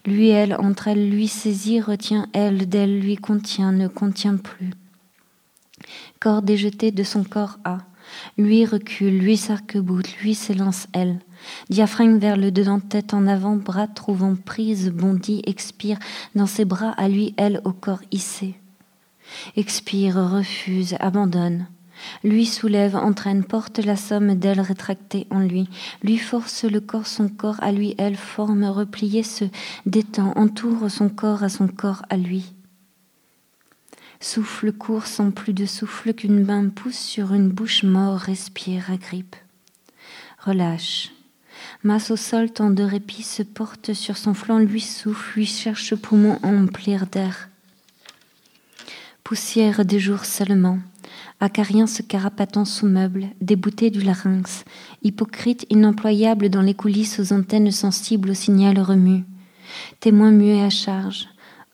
Lui, 0.05 0.29
elle, 0.29 0.55
entre 0.55 0.89
elle, 0.89 1.09
lui 1.09 1.27
saisit, 1.27 1.81
retient 1.81 2.27
elle, 2.33 2.69
d'elle, 2.69 2.99
lui 2.99 3.15
contient, 3.15 3.71
ne 3.71 3.87
contient 3.87 4.37
plus 4.37 4.71
corps 6.23 6.41
déjeté 6.41 6.91
de 6.91 7.03
son 7.03 7.25
corps 7.25 7.59
à. 7.65 7.79
Lui 8.37 8.65
recule, 8.65 9.19
lui 9.19 9.35
s'arc-boute, 9.35 10.07
lui 10.21 10.35
s'élance 10.35 10.87
elle. 10.93 11.19
Diaphragme 11.69 12.17
vers 12.17 12.37
le 12.37 12.49
dedans, 12.49 12.79
tête 12.79 13.13
en 13.13 13.27
avant, 13.27 13.57
bras 13.57 13.87
trouvant 13.87 14.33
prise, 14.35 14.89
bondit, 14.89 15.41
expire, 15.45 15.99
dans 16.33 16.45
ses 16.45 16.63
bras 16.63 16.91
à 16.91 17.09
lui, 17.09 17.33
elle, 17.35 17.59
au 17.65 17.73
corps 17.73 18.01
hissé. 18.11 18.55
Expire, 19.57 20.15
refuse, 20.15 20.95
abandonne. 21.01 21.67
Lui 22.23 22.45
soulève, 22.45 22.95
entraîne, 22.95 23.43
porte 23.43 23.79
la 23.79 23.97
somme 23.97 24.35
d'elle 24.35 24.61
rétractée 24.61 25.27
en 25.29 25.39
lui. 25.39 25.67
Lui 26.03 26.17
force 26.17 26.63
le 26.63 26.79
corps, 26.79 27.07
son 27.07 27.27
corps 27.27 27.61
à 27.61 27.73
lui, 27.73 27.95
elle 27.97 28.15
forme, 28.15 28.63
repliée, 28.63 29.23
se 29.23 29.43
détend, 29.85 30.31
entoure 30.37 30.89
son 30.89 31.09
corps 31.09 31.43
à 31.43 31.49
son 31.49 31.67
corps 31.67 32.03
à 32.09 32.15
lui. 32.15 32.53
Souffle 34.23 34.71
court 34.71 35.05
sans 35.05 35.31
plus 35.31 35.51
de 35.51 35.65
souffle 35.65 36.13
qu'une 36.13 36.45
main 36.45 36.69
pousse 36.69 36.97
sur 36.97 37.33
une 37.33 37.49
bouche 37.49 37.83
mort, 37.83 38.17
respire, 38.17 38.89
agrippe. 38.89 39.35
Relâche. 40.39 41.11
Masse 41.83 42.09
au 42.09 42.15
sol, 42.15 42.49
tant 42.49 42.69
de 42.69 42.83
répit 42.83 43.21
se 43.21 43.43
porte 43.43 43.93
sur 43.93 44.15
son 44.15 44.33
flanc, 44.33 44.59
lui 44.59 44.79
souffle, 44.79 45.39
lui 45.39 45.45
cherche 45.45 45.93
poumon 45.95 46.39
à 46.41 46.47
emplir 46.47 47.05
d'air. 47.07 47.49
Poussière 49.25 49.83
des 49.83 49.99
jours 49.99 50.23
seulement, 50.23 50.79
acarien 51.41 51.85
se 51.85 52.01
carapatant 52.01 52.63
sous 52.63 52.87
meuble, 52.87 53.27
débouté 53.41 53.89
du 53.89 53.99
larynx, 53.99 54.63
hypocrite 55.03 55.65
inemployable 55.69 56.49
dans 56.49 56.61
les 56.61 56.75
coulisses 56.75 57.19
aux 57.19 57.33
antennes 57.33 57.71
sensibles 57.71 58.29
au 58.29 58.35
signal 58.35 58.79
remue, 58.79 59.25
témoin 59.99 60.31
muet 60.31 60.61
à 60.61 60.69
charge. 60.69 61.27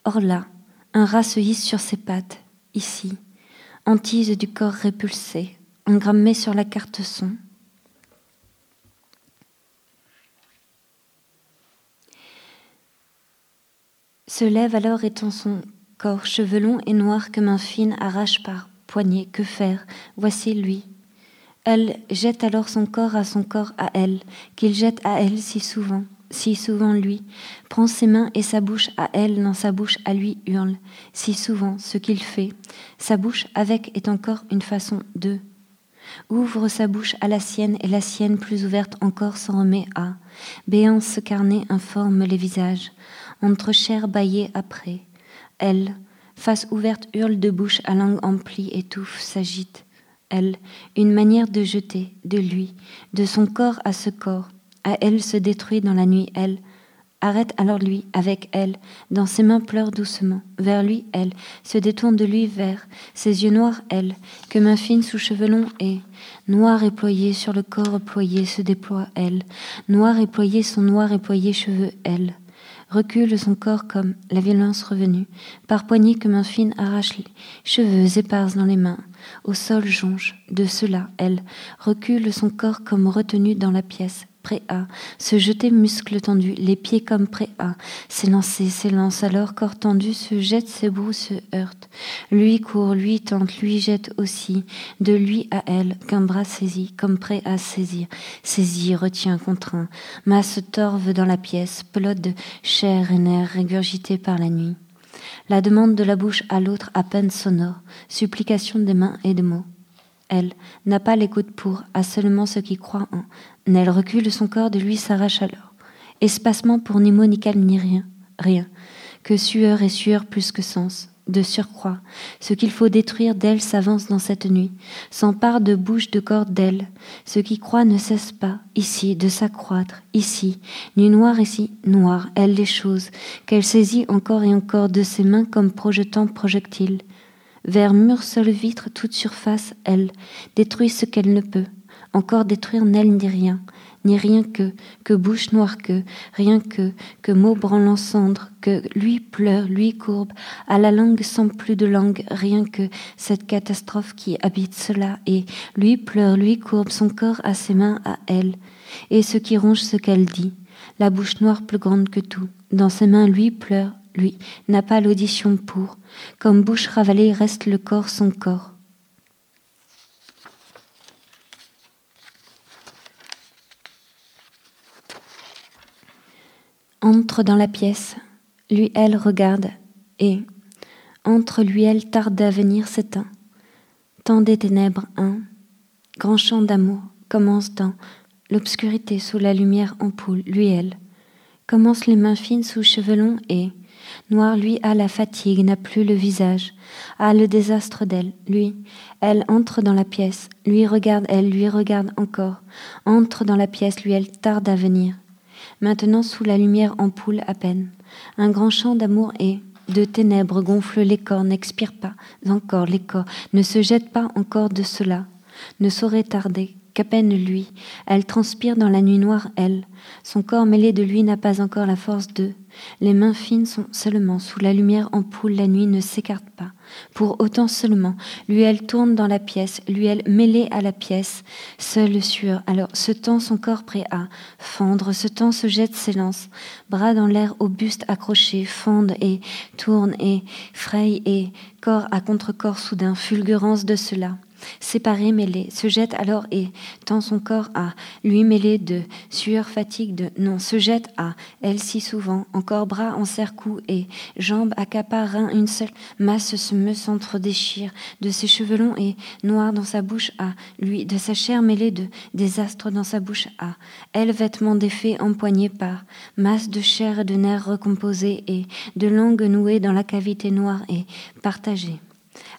Or 0.03 0.19
là, 0.19 0.47
un 0.93 1.05
rat 1.05 1.23
se 1.23 1.39
hisse 1.39 1.63
sur 1.63 1.79
ses 1.79 1.97
pattes, 1.97 2.39
ici, 2.73 3.17
hantise 3.85 4.37
du 4.37 4.47
corps 4.47 4.73
répulsé, 4.73 5.57
engrammé 5.85 6.33
sur 6.33 6.53
la 6.53 6.65
carte 6.65 7.01
son. 7.01 7.31
Se 14.27 14.45
lève 14.45 14.75
alors 14.75 15.03
étant 15.03 15.31
son 15.31 15.61
corps 15.97 16.25
chevelon 16.25 16.79
et 16.85 16.93
noir 16.93 17.31
que 17.31 17.41
main 17.41 17.57
fine 17.57 17.95
arrache 17.99 18.41
par 18.43 18.69
poignée. 18.87 19.27
Que 19.31 19.43
faire? 19.43 19.85
Voici 20.17 20.53
lui. 20.53 20.85
Elle 21.65 21.99
jette 22.09 22.43
alors 22.43 22.69
son 22.69 22.85
corps 22.85 23.15
à 23.15 23.23
son 23.23 23.43
corps 23.43 23.73
à 23.77 23.89
elle, 23.93 24.21
qu'il 24.55 24.73
jette 24.73 25.05
à 25.05 25.21
elle 25.21 25.39
si 25.39 25.59
souvent. 25.59 26.03
Si 26.31 26.55
souvent 26.55 26.93
lui, 26.93 27.23
prend 27.69 27.87
ses 27.87 28.07
mains 28.07 28.29
et 28.33 28.41
sa 28.41 28.61
bouche 28.61 28.89
à 28.97 29.09
elle 29.13 29.41
dans 29.41 29.53
sa 29.53 29.71
bouche 29.71 29.97
à 30.05 30.13
lui 30.13 30.37
hurle, 30.45 30.77
si 31.13 31.33
souvent 31.33 31.77
ce 31.77 31.97
qu'il 31.97 32.21
fait, 32.21 32.49
sa 32.97 33.17
bouche 33.17 33.47
avec 33.55 33.95
est 33.95 34.07
encore 34.07 34.43
une 34.51 34.61
façon 34.61 35.01
de. 35.15 35.39
Ouvre 36.29 36.67
sa 36.67 36.87
bouche 36.87 37.15
à 37.21 37.27
la 37.27 37.39
sienne 37.39 37.77
et 37.81 37.87
la 37.87 38.01
sienne 38.01 38.37
plus 38.37 38.65
ouverte 38.65 38.95
encore 39.01 39.37
s'en 39.37 39.59
remet 39.59 39.85
à. 39.95 40.15
Béance 40.67 41.19
carnée 41.23 41.65
informe 41.69 42.23
les 42.23 42.37
visages, 42.37 42.91
entre 43.41 43.71
chair 43.71 44.07
baillée 44.07 44.49
après. 44.53 45.01
Elle, 45.57 45.95
face 46.35 46.67
ouverte, 46.71 47.07
hurle 47.13 47.39
de 47.39 47.51
bouche 47.51 47.81
à 47.83 47.95
langue 47.95 48.19
emplie, 48.23 48.69
étouffe, 48.71 49.19
s'agite. 49.19 49.85
Elle, 50.29 50.57
une 50.95 51.11
manière 51.11 51.47
de 51.47 51.63
jeter, 51.63 52.15
de 52.23 52.37
lui, 52.37 52.75
de 53.13 53.25
son 53.25 53.47
corps 53.47 53.79
à 53.83 53.93
ce 53.93 54.09
corps, 54.09 54.49
à 54.83 54.97
elle 55.01 55.21
se 55.21 55.37
détruit 55.37 55.81
dans 55.81 55.93
la 55.93 56.05
nuit, 56.05 56.31
elle. 56.35 56.59
Arrête 57.21 57.53
alors 57.57 57.79
lui, 57.79 58.05
avec 58.13 58.47
elle, 58.53 58.77
dans 59.11 59.25
ses 59.25 59.43
mains 59.43 59.59
pleure 59.59 59.91
doucement, 59.91 60.41
vers 60.57 60.83
lui, 60.83 61.03
elle, 61.11 61.33
se 61.63 61.77
détourne 61.77 62.15
de 62.15 62.23
lui 62.23 62.47
vers 62.47 62.87
ses 63.13 63.43
yeux 63.43 63.49
noirs, 63.49 63.81
elle, 63.89 64.15
que 64.49 64.57
main 64.57 64.77
fine 64.77 65.03
sous 65.03 65.17
cheveux 65.17 65.47
longs 65.47 65.67
et, 65.81 65.99
noir 66.47 66.81
et 66.85 66.91
ployé 66.91 67.33
sur 67.33 67.51
le 67.51 67.61
corps 67.61 67.99
ployé 67.99 68.45
se 68.45 68.61
déploie, 68.61 69.07
elle, 69.15 69.43
noir 69.89 70.17
et 70.17 70.27
ployé 70.27 70.63
son 70.63 70.81
noir 70.81 71.11
et 71.11 71.19
ployé 71.19 71.51
cheveux, 71.51 71.91
elle. 72.05 72.35
Recule 72.89 73.37
son 73.37 73.53
corps 73.53 73.85
comme 73.85 74.15
la 74.31 74.39
violence 74.39 74.81
revenue, 74.81 75.27
par 75.67 75.87
poignées 75.87 76.15
que 76.15 76.29
main 76.29 76.45
fine 76.45 76.73
arrache 76.77 77.17
les 77.17 77.25
cheveux 77.65 78.17
épars 78.17 78.53
dans 78.55 78.65
les 78.65 78.77
mains, 78.77 78.97
au 79.43 79.53
sol 79.53 79.85
jonge, 79.85 80.41
de 80.49 80.63
cela, 80.63 81.09
elle, 81.17 81.43
recule 81.79 82.31
son 82.31 82.49
corps 82.49 82.85
comme 82.85 83.07
retenu 83.07 83.55
dans 83.55 83.71
la 83.71 83.81
pièce, 83.81 84.25
à 84.67 84.87
se 85.17 85.37
jeter 85.37 85.69
muscles 85.71 86.21
tendus, 86.21 86.55
les 86.57 86.75
pieds 86.75 87.01
comme 87.01 87.27
à 87.59 87.75
s'élancer, 88.07 88.69
s'élance 88.69 89.23
alors 89.23 89.53
corps 89.53 89.77
tendu, 89.77 90.13
se 90.13 90.39
jette, 90.39 90.67
s'ébroue, 90.67 91.13
se 91.13 91.35
heurte. 91.53 91.89
Lui 92.31 92.59
court, 92.59 92.95
lui 92.95 93.19
tente, 93.21 93.59
lui 93.59 93.79
jette 93.79 94.11
aussi, 94.17 94.63
de 94.99 95.13
lui 95.13 95.47
à 95.51 95.63
elle, 95.67 95.97
qu'un 96.07 96.21
bras 96.21 96.45
saisit, 96.45 96.93
comme 96.97 97.17
prêt 97.17 97.41
à 97.45 97.57
saisir, 97.57 98.07
saisit, 98.43 98.95
retient, 98.95 99.37
contraint, 99.37 99.87
masse 100.25 100.59
torve 100.71 101.13
dans 101.13 101.25
la 101.25 101.37
pièce, 101.37 101.83
pelote 101.83 102.21
de 102.21 102.31
chair 102.63 103.11
et 103.11 103.19
nerfs 103.19 103.49
régurgités 103.49 104.17
par 104.17 104.37
la 104.37 104.49
nuit. 104.49 104.75
La 105.49 105.61
demande 105.61 105.95
de 105.95 106.03
la 106.03 106.15
bouche 106.15 106.43
à 106.49 106.59
l'autre 106.59 106.89
à 106.93 107.03
peine 107.03 107.29
sonore, 107.29 107.81
supplication 108.07 108.79
des 108.79 108.93
mains 108.93 109.17
et 109.23 109.33
des 109.33 109.41
mots. 109.41 109.65
Elle 110.29 110.53
n'a 110.85 110.99
pas 110.99 111.15
l'écoute 111.15 111.51
pour, 111.51 111.83
à 111.93 112.03
seulement 112.03 112.45
ceux 112.45 112.61
qui 112.61 112.77
croient 112.77 113.09
en. 113.11 113.23
Elle 113.65 113.89
recule 113.89 114.31
son 114.31 114.47
corps 114.47 114.71
de 114.71 114.79
lui 114.79 114.95
s'arrache 114.95 115.41
alors. 115.41 115.73
Espacement 116.21 116.79
pour 116.79 116.99
ni 116.99 117.11
mot 117.11 117.25
ni 117.25 117.39
calme 117.39 117.63
ni 117.63 117.79
rien, 117.79 118.03
rien. 118.37 118.67
Que 119.23 119.37
sueur 119.37 119.81
et 119.81 119.89
sueur 119.89 120.25
plus 120.25 120.51
que 120.51 120.61
sens. 120.61 121.09
De 121.27 121.43
surcroît, 121.43 121.99
ce 122.39 122.55
qu'il 122.55 122.71
faut 122.71 122.89
détruire 122.89 123.35
d'elle 123.35 123.61
s'avance 123.61 124.07
dans 124.07 124.17
cette 124.17 124.49
nuit, 124.49 124.71
s'empare 125.11 125.61
de 125.61 125.75
bouche 125.75 126.09
de 126.09 126.19
corps 126.19 126.47
d'elle. 126.47 126.87
Ce 127.23 127.39
qui 127.39 127.59
croit 127.59 127.85
ne 127.85 127.99
cesse 127.99 128.31
pas, 128.31 128.57
ici, 128.75 129.15
de 129.15 129.29
s'accroître, 129.29 130.01
ici, 130.15 130.57
nu 130.97 131.07
noir 131.07 131.39
ici, 131.39 131.69
noir, 131.85 132.29
elle 132.33 132.55
les 132.55 132.65
choses, 132.65 133.11
qu'elle 133.45 133.63
saisit 133.63 134.05
encore 134.07 134.41
et 134.41 134.55
encore 134.55 134.89
de 134.89 135.03
ses 135.03 135.23
mains 135.23 135.45
comme 135.45 135.71
projetant 135.71 136.25
projectile. 136.25 136.97
Vers 137.65 137.93
mur 137.93 138.23
seul 138.23 138.49
vitre, 138.49 138.89
toute 138.89 139.13
surface, 139.13 139.73
elle, 139.83 140.11
détruit 140.55 140.89
ce 140.89 141.05
qu'elle 141.05 141.33
ne 141.33 141.41
peut, 141.41 141.65
encore 142.13 142.45
détruire 142.45 142.85
n'elle 142.85 143.11
ni 143.11 143.27
rien, 143.27 143.61
ni 144.05 144.17
rien 144.17 144.43
que, 144.43 144.73
que 145.03 145.13
bouche 145.13 145.51
noire 145.51 145.77
que, 145.77 146.03
rien 146.33 146.59
que, 146.59 146.91
que 147.21 147.31
mots 147.31 147.55
branlant 147.55 147.97
cendre, 147.97 148.49
que 148.61 148.81
lui 148.97 149.19
pleure, 149.19 149.65
lui 149.65 149.97
courbe, 149.97 150.31
à 150.67 150.77
la 150.77 150.91
langue 150.91 151.21
sans 151.21 151.49
plus 151.49 151.75
de 151.75 151.85
langue, 151.85 152.23
rien 152.31 152.63
que 152.63 152.89
cette 153.17 153.45
catastrophe 153.45 154.15
qui 154.15 154.37
habite 154.41 154.75
cela, 154.75 155.19
et 155.25 155.45
lui 155.75 155.97
pleure, 155.97 156.37
lui 156.37 156.59
courbe 156.59 156.89
son 156.89 157.09
corps 157.09 157.41
à 157.43 157.53
ses 157.53 157.73
mains 157.73 157.99
à 158.05 158.17
elle, 158.27 158.55
et 159.09 159.21
ce 159.21 159.37
qui 159.37 159.57
ronge 159.57 159.81
ce 159.81 159.97
qu'elle 159.97 160.25
dit, 160.25 160.53
la 160.97 161.09
bouche 161.09 161.41
noire 161.41 161.61
plus 161.61 161.77
grande 161.77 162.09
que 162.09 162.19
tout, 162.19 162.47
dans 162.71 162.89
ses 162.89 163.07
mains 163.07 163.27
lui 163.27 163.51
pleure, 163.51 163.91
lui, 164.15 164.37
n'a 164.67 164.81
pas 164.81 165.01
l'audition 165.01 165.57
pour. 165.57 165.97
Comme 166.39 166.61
bouche 166.61 166.87
ravalée 166.87 167.31
reste 167.31 167.65
le 167.65 167.77
corps 167.77 168.09
son 168.09 168.31
corps. 168.31 168.73
Entre 177.01 177.43
dans 177.43 177.55
la 177.55 177.67
pièce, 177.67 178.17
lui 178.69 178.91
elle 178.93 179.15
regarde, 179.15 179.71
et, 180.19 180.43
entre 181.23 181.63
lui 181.63 181.83
elle 181.83 182.09
tarde 182.09 182.39
à 182.41 182.49
venir 182.49 182.87
s'éteint. 182.87 183.27
Tant 184.25 184.41
des 184.41 184.57
ténèbres, 184.57 185.05
un 185.15 185.39
grand 186.17 186.37
champ 186.37 186.61
d'amour 186.61 187.01
commence 187.29 187.73
dans 187.73 187.93
l'obscurité 188.51 189.17
sous 189.19 189.39
la 189.39 189.53
lumière 189.53 189.95
ampoule, 189.99 190.43
lui 190.45 190.67
elle. 190.67 190.97
Commence 191.67 192.05
les 192.05 192.15
mains 192.15 192.35
fines 192.35 192.63
sous 192.63 192.83
cheveux 192.83 193.15
longs 193.15 193.37
et, 193.47 193.69
Noir, 194.29 194.57
lui, 194.57 194.79
a 194.83 194.93
la 194.93 195.07
fatigue, 195.07 195.63
n'a 195.63 195.75
plus 195.75 196.03
le 196.03 196.13
visage, 196.13 196.73
a 197.17 197.33
le 197.33 197.47
désastre 197.47 198.05
d'elle. 198.05 198.31
Lui, 198.47 198.75
elle 199.21 199.43
entre 199.47 199.81
dans 199.81 199.93
la 199.93 200.03
pièce, 200.03 200.49
lui 200.65 200.85
regarde, 200.85 201.25
elle 201.29 201.49
lui 201.49 201.67
regarde 201.67 202.11
encore, 202.17 202.61
entre 203.05 203.43
dans 203.45 203.55
la 203.55 203.67
pièce, 203.67 204.03
lui, 204.03 204.11
elle 204.11 204.29
tarde 204.29 204.69
à 204.69 204.75
venir. 204.75 205.15
Maintenant, 205.81 206.23
sous 206.23 206.43
la 206.43 206.57
lumière 206.57 206.95
ampoule 206.97 207.41
à 207.47 207.53
peine, 207.53 207.89
un 208.37 208.49
grand 208.49 208.69
champ 208.69 208.95
d'amour 208.95 209.33
est, 209.39 209.59
de 209.89 210.05
ténèbres 210.05 210.61
gonfle 210.61 211.01
les 211.01 211.17
corps, 211.17 211.43
n'expire 211.43 211.93
pas 211.93 212.13
encore 212.47 212.85
les 212.85 212.99
corps, 212.99 213.25
ne 213.53 213.63
se 213.63 213.81
jette 213.81 214.11
pas 214.11 214.29
encore 214.35 214.69
de 214.69 214.83
cela, 214.83 215.25
ne 215.79 215.89
saurait 215.89 216.23
tarder, 216.23 216.75
qu'à 216.93 217.03
peine 217.03 217.33
lui, 217.33 217.71
elle 218.07 218.25
transpire 218.25 218.75
dans 218.75 218.89
la 218.89 219.01
nuit 219.01 219.17
noire, 219.17 219.49
elle, 219.55 219.85
son 220.23 220.41
corps 220.41 220.65
mêlé 220.65 220.93
de 220.93 221.03
lui 221.03 221.23
n'a 221.23 221.37
pas 221.37 221.61
encore 221.61 221.85
la 221.85 221.95
force 221.95 222.27
de, 222.27 222.53
les 223.01 223.13
mains 223.13 223.33
fines 223.33 223.65
sont 223.65 223.85
seulement 223.91 224.39
sous 224.39 224.59
la 224.59 224.73
lumière 224.73 225.09
ampoule, 225.11 225.53
la 225.53 225.67
nuit 225.67 225.87
ne 225.87 226.01
s'écarte 226.01 226.49
pas. 226.55 226.71
Pour 227.13 227.39
autant 227.39 227.67
seulement, 227.67 228.15
lui 228.47 228.61
elle 228.61 228.85
tourne 228.85 229.15
dans 229.15 229.27
la 229.27 229.39
pièce, 229.39 229.81
lui 229.87 230.05
elle 230.05 230.23
mêlée 230.27 230.67
à 230.71 230.81
la 230.81 230.91
pièce, 230.91 231.43
seule 231.77 232.21
sueur. 232.21 232.63
Alors 232.67 232.89
ce 232.93 233.11
temps 233.11 233.39
son 233.39 233.57
corps 233.57 233.83
prêt 233.83 234.05
à 234.11 234.27
fendre, 234.57 235.11
ce 235.11 235.27
temps 235.27 235.51
se 235.51 235.67
jette, 235.67 235.95
s'élance, 235.95 236.49
bras 236.89 237.13
dans 237.13 237.27
l'air 237.27 237.55
au 237.59 237.69
buste 237.69 238.05
accroché, 238.07 238.65
fonde 238.65 239.13
et 239.21 239.39
tourne 239.77 240.15
et 240.19 240.43
fraye 240.73 241.21
et 241.25 241.49
corps 241.81 242.07
à 242.11 242.21
contre-corps 242.21 242.79
soudain, 242.79 243.15
fulgurance 243.15 243.85
de 243.85 243.95
cela 243.95 244.37
séparé, 244.79 245.31
mêlé, 245.31 245.69
se 245.71 245.87
jette 245.87 246.13
alors 246.13 246.45
et 246.51 246.69
tend 247.05 247.21
son 247.21 247.39
corps 247.39 247.69
à 247.73 247.93
lui 248.23 248.43
mêler 248.43 248.77
de 248.77 249.01
sueur, 249.29 249.67
fatigue, 249.67 250.15
de 250.15 250.29
non, 250.37 250.59
se 250.59 250.79
jette 250.79 251.09
à 251.17 251.35
elle 251.61 251.79
si 251.79 252.01
souvent, 252.01 252.45
encore 252.53 252.87
bras 252.87 253.15
en 253.15 253.25
serre-cou 253.25 253.79
et 253.87 254.07
jambes 254.37 254.73
accapare 254.77 255.35
une 255.35 255.67
seule 255.67 255.89
masse 256.17 256.55
se 256.55 256.75
me 256.75 256.93
s'entre-déchire 256.93 257.91
de 258.21 258.29
ses 258.29 258.47
cheveux 258.47 258.77
longs 258.77 258.95
et 258.97 259.15
noirs 259.43 259.73
dans 259.73 259.83
sa 259.83 260.01
bouche 260.01 260.31
à 260.37 260.53
lui, 260.79 261.05
de 261.05 261.17
sa 261.17 261.33
chair 261.33 261.61
mêlée 261.61 261.91
de 261.91 262.05
désastres 262.33 262.91
dans 262.91 263.03
sa 263.03 263.19
bouche 263.19 263.47
à 263.59 263.75
elle, 264.13 264.31
vêtements 264.31 264.75
défaits 264.75 265.21
empoignés 265.21 265.69
par 265.69 266.03
masse 266.37 266.69
de 266.69 266.81
chair 266.81 267.19
et 267.19 267.25
de 267.25 267.35
nerfs 267.35 267.65
recomposés 267.65 268.43
et 268.47 268.65
de 268.95 269.07
langues 269.07 269.43
nouées 269.43 269.79
dans 269.79 269.93
la 269.93 270.03
cavité 270.03 270.51
noire 270.51 270.81
et 270.89 271.05
partagée. 271.41 271.99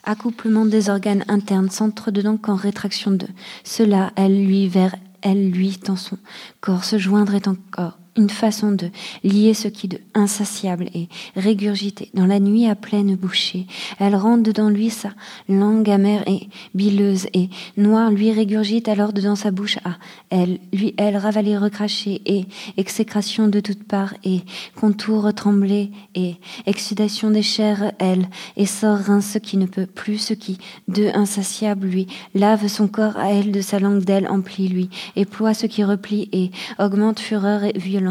Accouplement 0.05 0.64
des 0.64 0.88
organes 0.88 1.24
internes, 1.28 1.70
centre 1.70 2.11
dedans 2.11 2.36
qu'en 2.36 2.55
rétraction 2.55 3.11
de 3.11 3.26
cela, 3.64 4.12
elle 4.16 4.44
lui 4.46 4.68
vers 4.68 4.94
elle 5.22 5.51
lui 5.51 5.78
dans 5.84 5.96
son 5.96 6.16
corps 6.61 6.84
se 6.84 6.98
joindre 6.98 7.34
est 7.34 7.48
encore 7.48 7.98
une 8.21 8.31
façon 8.31 8.73
de 8.73 8.91
lier 9.25 9.55
ce 9.55 9.68
qui 9.68 9.89
de 9.89 9.99
insatiable 10.14 10.89
et 10.95 11.09
régurgité 11.37 12.11
dans 12.14 12.27
la 12.27 12.39
nuit 12.39 12.66
à 12.66 12.75
pleine 12.75 13.16
bouchée. 13.16 13.66
Elle 13.99 14.14
rentre 14.14 14.43
dedans 14.43 14.68
lui 14.68 14.91
sa 14.91 15.11
langue 15.49 15.89
amère 15.89 16.23
et 16.29 16.49
bileuse 16.75 17.27
et 17.33 17.49
noire 17.77 18.11
lui 18.11 18.31
régurgite 18.33 18.89
alors 18.89 19.12
dedans 19.12 19.37
sa 19.37 19.51
bouche 19.51 19.79
à 19.85 19.97
elle, 20.31 20.59
lui 20.73 20.95
elle 20.99 21.16
ravalée 21.16 21.57
recrachée 21.57 22.21
et 22.27 22.45
exécration 22.77 23.49
de 23.49 23.61
toutes 23.61 23.85
parts 23.85 24.14
et 24.25 24.41
contour 24.77 25.33
tremblé 25.35 25.91
et 26.14 26.37
exsudation 26.66 27.31
des 27.31 27.43
chairs. 27.43 27.93
Elle 27.99 28.29
et 28.57 28.66
sort 28.66 29.01
ce 29.21 29.39
qui 29.39 29.57
ne 29.57 29.66
peut 29.66 29.87
plus 29.87 30.18
ce 30.18 30.35
qui 30.35 30.59
de 30.89 31.09
insatiable 31.14 31.87
lui 31.87 32.07
lave 32.35 32.66
son 32.68 32.87
corps 32.87 33.16
à 33.16 33.33
elle 33.33 33.51
de 33.51 33.61
sa 33.61 33.79
langue 33.79 34.05
d'elle 34.05 34.29
emplit 34.29 34.68
lui 34.68 34.91
et 35.16 35.25
ploie 35.25 35.55
ce 35.55 35.66
qui 35.66 35.85
replie 35.85 36.29
et 36.33 36.51
augmente 36.79 37.18
fureur 37.18 37.64
et 37.64 37.73
violence 37.77 38.10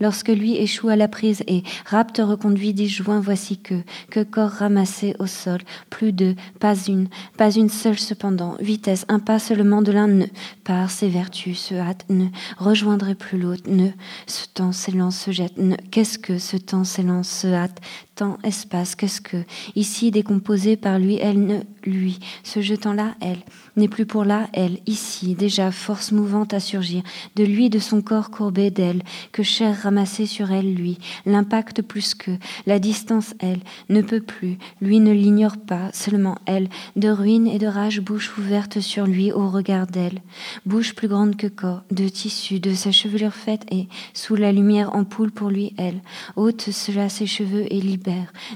Lorsque 0.00 0.28
lui 0.28 0.56
échoue 0.56 0.88
à 0.88 0.96
la 0.96 1.08
prise 1.08 1.42
et 1.46 1.62
rapte 1.86 2.20
reconduit 2.22 2.74
disjoint, 2.74 3.20
voici 3.20 3.58
que, 3.58 3.74
que 4.10 4.22
corps 4.22 4.50
ramassé 4.50 5.14
au 5.18 5.26
sol, 5.26 5.60
plus 5.90 6.12
de, 6.12 6.34
pas 6.60 6.74
une, 6.74 7.08
pas 7.36 7.50
une 7.50 7.68
seule 7.68 7.98
cependant, 7.98 8.56
vitesse, 8.60 9.04
un 9.08 9.18
pas 9.18 9.38
seulement 9.38 9.82
de 9.82 9.92
l'un 9.92 10.06
ne, 10.06 10.26
par 10.64 10.90
ses 10.90 11.08
vertus 11.08 11.58
se 11.58 11.74
hâte, 11.74 12.04
ne 12.08 12.26
rejoindrait 12.58 13.14
plus 13.14 13.38
l'autre, 13.38 13.64
ne, 13.66 13.90
ce 14.26 14.46
temps 14.52 14.72
s'élance, 14.72 15.18
se 15.18 15.30
jette, 15.30 15.58
ne, 15.58 15.76
qu'est-ce 15.90 16.18
que 16.18 16.38
ce 16.38 16.56
temps 16.56 16.84
s'élance, 16.84 17.28
se 17.28 17.48
hâte, 17.48 17.80
temps, 18.14 18.38
espace, 18.44 18.94
qu'est-ce 18.94 19.20
que, 19.20 19.36
ici 19.74 20.10
décomposé 20.10 20.76
par 20.76 20.98
lui, 20.98 21.16
elle 21.16 21.44
ne, 21.44 21.60
lui, 21.84 22.18
se 22.42 22.60
jetant 22.60 22.92
là, 22.92 23.14
elle, 23.20 23.38
n'est 23.76 23.88
plus 23.88 24.06
pour 24.06 24.24
là, 24.24 24.48
elle, 24.52 24.78
ici, 24.86 25.34
déjà 25.34 25.72
force 25.72 26.12
mouvante 26.12 26.54
à 26.54 26.60
surgir, 26.60 27.02
de 27.36 27.44
lui, 27.44 27.70
de 27.70 27.78
son 27.78 28.02
corps 28.02 28.30
courbé 28.30 28.70
d'elle, 28.70 29.02
que 29.32 29.42
chair 29.42 29.76
ramassée 29.82 30.26
sur 30.26 30.52
elle, 30.52 30.74
lui, 30.74 30.98
l'impact 31.26 31.82
plus 31.82 32.14
que, 32.14 32.30
la 32.66 32.78
distance, 32.78 33.34
elle, 33.40 33.60
ne 33.88 34.02
peut 34.02 34.20
plus, 34.20 34.58
lui 34.80 35.00
ne 35.00 35.12
l'ignore 35.12 35.56
pas, 35.56 35.90
seulement 35.92 36.38
elle, 36.46 36.68
de 36.96 37.08
ruine 37.08 37.46
et 37.46 37.58
de 37.58 37.66
rage, 37.66 38.00
bouche 38.00 38.36
ouverte 38.38 38.80
sur 38.80 39.06
lui 39.06 39.32
au 39.32 39.48
regard 39.48 39.86
d'elle, 39.86 40.20
bouche 40.66 40.94
plus 40.94 41.08
grande 41.08 41.36
que 41.36 41.46
corps, 41.46 41.82
de 41.90 42.08
tissu, 42.08 42.60
de 42.60 42.74
sa 42.74 42.92
chevelure 42.92 43.34
faite 43.34 43.66
et, 43.70 43.88
sous 44.12 44.36
la 44.36 44.52
lumière 44.52 44.94
ampoule 44.94 45.32
pour 45.32 45.50
lui, 45.50 45.74
elle, 45.78 46.00
ôte 46.36 46.70
cela 46.70 47.08
ses 47.08 47.26
cheveux 47.26 47.66
et 47.72 47.80
libère, 47.80 48.03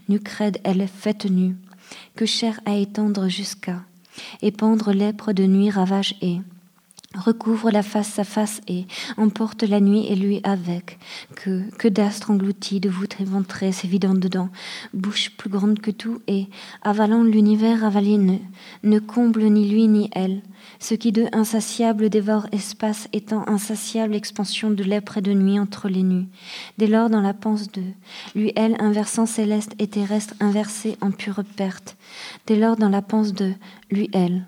nu 0.08 0.20
crède, 0.20 0.58
elle, 0.64 0.86
faite 0.88 1.26
nue, 1.26 1.56
que 2.16 2.26
chair 2.26 2.60
à 2.66 2.76
étendre 2.76 3.28
jusqu'à, 3.28 3.82
épandre 4.42 4.92
lèpre 4.92 5.32
de 5.32 5.44
nuit 5.44 5.70
ravage 5.70 6.16
et 6.22 6.38
recouvre 7.14 7.70
la 7.70 7.82
face 7.82 8.08
sa 8.08 8.24
face 8.24 8.60
et 8.68 8.86
emporte 9.16 9.62
la 9.62 9.80
nuit 9.80 10.06
et 10.06 10.14
lui 10.14 10.40
avec. 10.44 10.98
Que 11.34 11.62
que 11.76 11.88
d'astres 11.88 12.30
engloutis 12.30 12.80
de 12.80 12.90
voûtes 12.90 13.20
éventrées 13.20 13.72
s'évident 13.72 14.14
dedans. 14.14 14.50
Bouche 14.92 15.30
plus 15.36 15.48
grande 15.48 15.80
que 15.80 15.90
tout 15.90 16.20
et 16.26 16.48
avalant 16.82 17.22
l'univers 17.22 17.84
avalé 17.84 18.18
ne, 18.18 18.36
ne 18.82 18.98
comble 18.98 19.44
ni 19.44 19.68
lui 19.68 19.88
ni 19.88 20.10
elle. 20.12 20.42
Ce 20.80 20.94
qui 20.94 21.12
de 21.12 21.26
insatiable 21.32 22.10
dévore 22.10 22.46
espace 22.52 23.08
étant 23.12 23.48
insatiable 23.48 24.14
expansion 24.14 24.70
de 24.70 24.84
lèpre 24.84 25.18
et 25.18 25.22
de 25.22 25.32
nuit 25.32 25.58
entre 25.58 25.88
les 25.88 26.02
nues 26.02 26.26
dès 26.76 26.86
lors 26.86 27.08
dans 27.08 27.20
la 27.20 27.34
panse 27.34 27.72
de 27.72 27.82
lui 28.34 28.52
elle 28.54 28.76
inversant 28.80 29.26
céleste 29.26 29.72
et 29.78 29.86
terrestre 29.86 30.34
inversé 30.40 30.96
en 31.00 31.10
pure 31.10 31.42
perte. 31.56 31.96
Dès 32.46 32.56
lors 32.56 32.76
dans 32.76 32.90
la 32.90 33.02
panse 33.02 33.32
de 33.32 33.52
lui 33.90 34.10
elle 34.12 34.46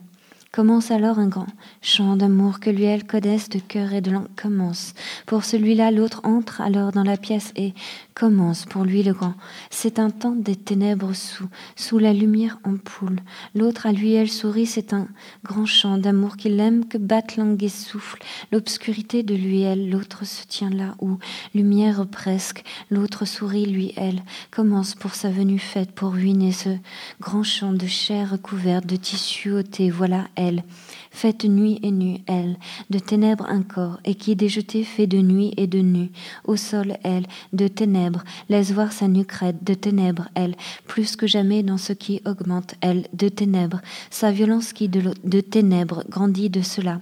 Commence 0.52 0.90
alors 0.90 1.20
un 1.20 1.28
grand 1.28 1.46
chant 1.80 2.16
d'amour 2.16 2.58
que 2.58 2.70
lui 2.70 2.82
elle 2.82 3.06
codesse 3.06 3.48
de 3.50 3.60
cœur 3.60 3.92
et 3.92 4.00
de 4.00 4.10
langue 4.10 4.34
commence. 4.34 4.94
Pour 5.26 5.44
celui-là, 5.44 5.92
l'autre 5.92 6.22
entre 6.24 6.60
alors 6.60 6.90
dans 6.90 7.04
la 7.04 7.16
pièce 7.16 7.52
et 7.54 7.72
commence 8.20 8.66
pour 8.66 8.84
lui 8.84 9.02
le 9.02 9.14
grand. 9.14 9.32
C'est 9.70 9.98
un 9.98 10.10
temps 10.10 10.36
des 10.36 10.54
ténèbres 10.54 11.14
sous, 11.14 11.48
sous 11.74 11.98
la 11.98 12.12
lumière 12.12 12.58
en 12.64 12.76
poule. 12.76 13.20
L'autre 13.54 13.86
à 13.86 13.92
lui 13.92 14.12
elle 14.12 14.28
sourit, 14.28 14.66
c'est 14.66 14.92
un 14.92 15.08
grand 15.42 15.64
chant 15.64 15.96
d'amour 15.96 16.36
qu'il 16.36 16.60
aime 16.60 16.86
que 16.86 16.98
batte 16.98 17.38
langue 17.38 17.64
et 17.64 17.70
souffle. 17.70 18.22
L'obscurité 18.52 19.22
de 19.22 19.34
lui 19.34 19.62
elle, 19.62 19.88
l'autre 19.88 20.26
se 20.26 20.46
tient 20.46 20.68
là 20.68 20.96
où, 21.00 21.16
lumière 21.54 22.06
presque, 22.06 22.62
l'autre 22.90 23.24
sourit 23.24 23.64
lui 23.64 23.94
elle, 23.96 24.22
commence 24.50 24.94
pour 24.94 25.14
sa 25.14 25.30
venue 25.30 25.58
faite 25.58 25.92
pour 25.92 26.12
ruiner 26.12 26.52
ce 26.52 26.76
grand 27.22 27.42
champ 27.42 27.72
de 27.72 27.86
chair 27.86 28.32
recouverte 28.32 28.84
de 28.84 28.96
tissu 28.96 29.50
ôté. 29.52 29.88
Voilà 29.88 30.26
elle, 30.34 30.62
faite 31.10 31.44
nuit 31.44 31.78
et 31.82 31.90
nue, 31.90 32.18
elle, 32.26 32.56
de 32.90 32.98
ténèbres 32.98 33.46
un 33.48 33.62
corps, 33.62 34.00
et 34.04 34.14
qui 34.14 34.36
déjeté 34.36 34.84
fait 34.84 35.06
de 35.06 35.18
nuit 35.18 35.52
et 35.56 35.66
de 35.66 35.80
nu, 35.80 36.10
au 36.44 36.56
sol, 36.56 36.96
elle, 37.02 37.26
de 37.52 37.68
ténèbres, 37.68 38.24
laisse 38.48 38.72
voir 38.72 38.92
sa 38.92 39.08
nuque 39.08 39.30
de 39.62 39.74
ténèbres, 39.74 40.28
elle, 40.34 40.56
plus 40.86 41.16
que 41.16 41.26
jamais 41.26 41.62
dans 41.62 41.78
ce 41.78 41.92
qui 41.92 42.22
augmente, 42.24 42.74
elle, 42.80 43.06
de 43.12 43.28
ténèbres, 43.28 43.80
sa 44.10 44.30
violence 44.30 44.72
qui 44.72 44.88
de, 44.88 45.12
de 45.24 45.40
ténèbres 45.40 46.04
grandit 46.08 46.50
de 46.50 46.62
cela. 46.62 47.00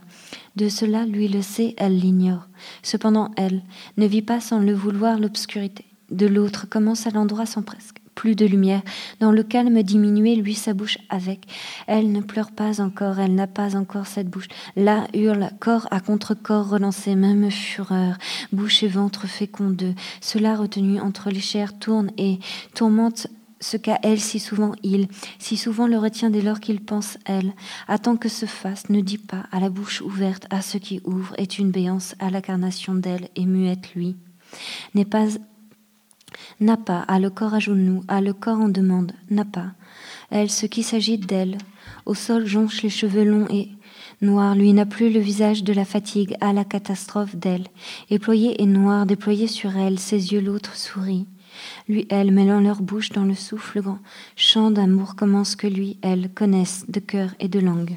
De 0.56 0.68
cela, 0.68 1.06
lui 1.06 1.28
le 1.28 1.42
sait, 1.42 1.74
elle 1.76 1.98
l'ignore. 1.98 2.48
Cependant, 2.82 3.30
elle 3.36 3.62
ne 3.96 4.06
vit 4.06 4.22
pas 4.22 4.40
sans 4.40 4.58
le 4.58 4.74
vouloir 4.74 5.18
l'obscurité. 5.18 5.84
De 6.10 6.26
l'autre 6.26 6.66
commence 6.68 7.06
à 7.06 7.10
l'endroit 7.10 7.46
sans 7.46 7.62
presque 7.62 7.97
plus 8.18 8.34
de 8.34 8.46
lumière. 8.46 8.82
Dans 9.20 9.30
le 9.30 9.44
calme 9.44 9.80
diminué, 9.84 10.34
lui 10.34 10.54
sa 10.54 10.74
bouche 10.74 10.98
avec. 11.08 11.46
Elle 11.86 12.10
ne 12.10 12.20
pleure 12.20 12.50
pas 12.50 12.80
encore, 12.80 13.20
elle 13.20 13.36
n'a 13.36 13.46
pas 13.46 13.76
encore 13.76 14.08
cette 14.08 14.28
bouche. 14.28 14.48
Là 14.74 15.06
hurle, 15.14 15.50
corps 15.60 15.86
à 15.92 16.00
contre-corps 16.00 16.68
relancé, 16.68 17.14
même 17.14 17.48
fureur. 17.48 18.18
Bouche 18.50 18.82
et 18.82 18.88
ventre 18.88 19.28
fécondeux. 19.28 19.94
Cela 20.20 20.56
retenu 20.56 20.98
entre 20.98 21.30
les 21.30 21.38
chairs 21.40 21.78
tourne 21.78 22.10
et 22.18 22.40
tourmente 22.74 23.28
ce 23.60 23.76
qu'à 23.76 24.00
elle 24.02 24.20
si 24.20 24.40
souvent 24.40 24.72
il, 24.82 25.06
si 25.38 25.56
souvent 25.56 25.86
le 25.86 25.96
retient 25.96 26.30
dès 26.30 26.42
lors 26.42 26.58
qu'il 26.58 26.80
pense 26.80 27.18
elle. 27.24 27.52
Attend 27.86 28.16
que 28.16 28.28
se 28.28 28.46
fasse, 28.46 28.90
ne 28.90 29.00
dit 29.00 29.18
pas, 29.18 29.44
à 29.52 29.60
la 29.60 29.70
bouche 29.70 30.00
ouverte, 30.00 30.48
à 30.50 30.60
ce 30.60 30.76
qui 30.76 31.00
ouvre, 31.04 31.34
est 31.38 31.60
une 31.60 31.70
béance 31.70 32.16
à 32.18 32.30
l'incarnation 32.30 32.96
d'elle 32.96 33.28
et 33.36 33.46
muette 33.46 33.94
lui. 33.94 34.16
N'est 34.96 35.04
pas 35.04 35.26
n'a 36.60 36.76
pas, 36.76 37.00
a 37.00 37.18
le 37.18 37.30
corps 37.30 37.54
à 37.54 37.58
genoux, 37.58 38.02
a 38.08 38.20
le 38.20 38.32
corps 38.32 38.60
en 38.60 38.68
demande, 38.68 39.12
n'a 39.30 39.44
pas. 39.44 39.72
Elle, 40.30 40.50
ce 40.50 40.66
qui 40.66 40.82
s'agit 40.82 41.18
d'elle, 41.18 41.58
au 42.06 42.14
sol 42.14 42.46
jonche 42.46 42.82
les 42.82 42.90
cheveux 42.90 43.24
longs 43.24 43.46
et 43.50 43.68
noirs, 44.20 44.54
lui 44.54 44.72
n'a 44.72 44.86
plus 44.86 45.10
le 45.10 45.20
visage 45.20 45.64
de 45.64 45.72
la 45.72 45.84
fatigue, 45.84 46.36
à 46.40 46.52
la 46.52 46.64
catastrophe 46.64 47.36
d'elle. 47.36 47.66
Éployé 48.10 48.60
et 48.62 48.66
noir, 48.66 49.06
déployé 49.06 49.46
sur 49.46 49.76
elle, 49.76 49.98
ses 49.98 50.32
yeux 50.32 50.40
l'autre 50.40 50.76
sourit. 50.76 51.26
Lui, 51.88 52.06
elle, 52.10 52.30
mêlant 52.30 52.60
leur 52.60 52.82
bouche 52.82 53.10
dans 53.10 53.24
le 53.24 53.34
souffle 53.34 53.80
grand, 53.80 53.98
chant 54.36 54.70
d'amour 54.70 55.16
commence 55.16 55.56
que 55.56 55.66
lui, 55.66 55.98
elle, 56.02 56.30
connaissent 56.32 56.84
de 56.88 57.00
cœur 57.00 57.30
et 57.40 57.48
de 57.48 57.58
langue. 57.58 57.96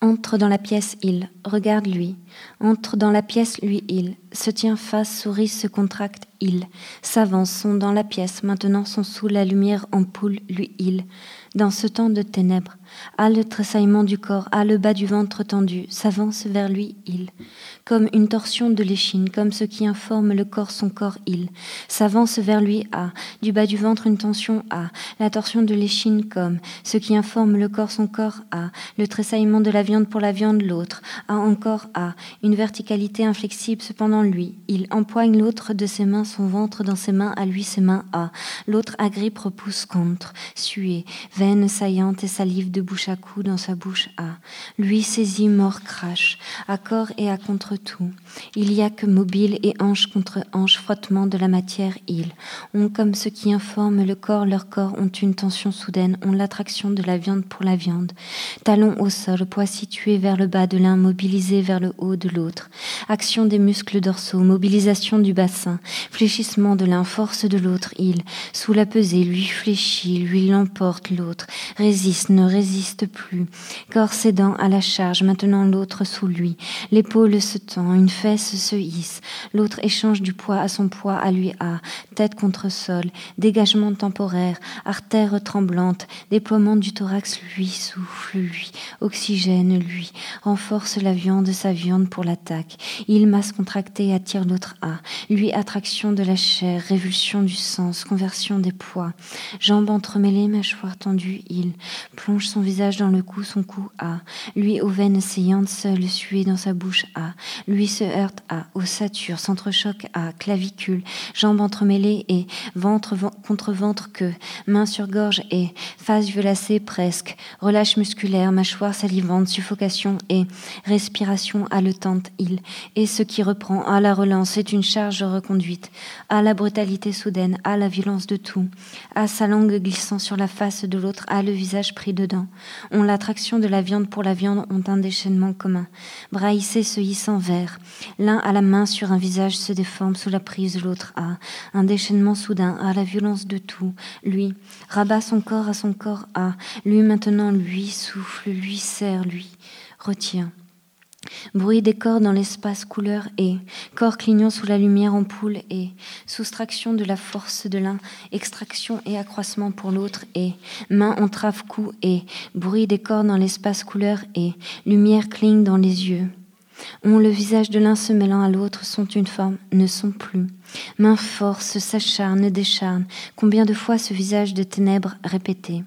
Entre 0.00 0.38
dans 0.38 0.48
la 0.48 0.58
pièce, 0.58 0.96
il, 1.02 1.28
regarde 1.44 1.86
lui. 1.88 2.14
Entre 2.60 2.96
dans 2.96 3.10
la 3.10 3.22
pièce, 3.22 3.60
lui, 3.62 3.84
il. 3.88 4.16
Se 4.32 4.50
tient 4.50 4.76
face, 4.76 5.20
sourit, 5.20 5.48
se 5.48 5.66
contracte, 5.66 6.24
il. 6.40 6.64
S'avance, 7.02 7.50
sont 7.50 7.74
dans 7.74 7.92
la 7.92 8.04
pièce, 8.04 8.42
maintenant 8.42 8.84
sont 8.84 9.04
sous 9.04 9.28
la 9.28 9.44
lumière 9.44 9.86
ampoule, 9.92 10.40
lui, 10.48 10.72
il. 10.78 11.04
Dans 11.54 11.70
ce 11.70 11.86
temps 11.86 12.10
de 12.10 12.22
ténèbres, 12.22 12.76
a 13.16 13.30
le 13.30 13.42
tressaillement 13.42 14.04
du 14.04 14.18
corps, 14.18 14.48
a 14.52 14.64
le 14.64 14.76
bas 14.76 14.92
du 14.92 15.06
ventre 15.06 15.42
tendu, 15.42 15.86
s'avance 15.88 16.46
vers 16.46 16.68
lui, 16.68 16.96
il. 17.06 17.30
Comme 17.84 18.08
une 18.12 18.28
torsion 18.28 18.70
de 18.70 18.82
l'échine, 18.82 19.30
comme 19.30 19.50
ce 19.50 19.64
qui 19.64 19.86
informe 19.86 20.34
le 20.34 20.44
corps, 20.44 20.70
son 20.70 20.90
corps, 20.90 21.16
il. 21.26 21.48
S'avance 21.88 22.38
vers 22.38 22.60
lui, 22.60 22.86
a. 22.92 23.10
Du 23.40 23.52
bas 23.52 23.66
du 23.66 23.76
ventre, 23.76 24.06
une 24.06 24.18
tension, 24.18 24.62
a. 24.70 24.88
La 25.20 25.30
torsion 25.30 25.62
de 25.62 25.74
l'échine, 25.74 26.28
comme 26.28 26.58
ce 26.84 26.98
qui 26.98 27.16
informe 27.16 27.56
le 27.56 27.68
corps, 27.68 27.90
son 27.90 28.06
corps, 28.06 28.40
a. 28.50 28.70
Le 28.98 29.08
tressaillement 29.08 29.60
de 29.60 29.70
la 29.70 29.82
viande 29.82 30.08
pour 30.08 30.20
la 30.20 30.32
viande, 30.32 30.62
l'autre, 30.62 31.02
a 31.28 31.36
encore, 31.36 31.86
a. 31.94 32.14
Une 32.42 32.54
verticalité 32.54 33.24
inflexible, 33.24 33.82
cependant, 33.82 34.22
lui. 34.22 34.54
Il 34.68 34.86
empoigne 34.90 35.38
l'autre 35.38 35.74
de 35.74 35.86
ses 35.86 36.04
mains, 36.04 36.24
son 36.24 36.46
ventre 36.46 36.84
dans 36.84 36.96
ses 36.96 37.12
mains, 37.12 37.32
à 37.36 37.46
lui 37.46 37.62
ses 37.62 37.80
mains, 37.80 38.04
a. 38.12 38.30
L'autre 38.66 38.94
agrippe, 38.98 39.38
repousse 39.38 39.86
contre, 39.86 40.32
suée, 40.54 41.04
veine 41.36 41.68
saillante 41.68 42.24
et 42.24 42.28
salive 42.28 42.70
de 42.70 42.80
bouche 42.80 43.08
à 43.08 43.16
cou 43.16 43.42
dans 43.42 43.56
sa 43.56 43.74
bouche 43.74 44.10
a. 44.16 44.36
Lui 44.78 45.02
saisi, 45.02 45.48
mort, 45.48 45.82
crache, 45.82 46.38
à 46.66 46.78
corps 46.78 47.12
et 47.18 47.30
à 47.30 47.36
contre 47.36 47.76
tout. 47.76 48.10
Il 48.54 48.72
y 48.72 48.82
a 48.82 48.90
que 48.90 49.06
mobile 49.06 49.58
et 49.62 49.74
hanche 49.80 50.06
contre 50.06 50.40
hanche, 50.52 50.78
frottement 50.78 51.26
de 51.26 51.38
la 51.38 51.48
matière, 51.48 51.96
ils 52.06 52.32
ont 52.74 52.88
comme 52.88 53.14
ce 53.14 53.28
qui 53.28 53.52
informe 53.52 54.04
le 54.04 54.14
corps, 54.14 54.46
leur 54.46 54.68
corps 54.68 54.94
ont 54.98 55.08
une 55.08 55.34
tension 55.34 55.72
soudaine, 55.72 56.18
ont 56.24 56.32
l'attraction 56.32 56.90
de 56.90 57.02
la 57.02 57.18
viande 57.18 57.44
pour 57.44 57.64
la 57.64 57.76
viande. 57.76 58.12
Talon 58.64 58.96
au 59.00 59.10
sol, 59.10 59.46
poids 59.46 59.66
situé 59.66 60.18
vers 60.18 60.36
le 60.36 60.46
bas 60.46 60.66
de 60.66 60.78
l'un, 60.78 60.96
mobilisé 60.96 61.60
vers 61.62 61.80
le 61.80 61.92
haut 61.98 62.07
de 62.16 62.28
l'autre. 62.28 62.70
Action 63.08 63.44
des 63.44 63.58
muscles 63.58 64.00
dorsaux, 64.00 64.40
mobilisation 64.40 65.18
du 65.18 65.32
bassin, 65.32 65.80
fléchissement 66.10 66.76
de 66.76 66.84
l'un, 66.84 67.04
force 67.04 67.44
de 67.44 67.58
l'autre, 67.58 67.94
il, 67.98 68.22
sous 68.52 68.72
la 68.72 68.86
pesée, 68.86 69.24
lui 69.24 69.44
fléchit, 69.44 70.18
lui 70.18 70.48
l'emporte 70.48 71.10
l'autre, 71.10 71.46
résiste, 71.76 72.30
ne 72.30 72.44
résiste 72.44 73.06
plus. 73.06 73.46
Corps 73.92 74.12
cédant 74.12 74.54
à 74.54 74.68
la 74.68 74.80
charge, 74.80 75.22
maintenant 75.22 75.64
l'autre 75.64 76.04
sous 76.04 76.26
lui. 76.26 76.56
L'épaule 76.90 77.40
se 77.40 77.58
tend, 77.58 77.94
une 77.94 78.08
fesse 78.08 78.56
se 78.56 78.76
hisse, 78.76 79.20
l'autre 79.54 79.80
échange 79.82 80.22
du 80.22 80.32
poids 80.32 80.60
à 80.60 80.68
son 80.68 80.88
poids, 80.88 81.16
à 81.16 81.30
lui 81.30 81.52
à, 81.60 81.80
tête 82.14 82.34
contre 82.34 82.70
sol, 82.70 83.04
dégagement 83.38 83.92
temporaire, 83.94 84.58
artère 84.84 85.42
tremblante, 85.42 86.06
déploiement 86.30 86.76
du 86.76 86.92
thorax, 86.92 87.40
lui 87.56 87.68
souffle, 87.68 88.38
lui, 88.38 88.70
oxygène, 89.00 89.78
lui, 89.78 90.12
renforce 90.42 90.96
la 90.96 91.12
viande, 91.12 91.50
sa 91.50 91.72
viande 91.72 91.97
pour 92.06 92.24
l'attaque. 92.24 92.76
Il 93.08 93.26
masse 93.26 93.52
contracté, 93.52 94.12
attire 94.14 94.44
l'autre 94.44 94.76
à, 94.82 94.98
lui 95.30 95.52
attraction 95.52 96.12
de 96.12 96.22
la 96.22 96.36
chair, 96.36 96.82
révulsion 96.88 97.42
du 97.42 97.54
sens, 97.54 98.04
conversion 98.04 98.58
des 98.58 98.72
poids. 98.72 99.12
Jambes 99.60 99.90
entremêlées, 99.90 100.48
mâchoire 100.48 100.96
tendue, 100.96 101.42
il 101.48 101.72
plonge 102.16 102.46
son 102.46 102.60
visage 102.60 102.96
dans 102.96 103.08
le 103.08 103.22
cou, 103.22 103.42
son 103.42 103.62
cou 103.62 103.90
à. 103.98 104.20
Lui 104.54 104.80
aux 104.80 104.88
veines 104.88 105.20
saillantes, 105.20 105.68
seul 105.68 106.04
sué 106.04 106.44
dans 106.44 106.56
sa 106.56 106.74
bouche 106.74 107.06
à. 107.14 107.32
Lui 107.66 107.86
se 107.86 108.04
heurte 108.04 108.42
à 108.48 108.66
ossature, 108.74 109.38
s'entrechoque 109.38 110.06
à 110.14 110.32
clavicule, 110.32 111.02
jambes 111.34 111.60
entremêlées 111.60 112.24
et 112.28 112.46
ventre 112.74 113.14
contre 113.46 113.72
ventre 113.72 114.12
que, 114.12 114.30
main 114.66 114.86
sur 114.86 115.08
gorge 115.08 115.42
et 115.50 115.68
face 115.96 116.26
violacée 116.26 116.80
presque, 116.80 117.36
relâche 117.60 117.96
musculaire, 117.96 118.52
mâchoire 118.52 118.94
salivante, 118.94 119.48
suffocation 119.48 120.18
et 120.28 120.44
respiration 120.84 121.66
haletante. 121.88 122.30
Il 122.38 122.60
et 122.96 123.06
ce 123.06 123.22
qui 123.22 123.42
reprend 123.42 123.82
à 123.84 124.00
la 124.00 124.14
relance 124.14 124.56
est 124.56 124.72
une 124.72 124.82
charge 124.82 125.22
reconduite, 125.22 125.90
à 126.28 126.42
la 126.42 126.54
brutalité 126.54 127.12
soudaine, 127.12 127.58
à 127.64 127.76
la 127.76 127.88
violence 127.88 128.26
de 128.26 128.36
tout, 128.36 128.66
à 129.14 129.26
sa 129.26 129.46
langue 129.46 129.76
glissant 129.76 130.18
sur 130.18 130.36
la 130.36 130.48
face 130.48 130.84
de 130.84 130.98
l'autre, 130.98 131.24
à 131.28 131.42
le 131.42 131.52
visage 131.52 131.94
pris 131.94 132.12
dedans. 132.12 132.46
On 132.90 133.02
l'attraction 133.02 133.58
de 133.58 133.68
la 133.68 133.82
viande 133.82 134.08
pour 134.08 134.22
la 134.22 134.34
viande 134.34 134.66
ont 134.70 134.82
un 134.90 134.98
déchaînement 134.98 135.52
commun. 135.52 135.86
Braïssé 136.32 136.82
se 136.82 137.00
hissant 137.00 137.38
vers. 137.38 137.78
L'un 138.18 138.38
à 138.38 138.52
la 138.52 138.62
main 138.62 138.86
sur 138.86 139.12
un 139.12 139.18
visage 139.18 139.56
se 139.56 139.72
déforme 139.72 140.16
sous 140.16 140.30
la 140.30 140.40
prise 140.40 140.82
l'autre 140.82 141.12
à 141.16 141.38
un 141.74 141.84
déchaînement 141.84 142.34
soudain, 142.34 142.76
à 142.82 142.92
la 142.92 143.04
violence 143.04 143.46
de 143.46 143.58
tout. 143.58 143.94
Lui 144.24 144.54
rabat 144.88 145.20
son 145.20 145.40
corps 145.40 145.68
à 145.68 145.74
son 145.74 145.92
corps 145.92 146.26
à 146.34 146.52
lui 146.84 147.02
maintenant 147.02 147.50
lui 147.50 147.88
souffle, 147.88 148.50
lui 148.50 148.76
serre, 148.76 149.24
lui 149.24 149.50
retient. 149.98 150.50
Bruit 151.54 151.82
des 151.82 151.94
corps 151.94 152.20
dans 152.20 152.32
l'espace 152.32 152.84
couleur 152.84 153.28
et 153.38 153.56
corps 153.94 154.18
clignant 154.18 154.50
sous 154.50 154.66
la 154.66 154.78
lumière 154.78 155.14
ampoule 155.14 155.58
et 155.70 155.88
soustraction 156.26 156.94
de 156.94 157.04
la 157.04 157.16
force 157.16 157.66
de 157.66 157.78
l'un, 157.78 157.98
extraction 158.32 159.00
et 159.06 159.18
accroissement 159.18 159.70
pour 159.70 159.90
l'autre 159.90 160.24
et 160.34 160.52
main 160.90 161.16
entrave 161.16 161.64
cou 161.66 161.92
et 162.02 162.22
bruit 162.54 162.86
des 162.86 162.98
corps 162.98 163.24
dans 163.24 163.36
l'espace 163.36 163.82
couleur 163.82 164.20
et 164.34 164.52
lumière 164.86 165.28
cligne 165.28 165.64
dans 165.64 165.76
les 165.76 166.08
yeux. 166.08 166.28
On 167.02 167.18
le 167.18 167.28
visage 167.28 167.70
de 167.70 167.80
l'un 167.80 167.96
se 167.96 168.12
mêlant 168.12 168.42
à 168.42 168.48
l'autre 168.48 168.84
sont 168.84 169.06
une 169.06 169.26
forme, 169.26 169.56
ne 169.72 169.86
sont 169.86 170.12
plus. 170.12 170.46
Main 170.98 171.16
force 171.16 171.78
s'acharne, 171.78 172.50
décharne. 172.50 173.06
Combien 173.34 173.64
de 173.64 173.74
fois 173.74 173.98
ce 173.98 174.14
visage 174.14 174.54
de 174.54 174.62
ténèbres 174.62 175.16
répété? 175.24 175.82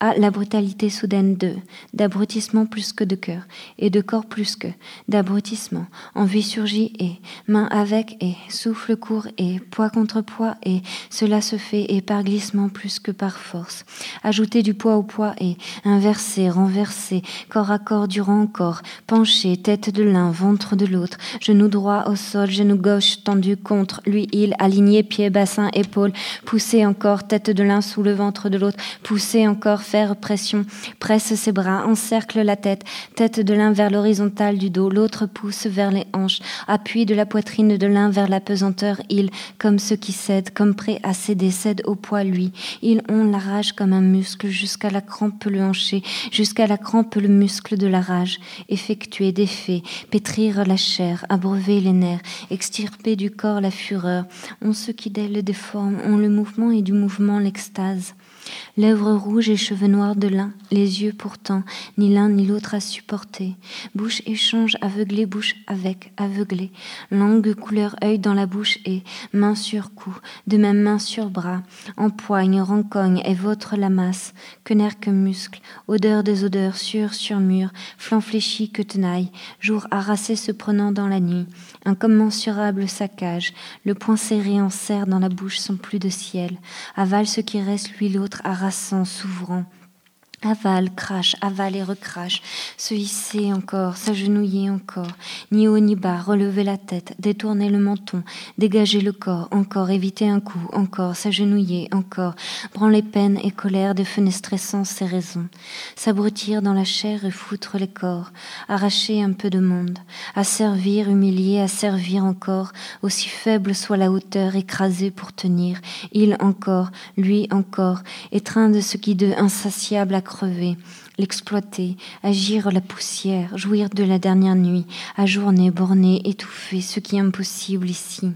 À 0.00 0.14
la 0.16 0.30
brutalité 0.30 0.90
soudaine 0.90 1.36
de, 1.36 1.54
d'abrutissement 1.94 2.66
plus 2.66 2.92
que 2.92 3.04
de 3.04 3.16
cœur, 3.16 3.42
et 3.78 3.90
de 3.90 4.00
corps 4.00 4.26
plus 4.26 4.56
que, 4.56 4.68
d'abrutissement, 5.08 5.86
envie 6.14 6.42
surgit 6.42 6.92
et, 6.98 7.20
main 7.46 7.66
avec 7.70 8.16
et, 8.20 8.34
souffle 8.48 8.96
court 8.96 9.28
et, 9.38 9.60
poids 9.60 9.90
contre 9.90 10.20
poids 10.20 10.56
et, 10.64 10.82
cela 11.10 11.40
se 11.40 11.56
fait 11.56 11.86
et 11.88 12.00
par 12.00 12.24
glissement 12.24 12.68
plus 12.68 12.98
que 12.98 13.10
par 13.10 13.38
force. 13.38 13.84
Ajouter 14.22 14.62
du 14.62 14.74
poids 14.74 14.96
au 14.96 15.02
poids 15.02 15.34
et, 15.40 15.56
inverser, 15.84 16.50
renverser, 16.50 17.22
corps 17.48 17.70
à 17.70 17.78
corps 17.78 18.08
durant 18.08 18.46
corps, 18.46 18.82
pencher, 19.06 19.56
tête 19.56 19.90
de 19.90 20.02
l'un, 20.02 20.30
ventre 20.30 20.76
de 20.76 20.86
l'autre, 20.86 21.18
genou 21.40 21.68
droit 21.68 22.04
au 22.06 22.16
sol, 22.16 22.50
genou 22.50 22.76
gauche 22.76 23.22
tendu 23.24 23.56
contre, 23.56 24.00
lui, 24.06 24.28
il, 24.32 24.54
aligné, 24.58 25.02
pied, 25.02 25.30
bassin, 25.30 25.70
épaule, 25.74 26.12
pousser 26.44 26.86
encore, 26.86 27.26
tête 27.26 27.50
de 27.50 27.62
l'un 27.62 27.80
sous 27.80 28.02
le 28.02 28.12
ventre 28.12 28.48
de 28.48 28.58
l'autre, 28.58 28.78
pousser 29.02 29.46
encore, 29.46 29.59
corps 29.60 29.82
faire 29.82 30.16
pression, 30.16 30.64
presse 30.98 31.34
ses 31.34 31.52
bras, 31.52 31.86
encercle 31.86 32.40
la 32.40 32.56
tête, 32.56 32.84
tête 33.14 33.38
de 33.38 33.54
l'un 33.54 33.72
vers 33.72 33.90
l'horizontale 33.90 34.58
du 34.58 34.70
dos, 34.70 34.90
l'autre 34.90 35.26
pousse 35.26 35.66
vers 35.66 35.92
les 35.92 36.06
hanches, 36.12 36.40
appui 36.66 37.06
de 37.06 37.14
la 37.14 37.26
poitrine 37.26 37.76
de 37.76 37.86
l'un 37.86 38.10
vers 38.10 38.28
la 38.28 38.40
pesanteur, 38.40 39.00
il, 39.08 39.30
comme 39.58 39.78
ceux 39.78 39.96
qui 39.96 40.12
cèdent, 40.12 40.52
comme 40.52 40.74
prêt 40.74 40.98
à 41.02 41.14
céder, 41.14 41.50
cède 41.50 41.82
au 41.84 41.94
poids 41.94 42.24
lui. 42.24 42.52
Ils 42.82 43.02
ont 43.08 43.24
la 43.24 43.38
rage 43.38 43.72
comme 43.72 43.92
un 43.92 44.00
muscle, 44.00 44.48
jusqu'à 44.48 44.90
la 44.90 45.00
crampe 45.00 45.44
le 45.44 45.62
hancher, 45.62 46.02
jusqu'à 46.32 46.66
la 46.66 46.78
crampe 46.78 47.14
le 47.14 47.28
muscle 47.28 47.76
de 47.76 47.86
la 47.86 48.00
rage, 48.00 48.40
effectuer 48.68 49.32
des 49.32 49.46
faits, 49.46 49.82
pétrir 50.10 50.64
la 50.66 50.76
chair, 50.76 51.24
abreuver 51.28 51.80
les 51.80 51.92
nerfs, 51.92 52.20
extirper 52.50 53.14
du 53.14 53.30
corps 53.30 53.60
la 53.60 53.70
fureur, 53.70 54.24
ont 54.62 54.72
ce 54.72 54.90
qui 54.90 55.10
d'elle 55.10 55.42
déforme, 55.44 55.98
ont 56.06 56.16
le 56.16 56.30
mouvement 56.30 56.70
et 56.70 56.82
du 56.82 56.92
mouvement 56.92 57.38
l'extase. 57.38 58.14
Lèvres 58.76 59.12
rouges 59.12 59.48
et 59.48 59.56
cheveux 59.56 59.88
noirs 59.88 60.16
de 60.16 60.28
l'un, 60.28 60.52
les 60.70 61.02
yeux 61.02 61.12
pourtant, 61.12 61.62
ni 61.98 62.12
l'un 62.12 62.28
ni 62.28 62.46
l'autre 62.46 62.74
à 62.74 62.80
supporter. 62.80 63.56
Bouche 63.94 64.22
échange 64.26 64.76
aveuglé, 64.80 65.26
bouche 65.26 65.56
avec, 65.66 66.12
aveuglé. 66.16 66.70
Langue 67.10 67.54
couleur 67.54 67.96
œil 68.02 68.18
dans 68.18 68.34
la 68.34 68.46
bouche 68.46 68.78
et 68.84 69.02
main 69.32 69.54
sur 69.54 69.94
cou, 69.94 70.16
de 70.46 70.56
même 70.56 70.80
main 70.80 70.98
sur 70.98 71.30
bras. 71.30 71.62
Empoigne, 71.96 72.60
rencogne 72.60 73.22
et 73.24 73.34
votre 73.34 73.76
la 73.76 73.90
masse, 73.90 74.34
que 74.64 74.74
nerf 74.74 74.98
que 75.00 75.10
muscle, 75.10 75.60
odeur 75.88 76.22
des 76.22 76.44
odeurs, 76.44 76.76
sur 76.76 77.14
sur 77.14 77.38
mur, 77.38 77.70
flanc 77.98 78.20
fléchi 78.20 78.70
que 78.70 78.82
tenaille, 78.82 79.30
jour 79.60 79.86
harassé 79.90 80.36
se 80.36 80.52
prenant 80.52 80.92
dans 80.92 81.08
la 81.08 81.20
nuit. 81.20 81.46
Incommensurable 81.84 82.88
saccage, 82.88 83.54
le 83.84 83.94
poing 83.94 84.16
serré 84.16 84.60
en 84.60 84.70
serre 84.70 85.06
dans 85.06 85.18
la 85.18 85.30
bouche 85.30 85.58
sans 85.58 85.76
plus 85.76 85.98
de 85.98 86.10
ciel. 86.10 86.58
Avale 86.94 87.26
ce 87.26 87.40
qui 87.40 87.60
reste 87.60 87.96
lui 87.96 88.08
l'autre 88.10 88.42
harassant, 88.44 89.04
s'ouvrant. 89.04 89.64
Avale, 90.42 90.88
crache, 90.96 91.36
avale 91.42 91.76
et 91.76 91.82
recrache, 91.82 92.40
se 92.78 92.94
hisser 92.94 93.52
encore, 93.52 93.98
s'agenouiller 93.98 94.70
encore, 94.70 95.12
ni 95.52 95.68
haut 95.68 95.78
ni 95.78 95.96
bas, 95.96 96.18
relever 96.18 96.64
la 96.64 96.78
tête, 96.78 97.14
détourner 97.18 97.68
le 97.68 97.78
menton, 97.78 98.22
dégager 98.56 99.02
le 99.02 99.12
corps, 99.12 99.48
encore, 99.50 99.90
éviter 99.90 100.30
un 100.30 100.40
coup, 100.40 100.66
encore, 100.72 101.14
s'agenouiller, 101.14 101.90
encore, 101.92 102.36
branler 102.72 103.02
peine 103.02 103.38
et 103.44 103.50
colère, 103.50 103.94
défenestrer 103.94 104.56
sans 104.56 104.84
ses 104.84 105.04
raisons, 105.04 105.46
s'abrutir 105.94 106.62
dans 106.62 106.72
la 106.72 106.84
chair 106.84 107.26
et 107.26 107.30
foutre 107.30 107.76
les 107.76 107.88
corps, 107.88 108.32
arracher 108.66 109.22
un 109.22 109.32
peu 109.32 109.50
de 109.50 109.60
monde, 109.60 109.98
asservir, 110.34 111.10
humilier, 111.10 111.60
asservir 111.60 112.24
encore, 112.24 112.72
aussi 113.02 113.28
faible 113.28 113.74
soit 113.74 113.98
la 113.98 114.10
hauteur, 114.10 114.56
écrasé 114.56 115.10
pour 115.10 115.34
tenir, 115.34 115.82
il 116.12 116.38
encore, 116.40 116.90
lui 117.18 117.46
encore, 117.50 118.00
étreindre 118.32 118.80
ce 118.80 118.96
qui 118.96 119.14
de 119.14 119.34
insatiable 119.36 120.14
crever, 120.30 120.76
l'exploiter, 121.18 121.96
agir 122.22 122.70
la 122.70 122.80
poussière, 122.80 123.58
jouir 123.58 123.90
de 123.90 124.04
la 124.04 124.20
dernière 124.20 124.54
nuit, 124.54 124.86
ajourner, 125.16 125.72
borner, 125.72 126.22
étouffer, 126.24 126.80
ce 126.80 127.00
qui 127.00 127.16
est 127.16 127.20
impossible 127.20 127.90
ici. 127.90 128.30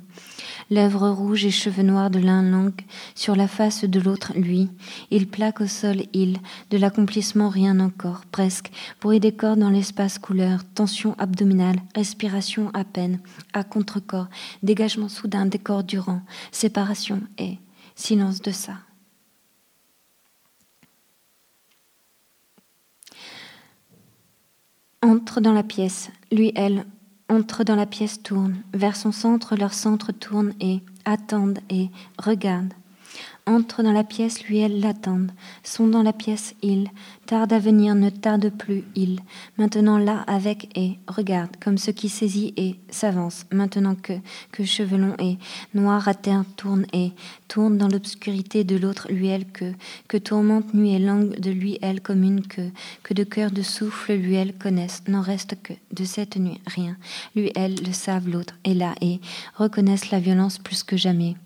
Lèvres 0.71 1.09
rouges 1.09 1.45
et 1.45 1.51
cheveux 1.51 1.85
noirs 1.85 2.11
de 2.11 2.19
l'un 2.19 2.43
langue, 2.43 2.81
sur 3.15 3.37
la 3.37 3.47
face 3.47 3.85
de 3.85 4.01
l'autre 4.01 4.33
lui. 4.35 4.69
Il 5.11 5.29
plaque 5.29 5.61
au 5.61 5.67
sol, 5.67 6.03
il, 6.13 6.39
de 6.71 6.79
l'accomplissement 6.79 7.49
rien 7.49 7.79
encore, 7.81 8.23
presque. 8.33 8.73
Bruit 9.01 9.21
des 9.21 9.33
corps 9.33 9.57
dans 9.57 9.71
l'espace 9.71 10.19
couleur, 10.19 10.65
tension 10.75 11.15
abdominale, 11.19 11.77
respiration 11.95 12.71
à 12.75 12.85
peine, 12.85 13.21
à 13.53 13.63
contre-corps, 13.63 14.29
dégagement 14.63 15.09
soudain 15.09 15.47
des 15.47 15.59
corps 15.59 15.85
durant, 15.85 16.23
séparation 16.51 17.21
et 17.39 17.59
silence 17.95 18.43
de 18.43 18.51
ça. 18.51 18.84
Entre 25.05 25.43
dans 25.43 25.53
la 25.53 25.63
pièce, 25.63 26.11
lui, 26.33 26.51
elle, 26.57 26.87
entre 27.29 27.63
dans 27.63 27.77
la 27.77 27.85
pièce, 27.85 28.23
tourne, 28.23 28.57
vers 28.73 28.97
son 28.97 29.13
centre, 29.13 29.55
leur 29.55 29.75
centre 29.75 30.13
tourne 30.13 30.55
et 30.61 30.81
attendent 31.05 31.59
et 31.69 31.91
regardent. 32.19 32.73
Entre 33.47 33.83
dans 33.83 33.93
la 33.93 34.05
pièce, 34.05 34.43
lui, 34.45 34.57
elle 34.61 34.81
l'attendent. 34.81 35.31
Sont 35.63 35.87
dans 35.87 36.03
la 36.03 36.15
pièce, 36.15 36.55
il. 36.63 36.89
Tarde 37.27 37.53
à 37.53 37.59
venir, 37.59 37.95
ne 37.95 38.09
tarde 38.09 38.49
plus, 38.49 38.85
il. 38.95 39.21
Maintenant 39.59 39.99
là, 39.99 40.25
avec 40.27 40.75
et. 40.79 40.99
Regarde, 41.09 41.51
comme 41.63 41.77
ce 41.77 41.91
qui 41.91 42.09
saisit 42.09 42.55
et 42.57 42.77
s'avance. 42.89 43.45
Maintenant 43.53 43.97
que, 43.97 44.15
que 44.51 44.65
chevelon 44.65 45.15
et. 45.19 45.37
Noir 45.75 46.09
à 46.09 46.15
terre 46.15 46.45
tourne 46.57 46.87
et. 46.95 47.13
Tourne 47.47 47.77
dans 47.77 47.89
l'obscurité 47.89 48.65
de 48.65 48.77
l'autre, 48.77 49.09
lui, 49.11 49.27
elle, 49.27 49.45
que. 49.45 49.75
Que 50.09 50.17
tourmente 50.17 50.73
nuit 50.73 50.95
et 50.95 50.99
langue 50.99 51.39
de 51.39 51.51
lui, 51.51 51.79
elle, 51.83 52.01
commune 52.01 52.47
que. 52.47 52.63
Que 53.03 53.13
de 53.13 53.25
cœur 53.25 53.51
de 53.51 53.61
souffle, 53.61 54.15
lui, 54.15 54.37
elle, 54.37 54.57
connaissent. 54.57 55.03
N'en 55.07 55.21
reste 55.21 55.61
que, 55.63 55.75
de 55.93 56.05
cette 56.05 56.39
nuit, 56.39 56.63
rien. 56.67 56.97
Lui, 57.37 57.53
elle, 57.57 57.75
le 57.75 57.93
savent, 57.93 58.27
l'autre, 58.27 58.55
est 58.65 58.73
là 58.73 58.95
et. 59.03 59.21
Reconnaissent 59.55 60.11
la 60.11 60.21
violence 60.21 60.57
plus 60.57 60.83
que 60.83 60.97
jamais 60.97 61.37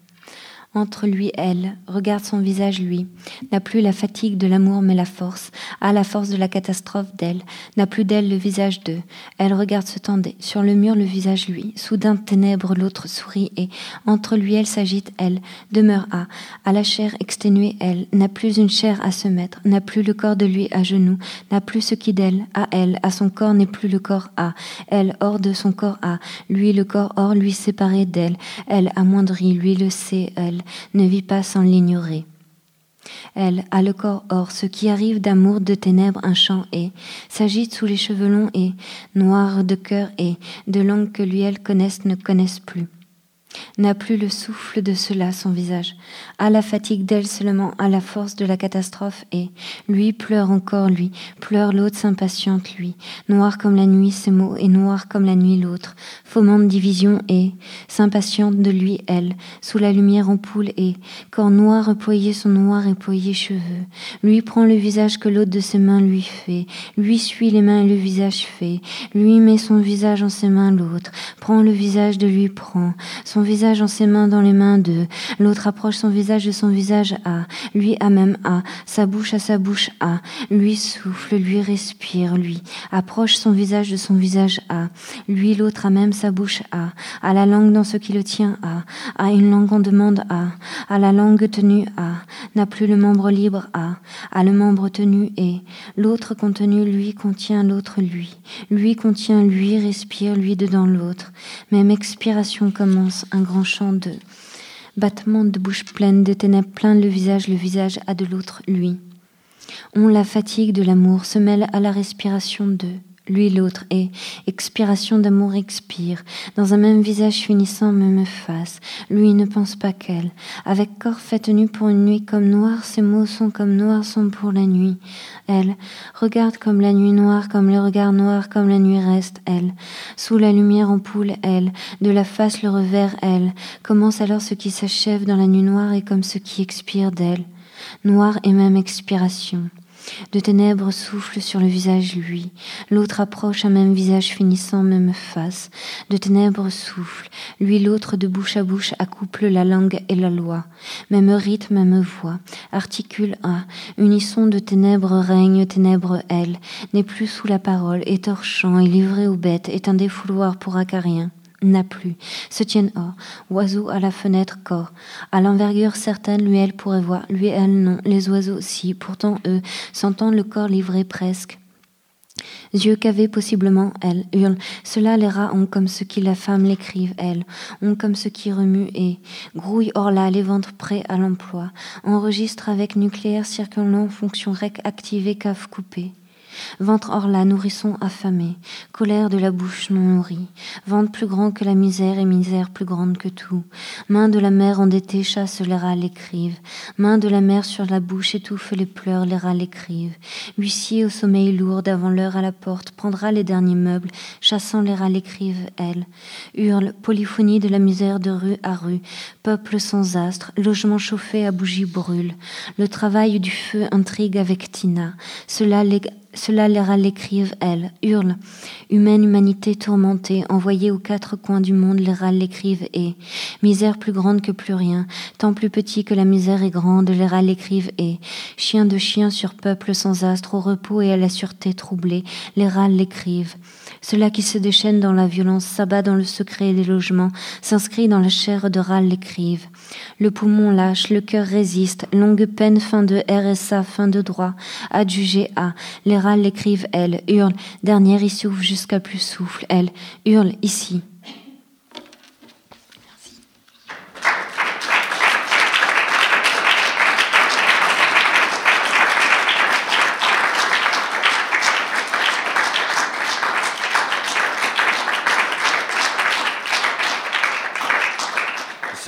entre 0.74 1.06
lui 1.06 1.30
elle, 1.34 1.76
regarde 1.86 2.24
son 2.24 2.38
visage 2.38 2.80
lui, 2.80 3.06
n'a 3.52 3.60
plus 3.60 3.80
la 3.80 3.92
fatigue 3.92 4.36
de 4.36 4.46
l'amour 4.46 4.82
mais 4.82 4.94
la 4.94 5.04
force, 5.04 5.50
a 5.80 5.92
la 5.92 6.04
force 6.04 6.28
de 6.28 6.36
la 6.36 6.48
catastrophe 6.48 7.14
d'elle, 7.16 7.40
n'a 7.76 7.86
plus 7.86 8.04
d'elle 8.04 8.28
le 8.28 8.36
visage 8.36 8.80
d'eux, 8.84 9.00
elle 9.38 9.54
regarde 9.54 9.86
se 9.86 9.98
tendait, 9.98 10.36
sur 10.38 10.62
le 10.62 10.74
mur 10.74 10.94
le 10.94 11.04
visage 11.04 11.48
lui, 11.48 11.72
soudain 11.76 12.16
ténèbres 12.16 12.74
l'autre 12.74 13.08
sourit 13.08 13.50
et, 13.56 13.68
entre 14.06 14.36
lui 14.36 14.54
elle 14.54 14.66
s'agite 14.66 15.12
elle, 15.18 15.40
demeure 15.72 16.06
à, 16.10 16.26
à 16.64 16.72
la 16.72 16.82
chair 16.82 17.14
exténuée 17.20 17.76
elle, 17.80 18.06
n'a 18.12 18.28
plus 18.28 18.58
une 18.58 18.70
chair 18.70 19.00
à 19.02 19.10
se 19.10 19.28
mettre, 19.28 19.60
n'a 19.64 19.80
plus 19.80 20.02
le 20.02 20.14
corps 20.14 20.36
de 20.36 20.46
lui 20.46 20.68
à 20.70 20.82
genoux, 20.82 21.18
n'a 21.50 21.60
plus 21.60 21.80
ce 21.80 21.94
qui 21.94 22.12
d'elle, 22.12 22.46
à 22.54 22.68
elle, 22.72 22.98
à 23.02 23.10
son 23.10 23.30
corps 23.30 23.54
n'est 23.54 23.66
plus 23.66 23.88
le 23.88 23.98
corps 23.98 24.28
à, 24.36 24.52
elle 24.88 25.16
hors 25.20 25.40
de 25.40 25.52
son 25.52 25.72
corps 25.72 25.98
à, 26.02 26.18
lui 26.50 26.72
le 26.72 26.84
corps 26.84 27.14
hors 27.16 27.34
lui 27.34 27.52
séparé 27.52 28.04
d'elle, 28.04 28.36
elle 28.66 28.92
amoindrie, 28.96 29.54
lui 29.54 29.74
le 29.74 29.90
sait, 29.90 30.32
elle, 30.36 30.57
ne 30.94 31.06
vit 31.06 31.22
pas 31.22 31.42
sans 31.42 31.62
l'ignorer. 31.62 32.24
Elle 33.34 33.64
a 33.70 33.82
le 33.82 33.92
corps 33.92 34.24
or, 34.28 34.50
ce 34.50 34.66
qui 34.66 34.88
arrive 34.88 35.20
d'amour, 35.20 35.60
de 35.60 35.74
ténèbres, 35.74 36.20
un 36.22 36.34
chant 36.34 36.66
et 36.72 36.90
s'agite 37.28 37.74
sous 37.74 37.86
les 37.86 37.96
cheveux 37.96 38.28
longs 38.28 38.50
et 38.54 38.72
noir 39.14 39.64
de 39.64 39.74
cœur 39.74 40.10
et 40.18 40.34
de 40.66 40.80
langue 40.80 41.12
que 41.12 41.22
lui 41.22 41.40
elle 41.40 41.60
connaissent 41.60 42.04
ne 42.04 42.14
connaissent 42.14 42.60
plus 42.60 42.86
n'a 43.78 43.94
plus 43.94 44.16
le 44.16 44.28
souffle 44.28 44.82
de 44.82 44.94
cela 44.94 45.32
son 45.32 45.50
visage, 45.50 45.96
à 46.38 46.50
la 46.50 46.62
fatigue 46.62 47.04
d'elle 47.04 47.26
seulement, 47.26 47.72
à 47.78 47.88
la 47.88 48.00
force 48.00 48.36
de 48.36 48.44
la 48.44 48.56
catastrophe, 48.56 49.24
et 49.32 49.50
lui 49.88 50.12
pleure 50.12 50.50
encore, 50.50 50.88
lui, 50.88 51.10
pleure 51.40 51.72
l'autre 51.72 51.96
s'impatiente, 51.96 52.74
lui, 52.76 52.94
noir 53.28 53.58
comme 53.58 53.76
la 53.76 53.86
nuit 53.86 54.10
ses 54.10 54.30
mots, 54.30 54.56
et 54.56 54.68
noir 54.68 55.08
comme 55.08 55.24
la 55.24 55.36
nuit 55.36 55.58
l'autre, 55.58 55.96
fomente 56.24 56.68
division, 56.68 57.20
et 57.28 57.52
s'impatiente 57.88 58.60
de 58.60 58.70
lui, 58.70 59.00
elle, 59.06 59.34
sous 59.60 59.78
la 59.78 59.92
lumière 59.92 60.30
ampoule, 60.30 60.70
et, 60.76 60.94
corps 61.30 61.50
noir 61.50 61.86
reployé 61.86 62.32
son 62.32 62.48
noir 62.48 62.86
éployé 62.86 63.34
cheveux, 63.34 63.60
lui 64.22 64.42
prend 64.42 64.64
le 64.64 64.74
visage 64.74 65.18
que 65.18 65.28
l'autre 65.28 65.50
de 65.50 65.60
ses 65.60 65.78
mains 65.78 66.00
lui 66.00 66.22
fait, 66.22 66.66
lui 66.96 67.18
suit 67.18 67.50
les 67.50 67.62
mains 67.62 67.82
et 67.82 67.88
le 67.88 67.94
visage 67.94 68.46
fait, 68.46 68.80
lui 69.14 69.40
met 69.40 69.58
son 69.58 69.78
visage 69.78 70.22
en 70.22 70.28
ses 70.28 70.48
mains 70.48 70.70
l'autre, 70.70 71.10
prend 71.40 71.62
le 71.62 71.70
visage 71.70 72.18
de 72.18 72.26
lui 72.26 72.48
prend, 72.48 72.94
son 73.24 73.42
visage 73.48 73.80
en 73.80 73.88
ses 73.88 74.06
mains 74.06 74.28
dans 74.28 74.42
les 74.42 74.52
mains 74.52 74.78
d'eux. 74.78 75.06
L'autre 75.38 75.66
approche 75.66 75.96
son 75.96 76.10
visage 76.10 76.44
de 76.44 76.52
son 76.52 76.68
visage 76.68 77.16
à, 77.24 77.46
lui 77.74 77.96
à 77.98 78.10
même 78.10 78.36
à, 78.44 78.62
sa 78.84 79.06
bouche 79.06 79.32
à 79.32 79.38
sa 79.38 79.56
bouche 79.56 79.90
à, 80.00 80.20
lui 80.50 80.76
souffle, 80.76 81.36
lui 81.36 81.62
respire, 81.62 82.36
lui 82.36 82.62
approche 82.92 83.36
son 83.36 83.52
visage 83.52 83.90
de 83.90 83.96
son 83.96 84.14
visage 84.14 84.60
à, 84.68 84.88
lui 85.28 85.54
l'autre 85.54 85.86
à 85.86 85.90
même 85.90 86.12
sa 86.12 86.30
bouche 86.30 86.62
à, 86.72 86.90
à 87.22 87.32
la 87.32 87.46
langue 87.46 87.72
dans 87.72 87.84
ce 87.84 87.96
qui 87.96 88.12
le 88.12 88.22
tient 88.22 88.58
à, 88.62 88.84
à 89.16 89.30
une 89.30 89.50
langue 89.50 89.72
en 89.72 89.80
demande 89.80 90.20
à, 90.28 90.48
à 90.88 90.98
la 90.98 91.12
langue 91.12 91.48
tenue 91.50 91.86
à, 91.96 92.12
n'a 92.54 92.66
plus 92.66 92.86
le 92.86 92.96
membre 92.98 93.30
libre 93.30 93.68
à, 93.72 93.96
à 94.30 94.44
le 94.44 94.52
membre 94.52 94.90
tenu 94.90 95.32
et, 95.38 95.62
l'autre 95.96 96.34
contenu 96.34 96.84
lui 96.84 97.14
contient 97.14 97.62
l'autre 97.62 98.02
lui, 98.02 98.36
lui 98.70 98.94
contient 98.94 99.42
lui 99.42 99.78
respire 99.78 100.36
lui 100.36 100.54
dedans 100.54 100.86
l'autre, 100.86 101.32
même 101.72 101.90
expiration 101.90 102.70
commence 102.70 103.24
grand 103.40 103.64
chant 103.64 103.92
de 103.92 104.12
battements 104.96 105.44
de 105.44 105.58
bouche 105.58 105.84
pleine, 105.84 106.24
de 106.24 106.32
ténèbres 106.32 106.68
plein 106.68 106.94
le 106.94 107.08
visage, 107.08 107.48
le 107.48 107.54
visage 107.54 108.00
à 108.06 108.14
de 108.14 108.24
l'autre, 108.24 108.62
lui. 108.66 108.98
On 109.94 110.08
la 110.08 110.24
fatigue 110.24 110.72
de 110.72 110.82
l'amour 110.82 111.24
se 111.24 111.38
mêle 111.38 111.66
à 111.72 111.80
la 111.80 111.92
respiration 111.92 112.66
de 112.66 112.88
lui 113.28 113.50
l'autre, 113.50 113.84
et 113.90 114.10
expiration 114.46 115.18
d'amour 115.18 115.54
expire, 115.54 116.24
dans 116.56 116.74
un 116.74 116.76
même 116.78 117.02
visage 117.02 117.36
finissant, 117.36 117.92
même 117.92 118.24
face. 118.26 118.80
Lui 119.10 119.34
ne 119.34 119.44
pense 119.44 119.76
pas 119.76 119.92
qu'elle. 119.92 120.30
Avec 120.64 120.98
corps 120.98 121.20
fait 121.20 121.38
tenu 121.38 121.68
pour 121.68 121.88
une 121.88 122.04
nuit 122.04 122.24
comme 122.24 122.48
noir, 122.48 122.84
ses 122.84 123.02
mots 123.02 123.26
sont 123.26 123.50
comme 123.50 123.76
noirs 123.76 124.04
sont 124.04 124.30
pour 124.30 124.52
la 124.52 124.66
nuit. 124.66 124.96
Elle 125.46 125.76
regarde 126.14 126.58
comme 126.58 126.80
la 126.80 126.92
nuit 126.92 127.12
noire, 127.12 127.48
comme 127.48 127.70
le 127.70 127.80
regard 127.80 128.12
noir, 128.12 128.48
comme 128.48 128.68
la 128.68 128.78
nuit 128.78 129.00
reste, 129.00 129.40
elle. 129.44 129.72
Sous 130.16 130.38
la 130.38 130.52
lumière 130.52 130.90
ampoule, 130.90 131.34
elle. 131.42 131.72
De 132.00 132.10
la 132.10 132.24
face 132.24 132.62
le 132.62 132.70
revers, 132.70 133.16
elle. 133.22 133.52
Commence 133.82 134.20
alors 134.20 134.42
ce 134.42 134.54
qui 134.54 134.70
s'achève 134.70 135.24
dans 135.24 135.36
la 135.36 135.46
nuit 135.46 135.62
noire 135.62 135.92
et 135.92 136.02
comme 136.02 136.22
ce 136.22 136.38
qui 136.38 136.62
expire 136.62 137.12
d'elle. 137.12 137.44
Noir 138.04 138.38
et 138.42 138.52
même 138.52 138.76
expiration. 138.76 139.70
De 140.32 140.40
ténèbres 140.40 140.92
souffle 140.92 141.40
sur 141.40 141.60
le 141.60 141.66
visage 141.66 142.16
lui, 142.16 142.50
l'autre 142.90 143.20
approche 143.20 143.64
un 143.64 143.70
même 143.70 143.94
visage 143.94 144.28
finissant 144.28 144.82
même 144.82 145.12
face. 145.12 145.70
De 146.10 146.16
ténèbres 146.16 146.70
souffle, 146.70 147.28
lui 147.60 147.78
l'autre 147.78 148.16
de 148.16 148.26
bouche 148.26 148.56
à 148.56 148.62
bouche 148.62 148.94
accouple 148.98 149.46
la 149.46 149.64
langue 149.64 150.00
et 150.08 150.14
la 150.14 150.30
loi. 150.30 150.64
Même 151.10 151.30
rythme, 151.30 151.74
même 151.74 152.00
voix, 152.00 152.38
articule 152.72 153.36
un, 153.42 153.64
unisson 153.96 154.46
de 154.46 154.58
ténèbres 154.58 155.18
règne, 155.18 155.66
ténèbres 155.66 156.22
elle, 156.28 156.58
n'est 156.92 157.02
plus 157.02 157.26
sous 157.26 157.46
la 157.46 157.58
parole, 157.58 158.02
étorchant 158.06 158.78
et 158.78 158.86
livré 158.86 159.26
aux 159.26 159.36
bêtes, 159.36 159.68
est 159.68 159.88
un 159.88 159.94
défouloir 159.94 160.56
pour 160.56 160.76
Acarien 160.76 161.30
n'a 161.62 161.84
plus, 161.84 162.14
se 162.50 162.62
tiennent 162.62 162.92
hors, 162.94 163.14
oiseaux 163.50 163.88
à 163.88 163.98
la 163.98 164.10
fenêtre 164.10 164.58
corps, 164.62 164.92
à 165.32 165.40
l'envergure 165.40 165.96
certaine, 165.96 166.44
lui 166.44 166.58
elle 166.58 166.72
pourrait 166.72 167.00
voir, 167.00 167.24
lui 167.28 167.46
elle 167.46 167.82
non, 167.82 167.98
les 168.04 168.28
oiseaux 168.28 168.60
si, 168.60 168.94
pourtant 168.94 169.38
eux, 169.46 169.60
s'entendent 169.92 170.34
le 170.34 170.44
corps 170.44 170.68
livré 170.68 171.04
presque. 171.04 171.58
Yeux 172.72 172.96
cavés 172.96 173.28
possiblement, 173.28 173.92
elle 174.00 174.26
hurle. 174.32 174.56
Cela 174.84 175.16
les 175.16 175.28
rats 175.28 175.52
ont 175.54 175.66
comme 175.66 175.88
ce 175.88 176.04
qui 176.04 176.20
la 176.20 176.34
femme 176.34 176.64
l'écrive, 176.64 177.14
elle, 177.16 177.44
ont 177.82 177.94
comme 177.94 178.14
ce 178.14 178.28
qui 178.28 178.52
remue 178.52 178.88
et 178.94 179.18
grouille 179.56 179.90
hors 179.94 180.10
là 180.10 180.30
les 180.30 180.42
ventres 180.42 180.72
prêts 180.72 181.02
à 181.08 181.16
l'emploi, 181.16 181.70
enregistre 182.04 182.68
avec 182.68 182.96
nucléaire 182.96 183.46
circulant 183.46 184.08
fonction 184.08 184.52
rec 184.52 184.80
activée 184.84 185.36
cave 185.36 185.68
coupée. 185.68 186.12
Ventre 186.80 187.10
hors 187.10 187.28
là, 187.28 187.44
nourrisson 187.44 187.96
affamé, 188.00 188.56
colère 188.92 189.28
de 189.28 189.38
la 189.38 189.50
bouche 189.50 189.90
non 189.90 190.00
nourrie, 190.00 190.46
ventre 190.86 191.12
plus 191.12 191.26
grand 191.26 191.50
que 191.50 191.64
la 191.64 191.74
misère 191.74 192.18
et 192.18 192.24
misère 192.24 192.70
plus 192.70 192.84
grande 192.84 193.18
que 193.18 193.28
tout. 193.28 193.64
Main 194.08 194.28
de 194.28 194.38
la 194.38 194.50
mère 194.50 194.80
endettée 194.80 195.22
chasse 195.22 195.60
les 195.60 195.76
rats 195.76 195.96
l'écrivent, 195.96 196.58
main 196.96 197.18
de 197.18 197.28
la 197.28 197.40
mère 197.40 197.64
sur 197.64 197.86
la 197.86 198.00
bouche 198.00 198.34
étouffe 198.34 198.72
les 198.72 198.86
pleurs, 198.86 199.26
les 199.26 199.36
rats 199.36 199.54
l'écrivent. 199.54 200.16
Huissier 200.56 201.04
au 201.04 201.08
sommeil 201.08 201.56
lourd 201.56 201.82
avant 201.86 202.10
l'heure 202.10 202.36
à 202.36 202.42
la 202.42 202.52
porte 202.52 202.90
prendra 202.92 203.32
les 203.32 203.44
derniers 203.44 203.74
meubles, 203.74 204.10
chassant 204.40 204.80
les 204.80 204.94
rats 204.94 205.08
l'écrivent, 205.08 205.68
elle. 205.76 206.06
Hurle, 206.54 206.92
polyphonie 207.02 207.60
de 207.60 207.68
la 207.68 207.78
misère 207.78 208.20
de 208.20 208.30
rue 208.30 208.56
à 208.62 208.74
rue, 208.74 209.00
peuple 209.42 209.80
sans 209.80 210.16
astre, 210.16 210.52
logement 210.56 210.98
chauffé 210.98 211.46
à 211.46 211.52
bougie 211.52 211.84
brûle. 211.84 212.34
Le 212.78 212.88
travail 212.88 213.40
du 213.40 213.50
feu 213.50 213.86
intrigue 213.90 214.38
avec 214.38 214.70
Tina. 214.70 215.14
Cela 215.46 215.84
cela 216.38 216.68
les 216.68 216.80
râles 216.80 217.02
l'écrivent, 217.02 217.54
elle, 217.60 217.92
hurle. 218.02 218.36
Humaine 218.90 219.24
humanité 219.24 219.74
tourmentée, 219.74 220.44
envoyée 220.48 220.90
aux 220.90 220.98
quatre 220.98 221.36
coins 221.36 221.60
du 221.60 221.72
monde, 221.72 221.98
les 221.98 222.12
râles 222.12 222.38
l'écrivent 222.38 222.88
et 222.94 223.14
misère 223.62 223.98
plus 223.98 224.12
grande 224.12 224.40
que 224.40 224.52
plus 224.52 224.74
rien, 224.74 225.06
tant 225.36 225.52
plus 225.52 225.68
petit 225.68 226.04
que 226.04 226.14
la 226.14 226.24
misère 226.24 226.62
est 226.62 226.70
grande, 226.70 227.10
les 227.10 227.26
râles 227.26 227.46
l'écrivent 227.46 227.90
et 227.98 228.18
chien 228.56 228.86
de 228.86 228.98
chien 228.98 229.30
sur 229.30 229.54
peuple 229.54 229.94
sans 229.94 230.24
astre, 230.24 230.54
au 230.54 230.60
repos 230.60 231.00
et 231.00 231.12
à 231.12 231.16
la 231.16 231.28
sûreté 231.28 231.74
troublée, 231.74 232.24
les 232.56 232.68
râles 232.68 232.96
l'écrivent. 232.96 233.56
Cela 234.00 234.30
qui 234.30 234.42
se 234.42 234.58
déchaîne 234.58 235.00
dans 235.00 235.12
la 235.12 235.26
violence, 235.26 235.64
s'abat 235.64 236.02
dans 236.02 236.14
le 236.14 236.24
secret 236.24 236.72
des 236.72 236.84
logements, 236.84 237.30
s'inscrit 237.62 238.08
dans 238.08 238.20
la 238.20 238.28
chair 238.28 238.70
de 238.70 238.80
râle 238.80 239.08
l'écrivent. 239.08 239.68
Le 240.18 240.30
poumon 240.30 240.70
lâche, 240.70 241.10
le 241.10 241.20
cœur 241.20 241.46
résiste, 241.46 242.06
longue 242.12 242.46
peine, 242.46 242.80
fin 242.80 243.02
de 243.02 243.22
RSA, 243.30 243.82
fin 243.82 244.08
de 244.08 244.22
droit, 244.22 244.54
adjugé 244.90 245.50
à, 245.56 245.74
les 246.04 246.18
râles 246.18 246.42
l'écrivent, 246.42 246.86
elle, 246.92 247.22
hurle, 247.28 247.54
dernière 247.82 248.18
souffle 248.30 248.62
jusqu'à 248.62 249.00
plus 249.00 249.18
souffle, 249.18 249.66
elle, 249.68 249.90
hurle 250.26 250.52
ici. 250.62 251.02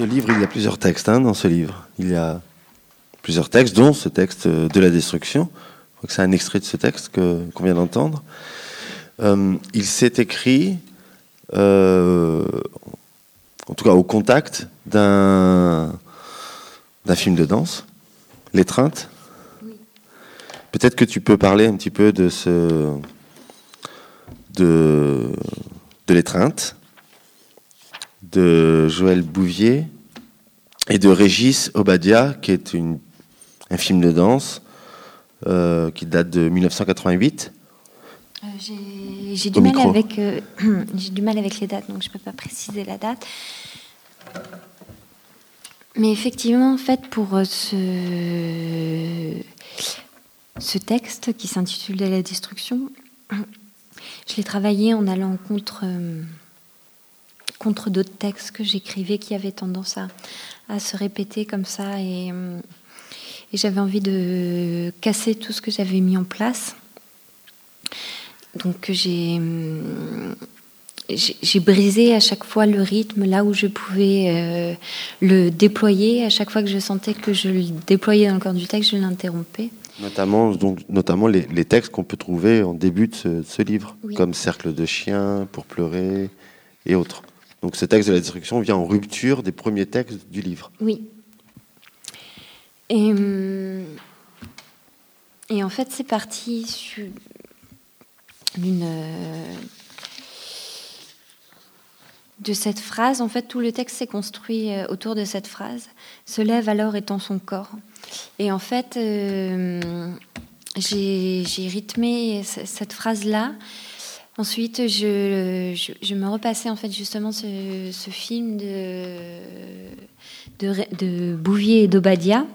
Ce 0.00 0.06
livre, 0.06 0.30
il 0.30 0.40
y 0.40 0.44
a 0.44 0.46
plusieurs 0.46 0.78
textes 0.78 1.10
hein, 1.10 1.20
dans 1.20 1.34
ce 1.34 1.46
livre. 1.46 1.86
Il 1.98 2.08
y 2.08 2.16
a 2.16 2.40
plusieurs 3.20 3.50
textes, 3.50 3.76
dont 3.76 3.92
ce 3.92 4.08
texte 4.08 4.48
de 4.48 4.80
la 4.80 4.88
destruction 4.88 5.50
que 6.06 6.10
c'est 6.10 6.22
un 6.22 6.32
extrait 6.32 6.58
de 6.58 6.64
ce 6.64 6.78
texte 6.78 7.10
qu'on 7.10 7.64
vient 7.64 7.74
d'entendre. 7.74 8.22
Euh, 9.20 9.56
il 9.74 9.84
s'est 9.84 10.14
écrit, 10.16 10.78
euh, 11.52 12.46
en 13.68 13.74
tout 13.74 13.84
cas 13.84 13.90
au 13.90 14.02
contact 14.02 14.68
d'un 14.86 15.92
d'un 17.04 17.14
film 17.14 17.34
de 17.34 17.44
danse, 17.44 17.84
L'étreinte. 18.54 19.10
Peut-être 20.72 20.96
que 20.96 21.04
tu 21.04 21.20
peux 21.20 21.36
parler 21.36 21.66
un 21.66 21.76
petit 21.76 21.90
peu 21.90 22.10
de 22.10 22.30
ce 22.30 22.90
de 24.54 25.30
de 26.06 26.14
l'étreinte 26.14 26.74
de 28.32 28.88
Joël 28.88 29.22
Bouvier 29.22 29.86
et 30.88 30.98
de 30.98 31.08
Régis 31.08 31.70
Obadia, 31.74 32.34
qui 32.40 32.52
est 32.52 32.74
une, 32.74 32.98
un 33.70 33.76
film 33.76 34.00
de 34.00 34.12
danse 34.12 34.62
euh, 35.46 35.90
qui 35.90 36.06
date 36.06 36.30
de 36.30 36.48
1988. 36.48 37.52
Euh, 38.42 38.46
j'ai 39.32 39.50
du, 39.50 39.60
mal 39.60 39.88
avec, 39.88 40.18
euh, 40.18 40.40
du 41.12 41.22
mal 41.22 41.38
avec 41.38 41.60
les 41.60 41.66
dates, 41.66 41.88
donc 41.88 42.02
je 42.02 42.08
ne 42.08 42.12
peux 42.12 42.18
pas 42.18 42.32
préciser 42.32 42.84
la 42.84 42.98
date. 42.98 43.24
Mais 45.96 46.10
effectivement, 46.12 46.72
en 46.72 46.78
fait, 46.78 47.08
pour 47.08 47.28
ce, 47.44 49.34
ce 50.58 50.78
texte 50.78 51.36
qui 51.36 51.48
s'intitule 51.48 51.96
De 51.96 52.06
la 52.06 52.22
destruction, 52.22 52.90
je 54.28 54.36
l'ai 54.36 54.44
travaillé 54.44 54.94
en 54.94 55.06
allant 55.06 55.36
contre, 55.48 55.84
contre 57.60 57.90
d'autres 57.90 58.16
textes 58.18 58.50
que 58.50 58.64
j'écrivais 58.64 59.18
qui 59.18 59.36
avaient 59.36 59.52
tendance 59.52 59.96
à, 59.96 60.08
à, 60.68 60.80
se 60.80 60.96
répéter 60.96 61.46
comme 61.46 61.64
ça 61.64 62.00
et 62.00 62.32
et 63.52 63.56
j'avais 63.56 63.80
envie 63.80 64.00
de 64.00 64.92
casser 65.00 65.34
tout 65.34 65.52
ce 65.52 65.60
que 65.60 65.70
j'avais 65.70 66.00
mis 66.00 66.16
en 66.16 66.24
place. 66.24 66.76
Donc 68.62 68.90
j'ai 68.90 69.40
j'ai 71.08 71.58
brisé 71.58 72.14
à 72.14 72.20
chaque 72.20 72.44
fois 72.44 72.66
le 72.66 72.82
rythme 72.82 73.24
là 73.24 73.42
où 73.42 73.52
je 73.52 73.66
pouvais 73.66 74.26
euh, 74.28 74.74
le 75.20 75.50
déployer. 75.50 76.24
À 76.24 76.30
chaque 76.30 76.50
fois 76.50 76.62
que 76.62 76.68
je 76.68 76.78
sentais 76.78 77.14
que 77.14 77.32
je 77.32 77.48
le 77.48 77.62
déployais 77.86 78.28
dans 78.28 78.34
le 78.34 78.40
corps 78.40 78.54
du 78.54 78.68
texte, 78.68 78.92
je 78.92 78.96
l'interrompais. 78.96 79.70
Notamment, 80.00 80.52
donc, 80.52 80.78
notamment 80.88 81.26
les, 81.26 81.64
textes 81.64 81.90
qu'on 81.90 82.04
peut 82.04 82.16
trouver 82.16 82.62
en 82.62 82.74
début 82.74 83.08
de 83.08 83.16
ce, 83.16 83.62
livre, 83.62 83.96
comme 84.16 84.34
Cercle 84.34 84.72
de 84.72 84.86
chiens, 84.86 85.48
Pour 85.50 85.64
pleurer 85.64 86.30
et 86.86 86.94
autres. 86.94 87.22
Donc 87.62 87.76
ce 87.76 87.84
texte 87.84 88.08
de 88.08 88.14
la 88.14 88.20
destruction 88.20 88.60
vient 88.60 88.76
en 88.76 88.86
rupture 88.86 89.42
des 89.42 89.52
premiers 89.52 89.86
textes 89.86 90.28
du 90.30 90.40
livre. 90.40 90.70
Oui. 90.80 91.06
Et, 92.88 93.12
hum, 93.12 93.84
et 95.50 95.64
en 95.64 95.68
fait, 95.68 95.88
c'est 95.90 96.04
parti 96.04 96.94
d'une 98.56 98.82
euh, 98.84 99.54
de 102.38 102.52
cette 102.52 102.78
phrase. 102.78 103.20
En 103.20 103.28
fait, 103.28 103.42
tout 103.42 103.60
le 103.60 103.72
texte 103.72 103.96
s'est 103.96 104.06
construit 104.06 104.72
euh, 104.72 104.86
autour 104.88 105.14
de 105.14 105.24
cette 105.24 105.46
phrase. 105.48 105.88
Se 106.24 106.40
lève 106.40 106.68
alors 106.68 106.94
étant 106.96 107.18
son 107.18 107.38
corps. 107.38 107.70
Et 108.38 108.50
en 108.52 108.60
fait, 108.60 108.96
euh, 108.96 110.12
j'ai 110.76 111.44
rythmé 111.68 112.42
cette 112.44 112.92
phrase-là. 112.92 113.52
Ensuite, 114.40 114.88
je, 114.88 115.74
je, 116.00 116.14
me 116.14 116.26
repassais 116.26 116.70
en 116.70 116.76
fait 116.76 116.90
justement 116.90 117.30
ce, 117.30 117.90
film 118.10 118.56
de, 118.56 119.36
de, 120.58 121.34
Bouvier 121.34 121.82
et 121.82 121.88
d'Obadia, 121.88 122.46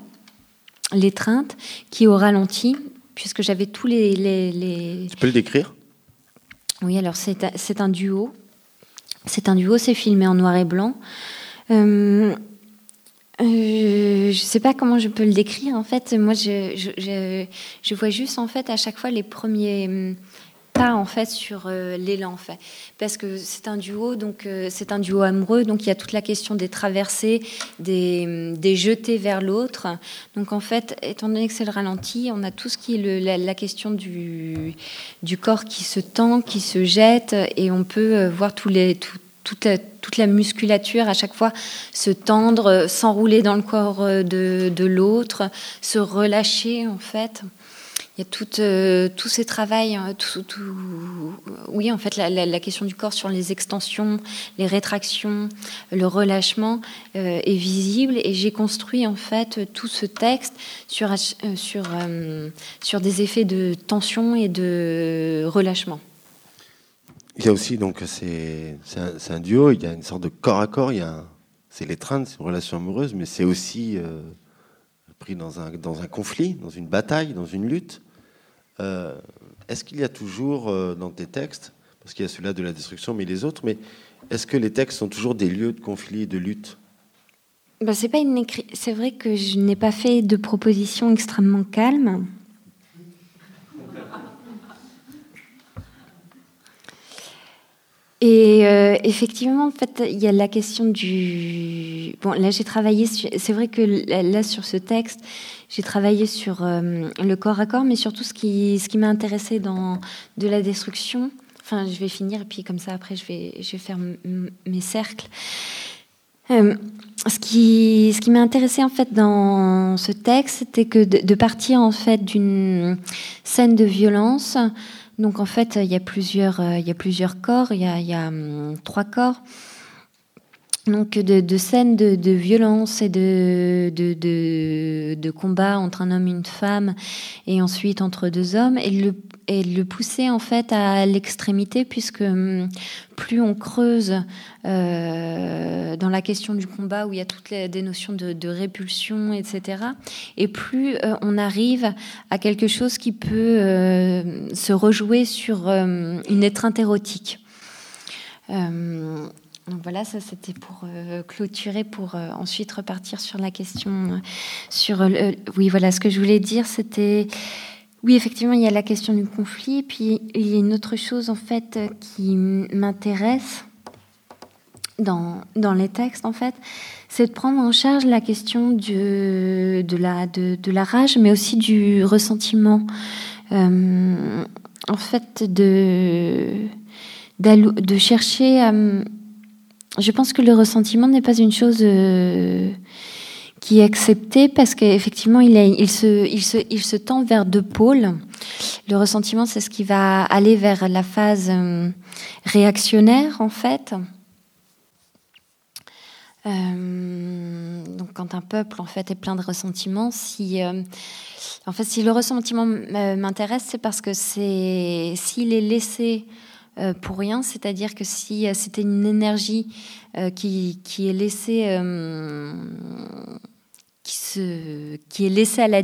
L'étreinte, 0.94 1.56
qui 1.92 2.06
est 2.06 2.08
au 2.08 2.18
ralenti, 2.18 2.76
puisque 3.14 3.44
j'avais 3.44 3.68
tous 3.68 3.86
les, 3.86 4.16
les, 4.16 5.06
Tu 5.12 5.18
peux 5.18 5.28
le 5.28 5.34
décrire? 5.34 5.76
Oui, 6.82 6.98
alors 6.98 7.16
c'est 7.16 7.82
un 7.82 7.90
duo 7.90 8.34
c'est 9.28 9.48
un 9.48 9.56
duo, 9.56 9.78
c'est 9.78 9.94
filmé 9.94 10.26
en 10.26 10.34
noir 10.34 10.56
et 10.56 10.66
blanc. 10.66 10.96
Euh, 11.70 12.36
euh, 13.42 14.32
je 14.32 14.42
ne 14.42 14.46
sais 14.46 14.60
pas 14.60 14.74
comment 14.74 14.98
je 14.98 15.08
peux 15.08 15.26
le 15.26 15.34
décrire. 15.34 15.76
En 15.76 15.84
fait, 15.84 16.14
moi, 16.14 16.34
je, 16.34 17.48
je, 17.84 17.96
vois 17.96 18.10
juste 18.10 18.40
en 18.40 18.48
fait 18.48 18.72
à 18.72 18.78
chaque 18.78 18.98
fois 18.98 19.12
les 19.12 19.24
premiers 19.24 20.16
pas 20.76 20.94
en 20.94 21.06
fait 21.06 21.30
sur 21.30 21.64
euh, 21.66 21.98
l'élan 21.98 22.34
en 22.34 22.38
fait. 22.38 22.60
Parce 23.00 23.18
que 23.18 23.38
c'est 23.38 23.68
un 23.68 23.78
duo 23.78 24.16
donc 24.16 24.46
euh, 24.46 24.68
c'est 24.70 24.92
un 24.92 25.00
duo 25.00 25.22
amoureux 25.22 25.64
donc 25.64 25.84
il 25.84 25.88
y 25.88 25.92
a 25.92 25.96
toute 25.96 26.12
la 26.12 26.22
question 26.22 26.54
des 26.54 26.70
traversées 26.70 27.42
des, 27.80 28.54
des 28.56 28.76
jetés 28.76 29.18
vers 29.18 29.42
l'autre. 29.42 29.88
Donc 30.36 30.52
en 30.52 30.60
fait 30.60 30.98
étant 31.02 31.30
donné 31.30 31.48
que 31.48 31.54
c'est 31.54 31.66
le 31.66 31.72
ralenti 31.72 32.30
on 32.34 32.44
a 32.44 32.52
tout 32.52 32.70
ce 32.70 32.78
qui 32.78 32.96
est 32.96 33.38
la, 33.38 33.56
question 33.56 33.92
du, 33.92 34.76
du 35.24 35.38
corps 35.38 35.64
qui 35.64 35.84
se 35.84 36.02
tend 36.02 36.42
qui 36.42 36.60
se 36.60 36.84
jette 36.84 37.36
et 37.56 37.72
on 37.72 37.84
peut 37.84 38.16
euh, 38.16 38.30
voir 38.30 38.54
tous 38.54 38.70
les 38.70 39.00
toute, 39.44 39.66
la, 39.66 39.78
toute 39.78 40.18
la 40.18 40.28
musculature 40.28 41.08
à 41.08 41.14
chaque 41.14 41.36
fois 41.36 41.54
se 41.94 42.10
tendre, 42.10 42.88
s'enrouler 42.90 43.44
dans 43.44 43.56
le 43.56 43.62
corps 43.62 44.04
de, 44.04 44.72
de 44.76 44.86
l'autre, 44.86 45.50
se 45.82 46.00
relâcher 46.00 46.88
en 46.88 46.98
fait 46.98 47.44
il 48.18 48.22
y 48.22 48.24
a 48.24 48.26
tout, 48.26 48.48
euh, 48.60 49.10
tous 49.14 49.28
ces 49.28 49.44
travaux, 49.44 49.74
hein, 49.76 50.16
oui, 51.68 51.92
en 51.92 51.98
fait, 51.98 52.16
la, 52.16 52.60
question 52.62 52.86
du 52.86 52.96
corps 52.96 53.12
sur 53.12 53.28
les 53.28 53.52
extensions, 53.52 54.22
les 54.58 54.68
rétractions, 54.68 55.50
le 55.92 56.08
relâchement 56.08 56.80
euh, 57.18 57.42
est 57.44 57.58
visible. 57.58 58.16
Et 58.24 58.34
j'ai 58.34 58.52
construit 58.52 59.06
en 59.06 59.16
fait 59.16 59.70
tout 59.74 59.88
ce 59.88 60.06
texte 60.06 60.54
sur, 60.88 61.12
euh, 61.12 61.56
sur, 61.56 61.84
sur 62.82 63.02
des 63.02 63.22
effets 63.22 63.44
de 63.44 63.74
tension 63.74 64.34
et 64.34 64.48
de 64.48 65.44
relâchement. 65.46 66.00
Il 67.38 67.46
y 67.46 67.50
a 67.50 67.52
aussi, 67.52 67.78
donc, 67.78 68.02
c'est 68.06 68.78
un, 68.96 69.36
un, 69.36 69.40
duo, 69.42 69.72
il 69.72 69.84
y 69.84 69.88
a 69.88 69.92
une 69.92 70.04
sorte 70.04 70.24
de 70.24 70.30
corps 70.30 70.62
à 70.62 70.68
corps, 70.68 70.94
c'est 71.70 71.86
l'étreinte, 71.86 72.28
c'est 72.28 72.40
une 72.40 72.46
relation 72.46 72.78
amoureuse, 72.78 73.14
mais 73.14 73.26
c'est 73.26 73.44
aussi 73.44 73.98
pris 75.20 75.36
dans 75.36 75.60
un, 75.60 75.72
dans 75.72 76.02
un 76.02 76.08
conflit, 76.08 76.54
dans 76.54 76.70
une 76.70 76.88
bataille, 76.88 77.34
dans 77.34 77.46
une 77.46 77.68
lutte. 77.68 78.02
Euh, 78.80 79.16
est-ce 79.68 79.84
qu'il 79.84 80.00
y 80.00 80.04
a 80.04 80.10
toujours 80.10 80.70
euh, 80.70 80.96
dans 80.96 81.10
tes 81.10 81.26
textes, 81.26 81.74
parce 82.02 82.14
qu'il 82.14 82.24
y 82.24 82.26
a 82.26 82.30
celui-là 82.30 82.54
de 82.54 82.64
la 82.64 82.74
destruction, 82.74 83.14
mais 83.14 83.26
les 83.26 83.44
autres, 83.44 83.62
mais 83.66 83.78
est-ce 84.30 84.48
que 84.48 84.58
les 84.58 84.72
textes 84.72 85.00
sont 85.00 85.08
toujours 85.08 85.36
des 85.36 85.50
lieux 85.50 85.74
de 85.74 85.80
conflit 85.80 86.24
et 86.24 86.28
de 86.28 86.38
lutte? 86.38 86.78
Bah, 87.82 87.94
c'est 87.94 88.10
pas 88.10 88.20
une 88.20 88.46
C'est 88.74 88.94
vrai 88.94 89.12
que 89.12 89.36
je 89.36 89.60
n'ai 89.60 89.76
pas 89.76 89.92
fait 89.92 90.22
de 90.22 90.38
propositions 90.38 91.12
extrêmement 91.12 91.64
calmes. 91.64 92.26
Et 98.28 98.66
euh, 98.66 98.98
effectivement, 99.04 99.68
en 99.68 99.72
fait, 99.72 100.02
il 100.04 100.18
y 100.18 100.28
a 100.28 100.32
la 100.32 100.48
question 100.48 100.86
du. 100.86 102.16
Bon, 102.24 102.32
là, 102.32 102.50
j'ai 102.50 102.64
travaillé. 102.64 103.06
C'est 103.06 103.54
vrai 103.54 103.68
que 103.68 103.84
là, 103.84 104.42
sur 104.42 104.66
ce 104.66 104.78
texte, 104.78 105.20
j'ai 105.70 105.84
travaillé 105.84 106.26
sur 106.26 106.64
euh, 106.64 107.10
le 107.24 107.36
corps 107.36 107.60
à 107.60 107.68
corps, 107.68 107.84
mais 107.84 107.96
surtout 107.96 108.24
ce 108.24 108.34
qui, 108.34 108.80
ce 108.80 108.90
qui 108.90 108.98
m'a 108.98 109.10
intéressé 109.10 109.60
dans 109.60 110.00
de 110.38 110.48
la 110.48 110.64
destruction. 110.64 111.30
Enfin, 111.62 111.86
je 111.86 112.00
vais 112.00 112.08
finir, 112.08 112.42
et 112.42 112.46
puis 112.46 112.64
comme 112.64 112.80
ça, 112.80 112.94
après, 112.94 113.16
je 113.16 113.26
vais, 113.26 113.54
je 113.60 113.72
vais 113.74 113.78
faire 113.78 114.00
mes 114.66 114.82
cercles. 114.82 115.28
Euh, 116.50 116.74
ce 117.28 117.38
qui, 117.38 118.12
ce 118.12 118.22
qui 118.22 118.32
m'a 118.32 118.42
intéressé 118.42 118.84
en 118.84 118.90
fait 118.90 119.14
dans 119.14 119.98
ce 119.98 120.12
texte, 120.12 120.58
c'était 120.60 120.86
que 120.86 121.04
de, 121.04 121.26
de, 121.26 121.36
partir 121.36 121.80
en 121.80 121.92
fait 121.92 122.24
d'une 122.24 122.98
scène 123.44 123.76
de 123.76 123.84
violence 123.84 124.58
donc 125.18 125.40
en 125.40 125.46
fait, 125.46 125.76
il 125.76 125.86
y 125.86 125.96
a 125.96 126.00
plusieurs, 126.00 126.60
euh, 126.60 126.78
il 126.78 126.88
y 126.88 126.92
a 126.92 126.96
plusieurs 126.96 127.40
corps, 127.42 127.72
il 127.72 127.82
y 127.82 128.14
a, 128.14 128.28
hum, 128.28 128.76
trois 128.84 129.04
corps. 129.04 129.42
Donc 130.88 131.18
de, 131.18 131.42
de 131.42 131.58
scènes 131.58 131.96
de, 131.96 132.16
de, 132.16 132.30
violence 132.30 133.02
et 133.02 133.10
de, 133.10 133.92
de, 133.96 135.16
de, 135.16 135.32
combat 135.32 135.80
entre 135.80 136.04
un 136.04 136.12
homme 136.12 136.28
et 136.28 136.32
une 136.32 136.46
femme, 136.46 136.94
et 137.48 137.60
ensuite 137.60 138.04
entre 138.04 138.30
deux 138.30 138.56
hommes, 138.56 138.78
et 138.78 138.92
le, 138.92 139.16
et 139.48 139.64
le 139.64 139.84
pousser 139.84 140.30
en 140.30 140.38
fait 140.38 140.72
à 140.72 141.08
l'extrémité, 141.08 141.86
puisque 141.86 142.22
hum, 142.22 142.70
plus 143.16 143.42
on 143.42 143.56
creuse 143.56 144.22
euh, 144.66 145.96
dans 145.98 146.10
la 146.10 146.22
question 146.22 146.54
du 146.54 146.68
combat, 146.68 147.08
où 147.08 147.14
il 147.14 147.18
y 147.18 147.22
a 147.22 147.26
toutes 147.26 147.50
les, 147.50 147.68
des 147.68 147.82
notions 147.82 148.14
de, 148.14 148.48
répulsion, 148.48 149.34
etc., 149.34 149.84
et 150.38 150.48
plus 150.48 150.98
euh, 150.98 151.16
on 151.24 151.40
arrive 151.40 151.96
à 152.30 152.38
quelque 152.38 152.68
chose 152.68 153.00
qui 153.00 153.12
peut 153.12 153.58
euh, 153.60 154.54
se 154.54 154.72
rejouer 154.72 155.26
sur 155.26 155.68
euh, 155.68 156.22
une 156.30 156.44
étreinte 156.44 156.78
érotique. 156.78 157.40
Donc 159.68 159.80
voilà, 159.82 160.06
ça 160.06 160.20
c'était 160.20 160.54
pour 160.54 160.82
euh, 160.84 161.24
clôturer, 161.24 161.84
pour 161.84 162.14
euh, 162.14 162.30
ensuite 162.34 162.72
repartir 162.72 163.20
sur 163.20 163.40
la 163.40 163.50
question. 163.50 163.92
Euh, 164.12 164.18
sur 164.70 165.08
oui, 165.58 165.70
voilà, 165.70 165.92
ce 165.92 166.00
que 166.00 166.12
je 166.12 166.20
voulais 166.20 166.40
dire, 166.40 166.68
c'était 166.68 167.28
oui, 168.04 168.16
effectivement, 168.16 168.54
il 168.54 168.62
y 168.62 168.68
a 168.68 168.72
la 168.72 168.84
question 168.84 169.16
du 169.16 169.26
conflit, 169.26 169.82
puis 169.82 170.22
il 170.36 170.48
y 170.48 170.54
a 170.54 170.60
une 170.60 170.72
autre 170.74 170.96
chose 170.96 171.32
en 171.32 171.36
fait 171.36 171.80
qui 172.00 172.36
m'intéresse 172.36 173.66
dans, 175.00 175.42
les 175.74 175.90
textes 175.90 176.26
en 176.26 176.32
fait, 176.32 176.54
c'est 177.10 177.26
de 177.26 177.32
prendre 177.32 177.60
en 177.60 177.72
charge 177.72 178.06
la 178.06 178.22
question 178.22 178.70
de, 178.70 179.84
la, 179.98 180.84
rage, 180.84 181.18
mais 181.18 181.32
aussi 181.32 181.58
du 181.58 182.06
ressentiment. 182.06 182.86
en 183.50 184.98
fait, 184.98 185.44
de, 185.52 186.68
chercher 187.98 188.62
je 189.98 190.12
pense 190.12 190.34
que 190.34 190.42
le 190.42 190.54
ressentiment 190.54 191.08
n'est 191.08 191.22
pas 191.22 191.38
une 191.38 191.52
chose 191.52 191.78
euh, 191.82 192.72
qui 193.62 193.80
est 193.80 193.84
acceptée 193.84 194.50
parce 194.50 194.76
qu'effectivement, 194.76 195.40
il, 195.40 195.56
il, 195.56 195.90
se, 195.90 196.28
il, 196.28 196.44
se, 196.44 196.58
il 196.70 196.84
se 196.84 196.96
tend 196.96 197.24
vers 197.24 197.46
deux 197.46 197.62
pôles. 197.62 198.18
Le 198.90 198.98
ressentiment, 198.98 199.46
c'est 199.46 199.62
ce 199.62 199.70
qui 199.70 199.84
va 199.84 200.24
aller 200.24 200.56
vers 200.56 200.90
la 200.90 201.04
phase 201.04 201.48
euh, 201.50 201.90
réactionnaire, 202.46 203.40
en 203.40 203.50
fait. 203.50 203.96
Euh, 206.46 207.84
donc, 207.98 208.10
quand 208.14 208.36
un 208.36 208.42
peuple 208.42 208.80
en 208.80 208.86
fait 208.86 209.10
est 209.10 209.16
plein 209.16 209.36
de 209.36 209.42
ressentiments, 209.42 210.12
si 210.12 210.62
en 211.66 211.72
fait 211.72 211.84
si 211.86 212.04
le 212.04 212.12
ressentiment 212.12 212.68
m'intéresse, 212.68 213.64
c'est 213.68 213.80
parce 213.80 214.00
que 214.00 214.14
c'est 214.14 215.14
s'il 215.16 215.54
est 215.54 215.62
laissé 215.62 216.26
pour 217.02 217.18
rien, 217.18 217.42
c'est-à-dire 217.42 217.96
que 217.96 218.04
si 218.04 218.48
euh, 218.48 218.54
c'était 218.54 218.82
une 218.82 219.06
énergie 219.06 219.68
euh, 220.18 220.30
qui, 220.30 220.82
est 221.00 221.14
laissée 221.14 221.80
qui, 224.04 225.26
est 225.26 225.60
à 225.60 225.68
la, 225.68 225.82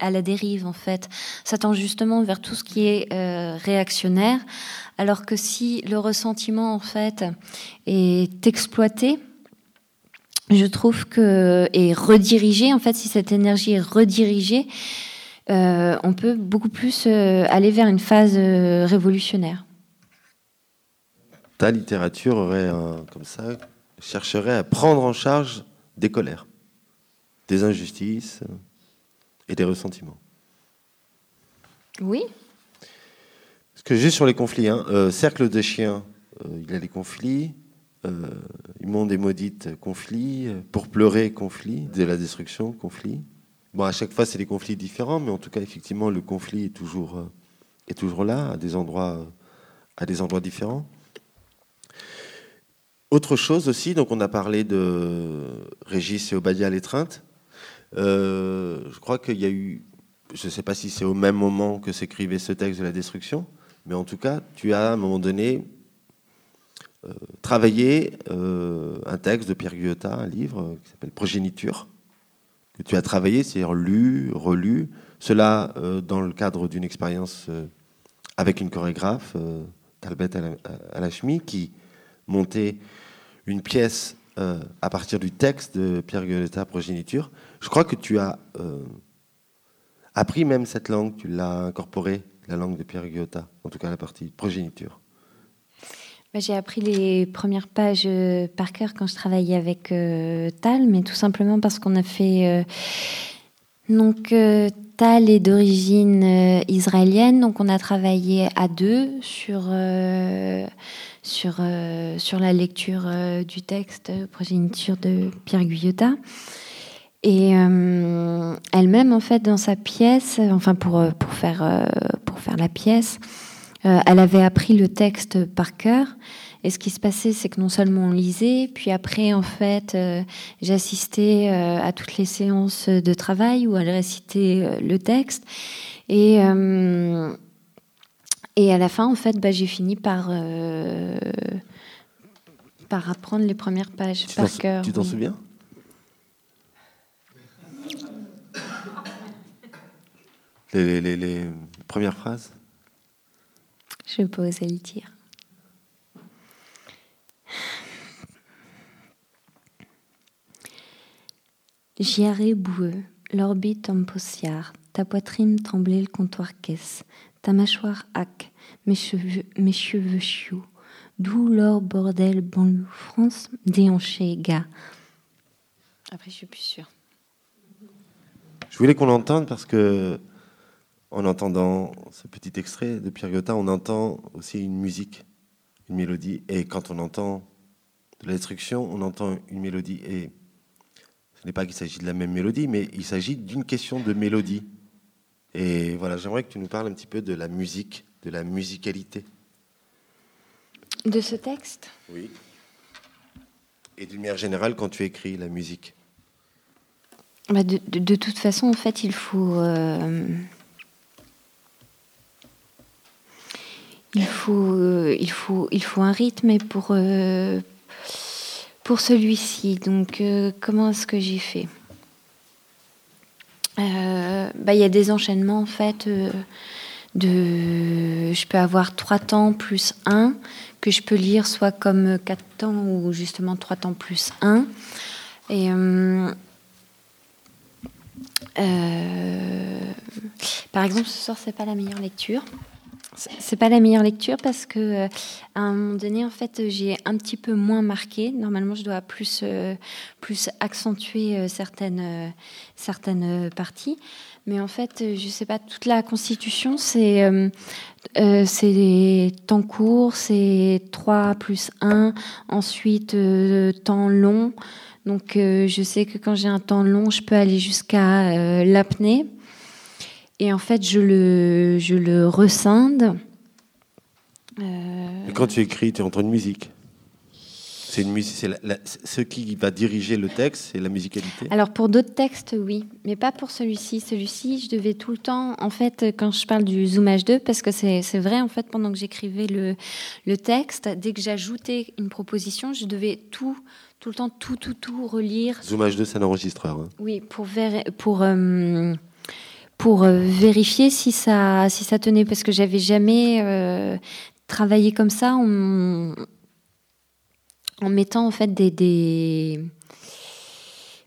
à 0.00 0.10
la 0.10 0.22
dérive 0.22 0.66
en 0.66 0.72
fait, 0.72 1.08
ça 1.44 1.58
tend 1.58 1.72
justement 1.72 2.22
vers 2.22 2.40
tout 2.40 2.54
ce 2.54 2.64
qui 2.64 2.86
est 2.86 3.08
réactionnaire, 3.64 4.40
alors 4.98 5.24
que 5.24 5.36
si 5.36 5.82
le 5.82 5.98
ressentiment 5.98 6.74
en 6.74 6.80
fait 6.80 7.24
est 7.86 8.46
exploité, 8.46 9.18
je 10.50 10.66
trouve 10.66 11.06
que 11.06 11.68
et 11.72 11.94
redirigée, 11.94 12.74
en 12.74 12.78
fait, 12.78 12.94
si 12.94 13.08
cette 13.08 13.32
énergie 13.32 13.72
est 13.72 13.80
redirigée, 13.80 14.66
euh, 15.50 15.96
on 16.02 16.12
peut 16.12 16.34
beaucoup 16.34 16.68
plus 16.68 17.04
euh, 17.06 17.44
aller 17.48 17.70
vers 17.70 17.88
une 17.88 17.98
phase 17.98 18.34
euh, 18.36 18.86
révolutionnaire. 18.86 19.64
Ta 21.62 21.70
littérature 21.70 22.36
aurait, 22.38 22.66
un, 22.66 23.06
comme 23.12 23.22
ça, 23.22 23.56
chercherait 24.00 24.56
à 24.56 24.64
prendre 24.64 25.00
en 25.04 25.12
charge 25.12 25.64
des 25.96 26.10
colères, 26.10 26.48
des 27.46 27.62
injustices 27.62 28.40
et 29.46 29.54
des 29.54 29.62
ressentiments. 29.62 30.18
Oui. 32.00 32.24
Parce 33.74 33.84
que 33.84 33.94
juste 33.94 34.16
sur 34.16 34.26
les 34.26 34.34
conflits, 34.34 34.66
hein, 34.66 34.84
cercle 35.12 35.48
des 35.48 35.62
chiens, 35.62 36.04
il 36.50 36.68
y 36.68 36.74
a 36.74 36.80
des 36.80 36.88
conflits. 36.88 37.52
Euh, 38.06 38.10
immonde 38.80 39.12
et 39.12 39.16
maudite, 39.16 39.76
conflit. 39.78 40.52
Pour 40.72 40.88
pleurer, 40.88 41.32
conflit. 41.32 41.82
De 41.94 42.02
la 42.02 42.16
destruction, 42.16 42.72
conflit. 42.72 43.20
Bon, 43.72 43.84
à 43.84 43.92
chaque 43.92 44.10
fois, 44.10 44.26
c'est 44.26 44.38
des 44.38 44.46
conflits 44.46 44.74
différents, 44.74 45.20
mais 45.20 45.30
en 45.30 45.38
tout 45.38 45.50
cas, 45.50 45.60
effectivement, 45.60 46.10
le 46.10 46.22
conflit 46.22 46.64
est 46.64 46.74
toujours, 46.74 47.18
euh, 47.18 47.30
est 47.86 47.94
toujours 47.94 48.24
là, 48.24 48.50
à 48.50 48.56
des 48.56 48.74
endroits, 48.74 49.12
euh, 49.12 49.24
à 49.96 50.06
des 50.06 50.22
endroits 50.22 50.40
différents. 50.40 50.84
Autre 53.12 53.36
chose 53.36 53.68
aussi, 53.68 53.92
donc 53.92 54.10
on 54.10 54.20
a 54.20 54.28
parlé 54.28 54.64
de 54.64 55.44
Régis 55.84 56.32
et 56.32 56.34
Obadia 56.34 56.70
l'étreinte. 56.70 57.22
Euh, 57.98 58.80
je 58.90 58.98
crois 59.00 59.18
qu'il 59.18 59.38
y 59.38 59.44
a 59.44 59.50
eu, 59.50 59.82
je 60.32 60.46
ne 60.46 60.50
sais 60.50 60.62
pas 60.62 60.72
si 60.72 60.88
c'est 60.88 61.04
au 61.04 61.12
même 61.12 61.36
moment 61.36 61.78
que 61.78 61.92
s'écrivait 61.92 62.38
ce 62.38 62.54
texte 62.54 62.80
de 62.80 62.86
la 62.86 62.90
destruction, 62.90 63.44
mais 63.84 63.94
en 63.94 64.04
tout 64.04 64.16
cas, 64.16 64.40
tu 64.54 64.72
as 64.72 64.88
à 64.88 64.92
un 64.94 64.96
moment 64.96 65.18
donné 65.18 65.66
euh, 67.04 67.12
travaillé 67.42 68.14
euh, 68.30 68.96
un 69.04 69.18
texte 69.18 69.46
de 69.46 69.52
Pierre 69.52 69.74
Guyotat, 69.74 70.14
un 70.14 70.26
livre 70.26 70.78
qui 70.82 70.90
s'appelle 70.92 71.10
Progéniture, 71.10 71.88
que 72.78 72.82
tu 72.82 72.96
as 72.96 73.02
travaillé, 73.02 73.42
c'est-à-dire 73.42 73.74
lu, 73.74 74.30
relu, 74.34 74.88
cela 75.20 75.74
dans 76.08 76.22
le 76.22 76.32
cadre 76.32 76.66
d'une 76.66 76.82
expérience 76.82 77.48
avec 78.38 78.62
une 78.62 78.70
chorégraphe, 78.70 79.36
Talbet 80.00 80.30
Alachmi, 80.94 81.40
qui 81.40 81.72
montait 82.26 82.78
une 83.46 83.62
pièce 83.62 84.16
à 84.36 84.90
partir 84.90 85.18
du 85.18 85.30
texte 85.30 85.76
de 85.76 86.00
Pierre 86.00 86.24
Guyotat, 86.24 86.64
Progéniture. 86.64 87.30
Je 87.60 87.68
crois 87.68 87.84
que 87.84 87.96
tu 87.96 88.18
as 88.18 88.38
appris 90.14 90.44
même 90.44 90.66
cette 90.66 90.88
langue, 90.88 91.16
tu 91.16 91.28
l'as 91.28 91.64
incorporée, 91.64 92.22
la 92.48 92.56
langue 92.56 92.76
de 92.76 92.82
Pierre 92.82 93.08
Guyotat, 93.08 93.48
en 93.64 93.70
tout 93.70 93.78
cas 93.78 93.90
la 93.90 93.96
partie 93.96 94.26
progéniture. 94.26 95.00
Bah, 96.32 96.40
j'ai 96.40 96.54
appris 96.54 96.80
les 96.80 97.26
premières 97.26 97.68
pages 97.68 98.04
euh, 98.06 98.48
par 98.48 98.72
cœur 98.72 98.94
quand 98.94 99.06
je 99.06 99.14
travaillais 99.14 99.56
avec 99.56 99.92
euh, 99.92 100.48
Tal, 100.62 100.86
mais 100.86 101.02
tout 101.02 101.14
simplement 101.14 101.60
parce 101.60 101.78
qu'on 101.78 101.94
a 101.94 102.02
fait. 102.02 102.64
Euh, 103.90 103.96
donc, 103.96 104.34
Tal 104.96 105.30
est 105.30 105.40
d'origine 105.40 106.62
israélienne, 106.68 107.40
donc 107.40 107.60
on 107.60 107.68
a 107.68 107.78
travaillé 107.78 108.48
à 108.54 108.68
deux 108.68 109.10
sur, 109.20 109.62
sur, 111.22 111.60
sur 112.18 112.38
la 112.38 112.52
lecture 112.52 113.10
du 113.48 113.62
texte 113.62 114.12
Progéniture 114.30 114.96
de 114.98 115.30
Pierre 115.44 115.64
Guyotat. 115.64 116.12
Et 117.24 117.50
elle-même, 117.50 119.12
en 119.12 119.20
fait, 119.20 119.40
dans 119.40 119.56
sa 119.56 119.74
pièce, 119.74 120.40
enfin 120.52 120.74
pour, 120.74 121.02
faire, 121.30 121.88
pour 122.24 122.38
faire 122.38 122.56
la 122.56 122.68
pièce, 122.68 123.18
euh, 123.84 123.98
elle 124.06 124.18
avait 124.18 124.42
appris 124.42 124.76
le 124.76 124.88
texte 124.88 125.44
par 125.44 125.76
cœur. 125.76 126.06
Et 126.64 126.70
ce 126.70 126.78
qui 126.78 126.90
se 126.90 127.00
passait, 127.00 127.32
c'est 127.32 127.48
que 127.48 127.60
non 127.60 127.68
seulement 127.68 128.06
on 128.06 128.12
lisait, 128.12 128.70
puis 128.72 128.90
après, 128.90 129.32
en 129.32 129.42
fait, 129.42 129.94
euh, 129.94 130.22
j'assistais 130.60 131.48
euh, 131.50 131.82
à 131.82 131.92
toutes 131.92 132.16
les 132.16 132.24
séances 132.24 132.88
de 132.88 133.14
travail 133.14 133.66
où 133.66 133.76
elle 133.76 133.90
récitait 133.90 134.80
le 134.80 134.98
texte. 134.98 135.44
Et, 136.08 136.34
et 138.56 138.72
à 138.72 138.78
la 138.78 138.88
fin, 138.88 139.06
en 139.06 139.14
fait, 139.14 139.38
bah, 139.38 139.50
j'ai 139.50 139.66
fini 139.66 139.96
par, 139.96 140.30
par 142.88 143.10
apprendre 143.10 143.46
les 143.46 143.54
premières 143.54 143.90
pages 143.90 144.26
par 144.34 144.50
cœur. 144.52 144.82
Tu 144.84 144.92
t'en 144.92 145.04
souviens? 145.04 145.34
Les, 150.74 151.00
les, 151.00 151.16
les 151.16 151.46
premières 151.86 152.14
phrases? 152.14 152.52
Je 154.06 154.22
peux 154.22 154.46
oser 154.46 154.66
le 154.66 154.78
dire. 154.78 155.11
Giaré 161.98 162.54
boueux, 162.54 163.02
l'orbite 163.32 163.88
en 163.88 164.04
poussière, 164.04 164.72
ta 164.92 165.04
poitrine 165.04 165.60
tremblait 165.60 166.00
le 166.00 166.06
comptoir 166.06 166.60
caisse, 166.60 167.04
ta 167.42 167.52
mâchoire 167.52 168.06
hack, 168.14 168.52
mes 168.86 168.94
cheveux, 168.94 169.44
mes 169.56 169.72
cheveux 169.72 170.18
chiots, 170.18 170.64
d'où 171.18 171.48
l'or 171.48 171.80
bordel 171.80 172.40
banlieue 172.40 172.86
France, 172.90 173.50
déhanché 173.66 174.36
gars. 174.36 174.66
Après, 176.10 176.30
je 176.30 176.36
suis 176.36 176.46
plus 176.46 176.60
sûre. 176.60 176.90
Je 178.68 178.78
voulais 178.78 178.94
qu'on 178.94 179.06
l'entende 179.06 179.46
parce 179.46 179.64
que 179.64 180.18
en 181.10 181.26
entendant 181.26 181.92
ce 182.10 182.26
petit 182.26 182.58
extrait 182.58 182.98
de 182.98 183.10
Pierre 183.10 183.30
Gotha, 183.30 183.54
on 183.54 183.68
entend 183.68 184.18
aussi 184.32 184.60
une 184.60 184.78
musique, 184.78 185.24
une 185.92 185.98
mélodie. 185.98 186.42
Et 186.48 186.64
quand 186.64 186.90
on 186.90 186.98
entend 186.98 187.46
de 188.20 188.26
la 188.26 188.32
destruction, 188.32 188.84
on 188.92 189.02
entend 189.02 189.38
une 189.48 189.60
mélodie. 189.60 190.00
Et 190.04 190.30
ce 191.34 191.46
n'est 191.46 191.52
pas 191.52 191.64
qu'il 191.64 191.74
s'agit 191.74 191.98
de 191.98 192.06
la 192.06 192.14
même 192.14 192.32
mélodie, 192.32 192.66
mais 192.66 192.88
il 192.92 193.04
s'agit 193.04 193.36
d'une 193.36 193.64
question 193.64 194.00
de 194.00 194.12
mélodie. 194.12 194.64
Et 195.54 195.96
voilà, 195.96 196.16
j'aimerais 196.16 196.44
que 196.44 196.52
tu 196.52 196.58
nous 196.58 196.66
parles 196.66 196.88
un 196.88 196.92
petit 196.92 197.06
peu 197.06 197.20
de 197.20 197.34
la 197.34 197.48
musique, 197.48 198.06
de 198.22 198.30
la 198.30 198.42
musicalité. 198.42 199.24
De 201.04 201.20
ce 201.20 201.36
texte? 201.36 201.90
Oui. 202.10 202.30
Et 203.98 204.06
d'une 204.06 204.20
manière 204.20 204.38
générale, 204.38 204.74
quand 204.74 204.88
tu 204.88 205.04
écris 205.04 205.36
la 205.36 205.48
musique? 205.48 205.94
Bah, 207.48 207.64
de, 207.64 208.14
toute 208.14 208.38
façon, 208.38 208.68
en 208.68 208.72
fait, 208.72 209.04
il 209.04 209.12
faut. 209.12 209.56
Euh, 209.56 210.26
Il 214.14 214.26
faut, 214.26 214.74
euh, 214.74 215.16
il 215.18 215.30
faut, 215.30 215.68
il 215.70 215.82
faut 215.82 216.02
un 216.02 216.12
rythme 216.12 216.58
pour, 216.58 216.88
euh, 216.90 217.60
pour 218.84 219.00
celui-ci. 219.00 219.76
Donc, 219.76 220.20
euh, 220.20 220.52
comment 220.60 220.90
est-ce 220.90 221.06
que 221.06 221.18
j'ai 221.18 221.38
fait? 221.38 221.66
Bah, 223.76 224.74
Il 224.74 224.80
y 224.80 224.84
a 224.84 224.90
des 224.90 225.10
enchaînements, 225.10 225.60
en 225.60 225.66
fait, 225.66 226.08
de... 227.14 228.32
Je 228.32 228.46
peux 228.46 228.58
avoir 228.58 228.94
trois 228.94 229.18
temps 229.18 229.54
plus 229.54 229.94
un, 230.04 230.34
que 230.80 230.90
je 230.90 231.02
peux 231.02 231.14
lire 231.14 231.46
soit 231.46 231.72
comme 231.72 232.18
quatre 232.18 232.44
temps 232.58 232.74
ou 232.74 233.12
justement 233.12 233.56
trois 233.56 233.76
temps 233.76 233.94
plus 233.94 234.30
un. 234.42 234.66
Par 240.70 240.84
exemple, 240.84 241.08
ce 241.08 241.18
soir, 241.24 241.38
c'est 241.42 241.52
pas 241.52 241.64
la 241.64 241.74
meilleure 241.74 242.00
lecture. 242.00 242.44
C'est 243.14 243.56
pas 243.56 243.68
la 243.68 243.78
meilleure 243.78 244.02
lecture 244.02 244.38
parce 244.42 244.64
que 244.64 244.78
euh, 244.78 245.08
à 245.54 245.60
un 245.60 245.74
moment 245.74 245.98
donné, 245.98 246.24
en 246.24 246.30
fait, 246.30 246.62
j'ai 246.68 246.96
un 247.04 247.18
petit 247.18 247.36
peu 247.36 247.52
moins 247.52 247.82
marqué. 247.82 248.32
Normalement, 248.32 248.74
je 248.74 248.84
dois 248.84 249.02
plus 249.02 249.40
euh, 249.42 249.74
plus 250.22 250.48
accentuer 250.60 251.36
euh, 251.36 251.46
certaines 251.46 252.32
certaines 252.74 253.50
parties. 253.54 253.98
Mais 254.46 254.60
en 254.60 254.66
fait, 254.66 255.04
je 255.14 255.28
sais 255.28 255.44
pas. 255.44 255.58
Toute 255.58 255.84
la 255.84 256.02
Constitution, 256.02 256.78
c'est 256.78 257.30
c'est 258.46 259.32
temps 259.46 259.62
court, 259.62 260.16
c'est 260.16 260.82
3 260.90 261.34
plus 261.34 261.70
1. 261.82 262.14
Ensuite, 262.48 263.14
temps 263.84 264.08
long. 264.08 264.52
Donc, 265.04 265.32
je 265.34 265.82
sais 265.84 266.06
que 266.06 266.16
quand 266.16 266.34
j'ai 266.34 266.48
un 266.48 266.60
temps 266.60 266.82
long, 266.82 267.10
je 267.10 267.22
peux 267.22 267.36
aller 267.36 267.58
jusqu'à 267.58 268.64
l'apnée. 268.64 269.26
Et 270.42 270.52
en 270.52 270.58
fait, 270.58 270.82
je 270.82 270.98
le, 270.98 271.78
je 271.78 271.94
le 271.94 272.26
rescinde. 272.26 273.16
Euh... 274.58 275.30
quand 275.34 275.46
tu 275.46 275.60
écris, 275.60 275.92
tu 275.92 276.02
entends 276.02 276.20
une 276.20 276.30
musique 276.30 276.70
c'est 277.92 278.00
une 278.00 278.12
musique, 278.12 278.34
c'est 278.38 279.04
ce 279.04 279.20
qui 279.20 279.54
va 279.54 279.70
diriger 279.70 280.16
le 280.16 280.30
texte, 280.30 280.70
c'est 280.72 280.80
la 280.80 280.88
musicalité. 280.88 281.46
Alors 281.50 281.74
pour 281.74 281.90
d'autres 281.90 282.14
textes, 282.14 282.56
oui, 282.58 282.86
mais 283.04 283.16
pas 283.16 283.32
pour 283.32 283.50
celui-ci. 283.50 284.00
Celui-ci, 284.00 284.60
je 284.60 284.74
devais 284.74 284.94
tout 284.94 285.10
le 285.10 285.18
temps, 285.18 285.54
en 285.58 285.68
fait, 285.68 286.06
quand 286.16 286.30
je 286.30 286.46
parle 286.46 286.64
du 286.64 286.86
zoomage 286.86 287.26
2, 287.26 287.40
parce 287.40 287.60
que 287.60 287.70
c'est 287.70 288.00
vrai, 288.18 288.40
en 288.40 288.48
fait, 288.48 288.68
pendant 288.70 288.90
que 288.90 288.96
j'écrivais 288.96 289.46
le, 289.46 289.76
le 290.24 290.36
texte, 290.38 290.88
dès 290.88 291.12
que 291.12 291.20
j'ajoutais 291.20 291.92
une 291.98 292.08
proposition, 292.08 292.72
je 292.72 292.86
devais 292.86 293.20
tout, 293.30 293.58
tout 294.00 294.08
le 294.08 294.14
temps, 294.14 294.30
tout, 294.30 294.56
tout, 294.56 294.72
tout 294.72 295.06
relire. 295.06 295.62
Zoomage 295.62 295.94
2, 295.96 296.06
c'est 296.06 296.16
un 296.16 296.22
enregistreur. 296.22 296.78
Hein. 296.78 296.88
Oui, 296.98 297.20
pour, 297.20 297.46
pour 297.98 298.22
euh, 298.22 298.94
pour 299.82 300.04
euh, 300.04 300.20
vérifier 300.20 300.90
si 300.90 301.10
ça, 301.10 301.68
si 301.68 301.82
ça 301.82 301.98
tenait, 301.98 302.24
parce 302.24 302.44
que 302.44 302.52
j'avais 302.52 302.78
jamais 302.78 303.42
euh, 303.42 303.96
travaillé 304.46 304.92
comme 304.92 305.10
ça 305.10 305.34
en, 305.34 306.14
mettant 307.82 308.28
en 308.28 308.30
fait 308.30 308.54
des, 308.54 309.60